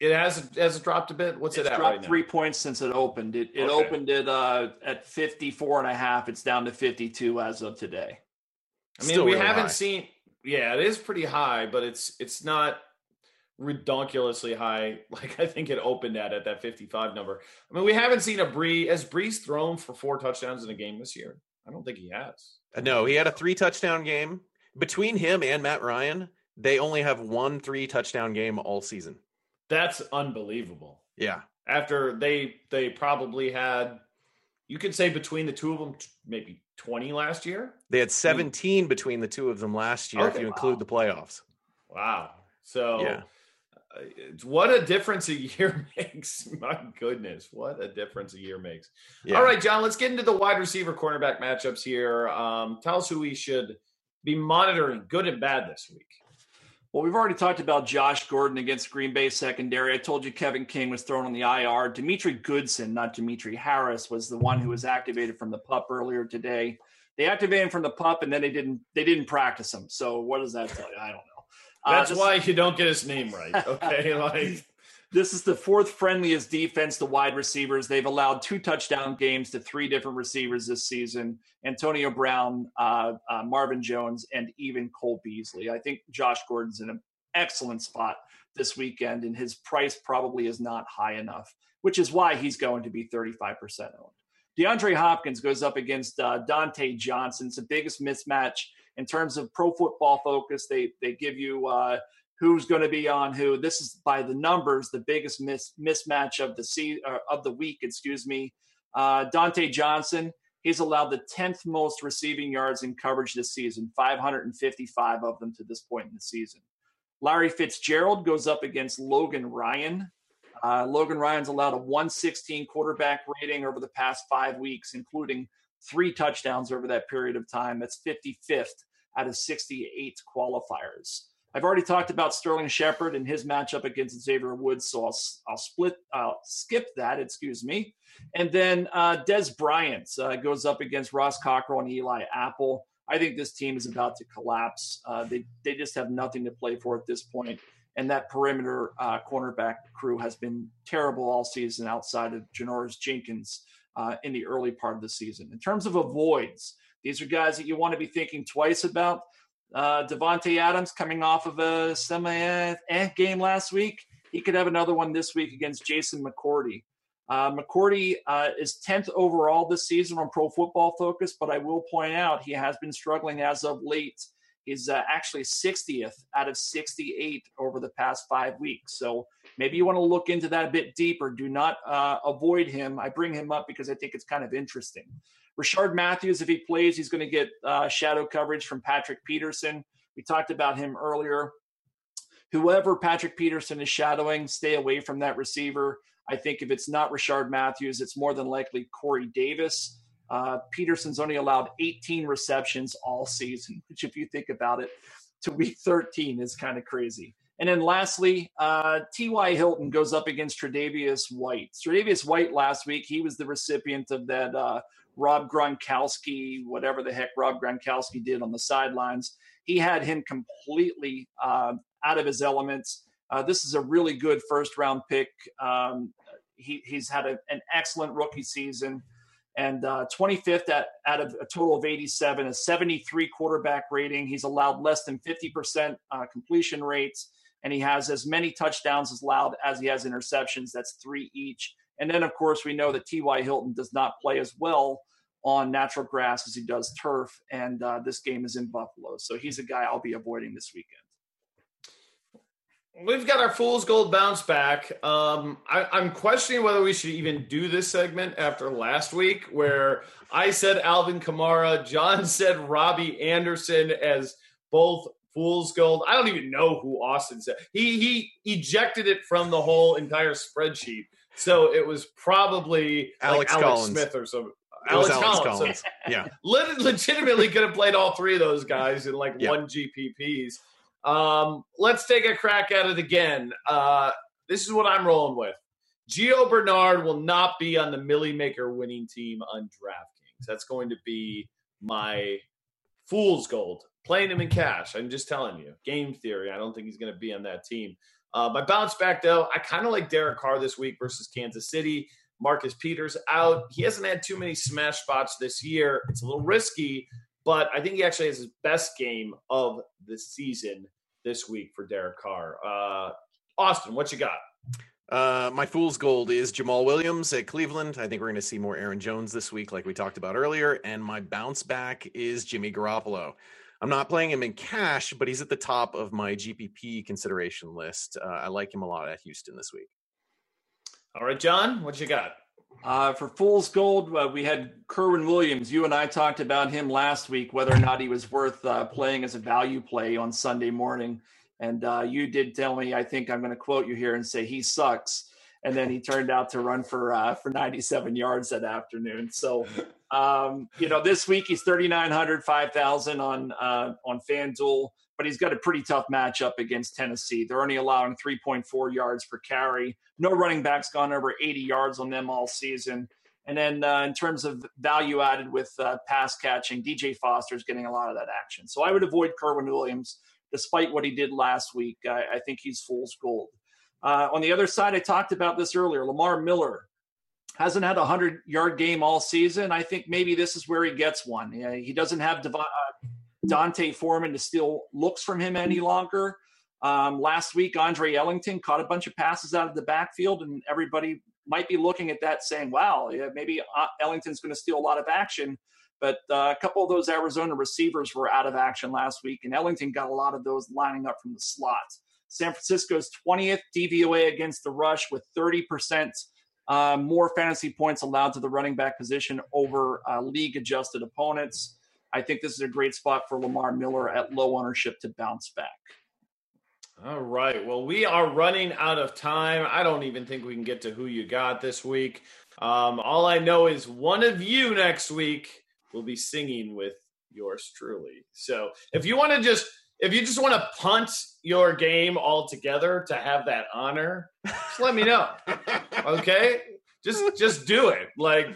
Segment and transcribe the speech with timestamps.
[0.00, 1.38] it has has it dropped a bit.
[1.38, 3.36] What's it's it at dropped right three points since it opened.
[3.36, 3.72] It it okay.
[3.72, 6.28] opened it uh, at 54 and a half.
[6.28, 8.18] It's down to 52 as of today.
[9.00, 9.68] I mean, Still we really haven't high.
[9.68, 10.06] seen.
[10.44, 12.78] Yeah, it is pretty high, but it's it's not
[13.60, 17.40] redonkulously high like I think it opened at at that 55 number.
[17.70, 20.74] I mean, we haven't seen a Bree as Brees thrown for four touchdowns in a
[20.74, 21.36] game this year.
[21.66, 22.58] I don't think he has.
[22.76, 24.40] Uh, no, he had a three touchdown game.
[24.76, 29.16] Between him and Matt Ryan, they only have one three touchdown game all season.
[29.68, 31.00] That's unbelievable.
[31.16, 31.42] Yeah.
[31.66, 34.00] After they they probably had
[34.68, 35.94] you could say between the two of them
[36.26, 37.74] maybe 20 last year.
[37.90, 40.46] They had 17 I mean, between the two of them last year okay, if you
[40.48, 40.52] wow.
[40.54, 41.42] include the playoffs.
[41.88, 42.30] Wow.
[42.64, 43.22] So yeah.
[44.42, 46.48] What a difference a year makes.
[46.60, 48.90] My goodness, what a difference a year makes.
[49.24, 49.36] Yeah.
[49.36, 52.28] All right, John, let's get into the wide receiver cornerback matchups here.
[52.28, 53.76] Um, tell us who we should
[54.24, 56.06] be monitoring, good and bad, this week.
[56.92, 59.94] Well, we've already talked about Josh Gordon against Green Bay secondary.
[59.94, 61.88] I told you Kevin King was thrown on the IR.
[61.88, 66.24] Demetri Goodson, not Demetri Harris, was the one who was activated from the pup earlier
[66.24, 66.78] today.
[67.18, 69.86] They activated him from the pup, and then they didn't they didn't practice him.
[69.88, 70.96] So what does that tell you?
[71.00, 71.33] I don't know.
[71.86, 73.66] That's uh, why you don't get his name right.
[73.66, 74.64] Okay, like
[75.12, 77.86] this is the fourth friendliest defense to wide receivers.
[77.86, 83.42] They've allowed two touchdown games to three different receivers this season Antonio Brown, uh, uh,
[83.44, 85.70] Marvin Jones, and even Cole Beasley.
[85.70, 87.00] I think Josh Gordon's in an
[87.34, 88.16] excellent spot
[88.56, 92.82] this weekend, and his price probably is not high enough, which is why he's going
[92.82, 94.12] to be 35% owned.
[94.58, 97.48] DeAndre Hopkins goes up against uh, Dontae Johnson.
[97.48, 98.66] It's the biggest mismatch
[98.96, 100.66] in terms of pro football focus.
[100.68, 101.98] They they give you uh,
[102.40, 103.56] who's going to be on who.
[103.56, 107.52] This is by the numbers the biggest mis- mismatch of the se- uh, of the
[107.52, 107.78] week.
[107.82, 108.52] Excuse me.
[108.94, 110.32] Uh, Dontae Johnson.
[110.62, 115.64] He's allowed the 10th most receiving yards in coverage this season, 555 of them to
[115.64, 116.62] this point in the season.
[117.20, 120.10] Larry Fitzgerald goes up against Logan Ryan.
[120.62, 125.48] Uh, Logan Ryan's allowed a 116 quarterback rating over the past five weeks, including
[125.88, 127.78] three touchdowns over that period of time.
[127.78, 128.68] That's 55th
[129.16, 131.22] out of 68 qualifiers.
[131.56, 135.16] I've already talked about Sterling Shepard and his matchup against Xavier Woods, so I'll,
[135.46, 137.20] I'll split, I'll skip that.
[137.20, 137.94] Excuse me.
[138.34, 142.86] And then uh, Dez Bryant uh, goes up against Ross Cockrell and Eli Apple.
[143.08, 145.00] I think this team is about to collapse.
[145.06, 147.48] Uh, they they just have nothing to play for at this point.
[147.48, 147.60] point,
[147.96, 153.62] and that perimeter uh, cornerback crew has been terrible all season outside of Janoris Jenkins
[153.96, 155.50] uh, in the early part of the season.
[155.52, 159.20] In terms of avoids, these are guys that you want to be thinking twice about.
[159.74, 163.98] Uh, Davante Adams coming off of a semi eh game last week.
[164.30, 166.82] He could have another one this week against Jason McCourty.
[167.28, 171.82] Uh, McCourty uh, is 10th overall this season on Pro Football Focus, but I will
[171.90, 174.20] point out he has been struggling as of late.
[174.64, 178.98] He's uh, actually 60th out of 68 over the past five weeks.
[178.98, 179.26] So
[179.58, 181.30] maybe you want to look into that a bit deeper.
[181.30, 182.98] Do not uh, avoid him.
[182.98, 185.04] I bring him up because I think it's kind of interesting.
[185.60, 189.84] Rishard Matthews, if he plays, he's going to get uh, shadow coverage from Patrick Peterson.
[190.16, 191.52] We talked about him earlier.
[192.52, 195.98] Whoever Patrick Peterson is shadowing, stay away from that receiver.
[196.28, 200.00] I think if it's not Rishard Matthews, it's more than likely Corey Davis.
[200.30, 204.90] Uh, Peterson's only allowed 18 receptions all season, which, if you think about it,
[205.42, 207.34] to week 13 is kind of crazy.
[207.60, 209.54] And then lastly, uh, T.Y.
[209.54, 211.70] Hilton goes up against Tre'Davious White.
[211.86, 214.80] Tre'Davious White last week, he was the recipient of that uh,
[215.16, 219.36] Rob Gronkowski, whatever the heck Rob Gronkowski did on the sidelines.
[219.64, 223.04] He had him completely uh, out of his elements.
[223.30, 225.28] Uh, this is a really good first round pick.
[225.60, 226.12] Um,
[226.56, 229.02] he, he's had a, an excellent rookie season
[229.56, 234.26] and uh, 25th at, out of a total of 87, a 73 quarterback rating.
[234.26, 237.30] He's allowed less than 50% uh, completion rates,
[237.62, 240.70] and he has as many touchdowns as allowed as he has interceptions.
[240.72, 241.74] That's three each.
[242.00, 243.42] And then, of course, we know that T.Y.
[243.42, 245.00] Hilton does not play as well
[245.44, 249.16] on natural grass as he does turf, and uh, this game is in Buffalo.
[249.18, 251.03] So he's a guy I'll be avoiding this weekend.
[253.02, 254.92] We've got our fool's gold bounce back.
[255.02, 260.04] Um, I, am questioning whether we should even do this segment after last week, where
[260.30, 264.36] I said Alvin Kamara, John said Robbie Anderson as
[264.70, 266.04] both fool's gold.
[266.06, 267.56] I don't even know who Austin said.
[267.72, 273.62] He he ejected it from the whole entire spreadsheet, so it was probably Alex, like
[273.62, 274.52] Alex Smith or some.
[274.88, 275.42] Alex, Alex Collins.
[275.42, 275.82] Collins.
[276.08, 279.50] yeah, legitimately could have played all three of those guys in like yeah.
[279.50, 280.54] one GPPs.
[281.04, 283.52] Um, let's take a crack at it again.
[283.68, 284.10] Uh,
[284.48, 285.54] this is what I'm rolling with.
[286.10, 290.46] Gio Bernard will not be on the Milly Maker winning team on DraftKings.
[290.46, 291.48] That's going to be
[291.80, 292.38] my
[293.06, 293.84] fool's gold.
[294.04, 294.94] Playing him in cash.
[294.94, 295.72] I'm just telling you.
[295.84, 296.50] Game theory.
[296.50, 297.96] I don't think he's going to be on that team.
[298.34, 301.70] Uh, my bounce back, though, I kind of like Derek Carr this week versus Kansas
[301.70, 302.08] City.
[302.40, 303.62] Marcus Peters out.
[303.70, 306.02] He hasn't had too many smash spots this year.
[306.10, 307.08] It's a little risky,
[307.44, 310.86] but I think he actually has his best game of the season
[311.24, 312.58] this week for Derek Carr.
[312.64, 313.10] Uh,
[313.58, 314.38] Austin, what you got?
[315.10, 317.98] Uh, my fool's gold is Jamaal Williams at Cleveland.
[317.98, 320.36] I think we're going to see more Aaron Jones this week, like we talked about
[320.36, 320.80] earlier.
[320.84, 323.34] And my bounce back is Jimmy Garoppolo.
[323.82, 327.74] I'm not playing him in cash, but he's at the top of my GPP consideration
[327.74, 328.16] list.
[328.22, 329.88] Uh, I like him a lot at Houston this week.
[331.14, 332.32] All right, John, what you got?
[332.82, 335.72] Uh, for Fool's Gold, uh, we had Kerwynn Williams.
[335.72, 338.84] You and I talked about him last week, whether or not he was worth uh,
[338.86, 341.20] playing as a value play on Sunday morning.
[341.60, 344.26] And uh, you did tell me, I think I'm going to quote you here and
[344.26, 345.30] say he sucks.
[345.64, 349.30] And then he turned out to run for uh, for 97 yards that afternoon.
[349.32, 349.66] So,
[350.10, 355.52] um, you know, this week he's 3,900, 5,000 on uh, on FanDuel but he's got
[355.52, 357.44] a pretty tough matchup against Tennessee.
[357.44, 359.96] They're only allowing 3.4 yards per carry.
[360.18, 363.08] No running backs gone over 80 yards on them all season.
[363.46, 367.64] And then uh, in terms of value added with uh, pass catching, DJ Foster is
[367.64, 368.66] getting a lot of that action.
[368.66, 370.18] So I would avoid Kerwynn Williams,
[370.50, 371.98] despite what he did last week.
[372.08, 373.48] I, I think he's fool's gold.
[374.02, 376.04] Uh, on the other side, I talked about this earlier.
[376.04, 376.88] Lamar Miller
[377.56, 379.70] hasn't had a 100 yard game all season.
[379.70, 381.52] I think maybe this is where he gets one.
[381.52, 382.56] he doesn't have Dev-
[383.46, 386.36] D'Onta Foreman to steal looks from him any longer.
[386.82, 390.62] Um, last week, Andre Ellington caught a bunch of passes out of the backfield, and
[390.70, 394.76] everybody might be looking at that saying, wow, yeah, maybe uh, Ellington's going to steal
[394.76, 395.58] a lot of action.
[396.00, 399.54] But uh, a couple of those Arizona receivers were out of action last week, and
[399.54, 401.76] Ellington got a lot of those lining up from the slot.
[402.28, 406.10] San Francisco's 20th DVOA against the rush with 30%
[406.68, 411.76] uh, more fantasy points allowed to the running back position over uh, league adjusted opponents.
[412.14, 415.52] I think this is a great spot for Lamar Miller at low ownership to bounce
[415.56, 415.68] back.
[417.04, 417.66] All right.
[417.66, 419.66] Well, we are running out of time.
[419.68, 422.22] I don't even think we can get to who you got this week.
[422.62, 425.50] Um, all I know is one of you next week
[425.92, 426.92] will be singing with
[427.32, 428.24] yours truly.
[428.32, 429.66] So if you want to just
[430.00, 431.10] if you just want to punt
[431.42, 435.30] your game altogether to have that honor, just let me know.
[436.06, 436.60] okay,
[437.04, 438.08] just just do it.
[438.18, 438.48] Like,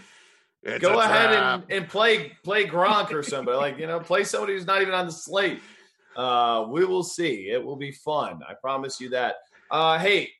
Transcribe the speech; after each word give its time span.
it's 0.74 0.82
go 0.82 1.00
ahead 1.00 1.32
and, 1.32 1.64
and 1.70 1.88
play 1.88 2.32
play 2.44 2.66
Gronk 2.66 3.12
or 3.12 3.22
somebody. 3.22 3.56
Like, 3.56 3.78
you 3.78 3.86
know, 3.86 4.00
play 4.00 4.24
somebody 4.24 4.54
who's 4.54 4.66
not 4.66 4.82
even 4.82 4.94
on 4.94 5.06
the 5.06 5.12
slate. 5.12 5.60
Uh, 6.16 6.66
we 6.68 6.84
will 6.84 7.04
see. 7.04 7.48
It 7.50 7.62
will 7.62 7.76
be 7.76 7.92
fun. 7.92 8.40
I 8.48 8.54
promise 8.60 9.00
you 9.00 9.08
that. 9.10 9.36
Uh, 9.70 9.98
hey, 9.98 10.30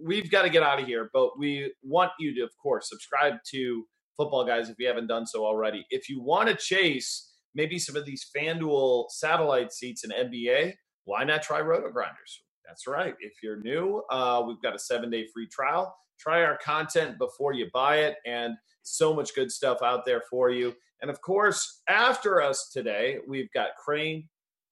we've 0.00 0.30
got 0.30 0.42
to 0.42 0.50
get 0.50 0.62
out 0.62 0.80
of 0.80 0.86
here, 0.86 1.10
but 1.12 1.38
we 1.38 1.72
want 1.82 2.12
you 2.18 2.34
to, 2.36 2.42
of 2.42 2.56
course, 2.56 2.88
subscribe 2.88 3.34
to 3.50 3.84
Football 4.16 4.44
Guys 4.44 4.68
if 4.68 4.76
you 4.78 4.86
haven't 4.86 5.06
done 5.06 5.26
so 5.26 5.44
already. 5.44 5.86
If 5.90 6.08
you 6.08 6.22
want 6.22 6.48
to 6.48 6.54
chase 6.54 7.32
maybe 7.54 7.78
some 7.78 7.96
of 7.96 8.04
these 8.04 8.26
FanDuel 8.36 9.10
satellite 9.10 9.72
seats 9.72 10.04
in 10.04 10.10
NBA, 10.10 10.74
why 11.04 11.24
not 11.24 11.42
try 11.42 11.60
Roto 11.60 11.90
Grinders? 11.90 12.42
That's 12.66 12.86
right. 12.86 13.14
If 13.20 13.34
you're 13.42 13.60
new, 13.60 14.02
uh, 14.10 14.42
we've 14.46 14.60
got 14.62 14.74
a 14.74 14.78
seven 14.78 15.10
day 15.10 15.26
free 15.32 15.48
trial. 15.48 15.94
Try 16.18 16.44
our 16.44 16.58
content 16.58 17.18
before 17.18 17.52
you 17.52 17.68
buy 17.72 17.98
it, 17.98 18.16
and 18.24 18.54
so 18.84 19.14
much 19.14 19.34
good 19.34 19.50
stuff 19.50 19.82
out 19.82 20.04
there 20.04 20.22
for 20.30 20.50
you. 20.50 20.74
And 21.02 21.10
of 21.10 21.20
course, 21.20 21.82
after 21.88 22.40
us 22.40 22.70
today, 22.72 23.18
we've 23.26 23.52
got 23.52 23.70
Crane, 23.76 24.28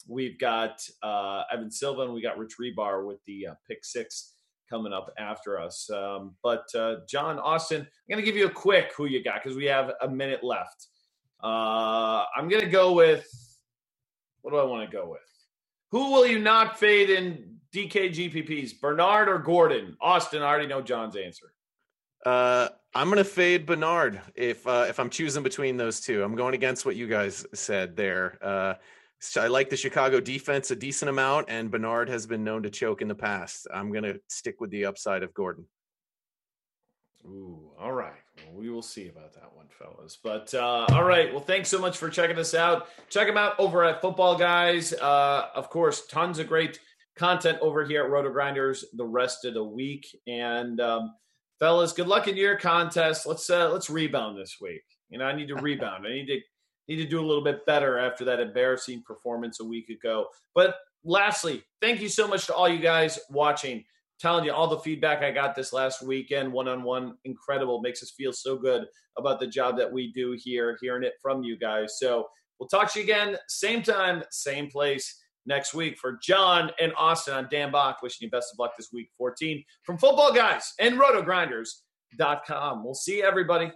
we've 0.08 0.38
got 0.38 0.80
uh, 1.02 1.42
Evan 1.52 1.70
Silva, 1.70 2.02
and 2.02 2.14
we 2.14 2.22
got 2.22 2.38
Rich 2.38 2.54
Hribar 2.60 3.06
with 3.06 3.18
the 3.26 3.48
uh, 3.48 3.54
pick 3.68 3.84
six 3.84 4.34
coming 4.70 4.92
up 4.92 5.12
after 5.18 5.60
us. 5.60 5.90
Um, 5.90 6.34
but 6.42 6.64
uh, 6.74 6.96
John 7.08 7.38
Austin, 7.38 7.80
I'm 7.82 7.88
going 8.08 8.24
to 8.24 8.24
give 8.24 8.36
you 8.36 8.46
a 8.46 8.50
quick 8.50 8.92
who 8.96 9.06
you 9.06 9.22
got 9.22 9.42
because 9.42 9.56
we 9.56 9.66
have 9.66 9.92
a 10.00 10.08
minute 10.08 10.42
left. 10.42 10.86
Uh, 11.42 12.24
I'm 12.36 12.48
going 12.48 12.62
to 12.62 12.70
go 12.70 12.92
with 12.92 13.26
what 14.42 14.50
do 14.50 14.56
I 14.58 14.64
want 14.64 14.88
to 14.88 14.94
go 14.96 15.08
with? 15.08 15.20
Who 15.92 16.12
will 16.12 16.26
you 16.26 16.38
not 16.38 16.78
fade 16.78 17.10
in 17.10 17.56
DK 17.74 18.10
GPPs, 18.10 18.80
Bernard 18.80 19.28
or 19.28 19.38
Gordon? 19.38 19.96
Austin, 20.00 20.42
I 20.42 20.46
already 20.46 20.66
know 20.66 20.82
John's 20.82 21.16
answer. 21.16 21.52
Uh, 22.26 22.68
I'm 22.95 23.07
going 23.07 23.18
to 23.18 23.24
fade 23.24 23.64
Bernard 23.64 24.20
if 24.34 24.66
uh, 24.66 24.86
if 24.88 25.01
I'm 25.01 25.09
choosing 25.09 25.43
between 25.43 25.76
those 25.76 26.01
two. 26.01 26.22
I'm 26.22 26.36
going 26.36 26.55
against 26.55 26.84
what 26.84 26.97
you 26.97 27.07
guys 27.07 27.47
said 27.55 27.97
there. 27.97 28.38
Uh, 28.43 28.74
I 29.36 29.47
like 29.47 29.70
the 29.70 29.76
Chicago 29.76 30.20
defense 30.20 30.70
a 30.70 30.76
decent 30.76 31.09
amount, 31.09 31.47
and 31.49 31.70
Bernard 31.70 32.09
has 32.09 32.26
been 32.26 32.45
known 32.45 32.62
to 32.64 32.70
choke 32.70 33.03
in 33.03 33.09
the 33.09 33.14
past. 33.14 33.66
I'm 33.72 33.93
going 33.93 34.05
to 34.05 34.20
stick 34.28 34.61
with 34.61 34.70
the 34.70 34.84
upside 34.84 35.22
of 35.22 35.32
Gordon. 35.32 35.64
Ooh, 37.24 37.70
all 37.78 37.93
right. 37.93 38.12
Well, 38.45 38.57
we 38.57 38.68
will 38.68 38.82
see 38.82 39.09
about 39.09 39.32
that 39.34 39.55
one, 39.55 39.66
fellas. 39.70 40.18
But 40.22 40.53
uh, 40.55 40.86
all 40.90 41.05
right. 41.05 41.32
Well, 41.32 41.43
thanks 41.43 41.68
so 41.68 41.78
much 41.78 41.97
for 41.97 42.11
checking 42.11 42.36
us 42.36 42.53
out. 42.53 42.88
Check 43.09 43.28
them 43.28 43.36
out 43.36 43.55
over 43.59 43.84
at 43.84 44.03
Football 44.03 44.36
Guys. 44.36 44.93
Uh, 44.93 45.47
of 45.55 45.70
course, 45.70 46.07
tons 46.07 46.40
of 46.40 46.49
great 46.49 46.80
content 47.16 47.59
over 47.61 47.84
here 47.84 48.05
at 48.05 48.11
Roto 48.11 48.30
Grinders 48.30 48.84
the 48.95 49.07
rest 49.07 49.45
of 49.45 49.55
the 49.55 49.64
week. 49.64 50.07
And 50.26 50.80
um, 50.80 51.14
fellas, 51.62 51.92
good 51.92 52.08
luck 52.08 52.26
in 52.26 52.36
your 52.36 52.56
contest. 52.56 53.24
Let's 53.24 53.48
uh, 53.48 53.70
let's 53.70 53.88
rebound 53.88 54.36
this 54.36 54.56
week. 54.60 54.82
You 55.10 55.18
know, 55.18 55.26
I 55.26 55.32
need 55.32 55.46
to 55.46 55.54
rebound. 55.54 56.04
I 56.04 56.10
need 56.10 56.26
to 56.26 56.40
need 56.88 56.96
to 56.96 57.08
do 57.08 57.20
a 57.20 57.24
little 57.24 57.44
bit 57.44 57.64
better 57.66 57.98
after 57.98 58.24
that 58.24 58.40
embarrassing 58.40 59.04
performance 59.06 59.60
a 59.60 59.64
week 59.64 59.88
ago. 59.88 60.26
But 60.56 60.74
lastly, 61.04 61.62
thank 61.80 62.00
you 62.00 62.08
so 62.08 62.26
much 62.26 62.46
to 62.46 62.54
all 62.54 62.68
you 62.68 62.80
guys 62.80 63.20
watching 63.30 63.84
telling 64.18 64.44
you 64.44 64.52
all 64.52 64.66
the 64.66 64.78
feedback 64.78 65.22
I 65.22 65.30
got 65.30 65.54
this 65.54 65.72
last 65.72 66.02
weekend, 66.02 66.52
one 66.52 66.66
on 66.66 66.82
one, 66.82 67.14
incredible. 67.24 67.80
Makes 67.80 68.02
us 68.02 68.10
feel 68.10 68.32
so 68.32 68.56
good 68.56 68.84
about 69.16 69.38
the 69.38 69.46
job 69.46 69.76
that 69.78 69.92
we 69.92 70.12
do 70.12 70.36
here, 70.36 70.76
hearing 70.80 71.04
it 71.04 71.14
from 71.22 71.44
you 71.44 71.56
guys. 71.56 71.96
So 72.00 72.26
we'll 72.58 72.68
talk 72.68 72.92
to 72.92 72.98
you 72.98 73.04
again, 73.04 73.36
same 73.46 73.84
time, 73.84 74.24
same 74.32 74.68
place 74.68 75.22
next 75.47 75.74
week. 75.74 75.99
For 75.99 76.18
John 76.22 76.70
and 76.80 76.93
Austin, 76.97 77.34
I'm 77.34 77.49
Dan 77.51 77.72
Back, 77.72 78.03
wishing 78.03 78.26
you 78.26 78.30
best 78.30 78.53
of 78.53 78.59
luck 78.59 78.72
this 78.76 78.90
week 78.93 79.09
14 79.16 79.62
from 79.84 79.99
Football 79.99 80.32
Guys 80.32 80.72
and 80.78 80.99
RotoGrinders.com. 80.99 82.84
We'll 82.84 82.95
see 82.95 83.22
everybody. 83.22 83.72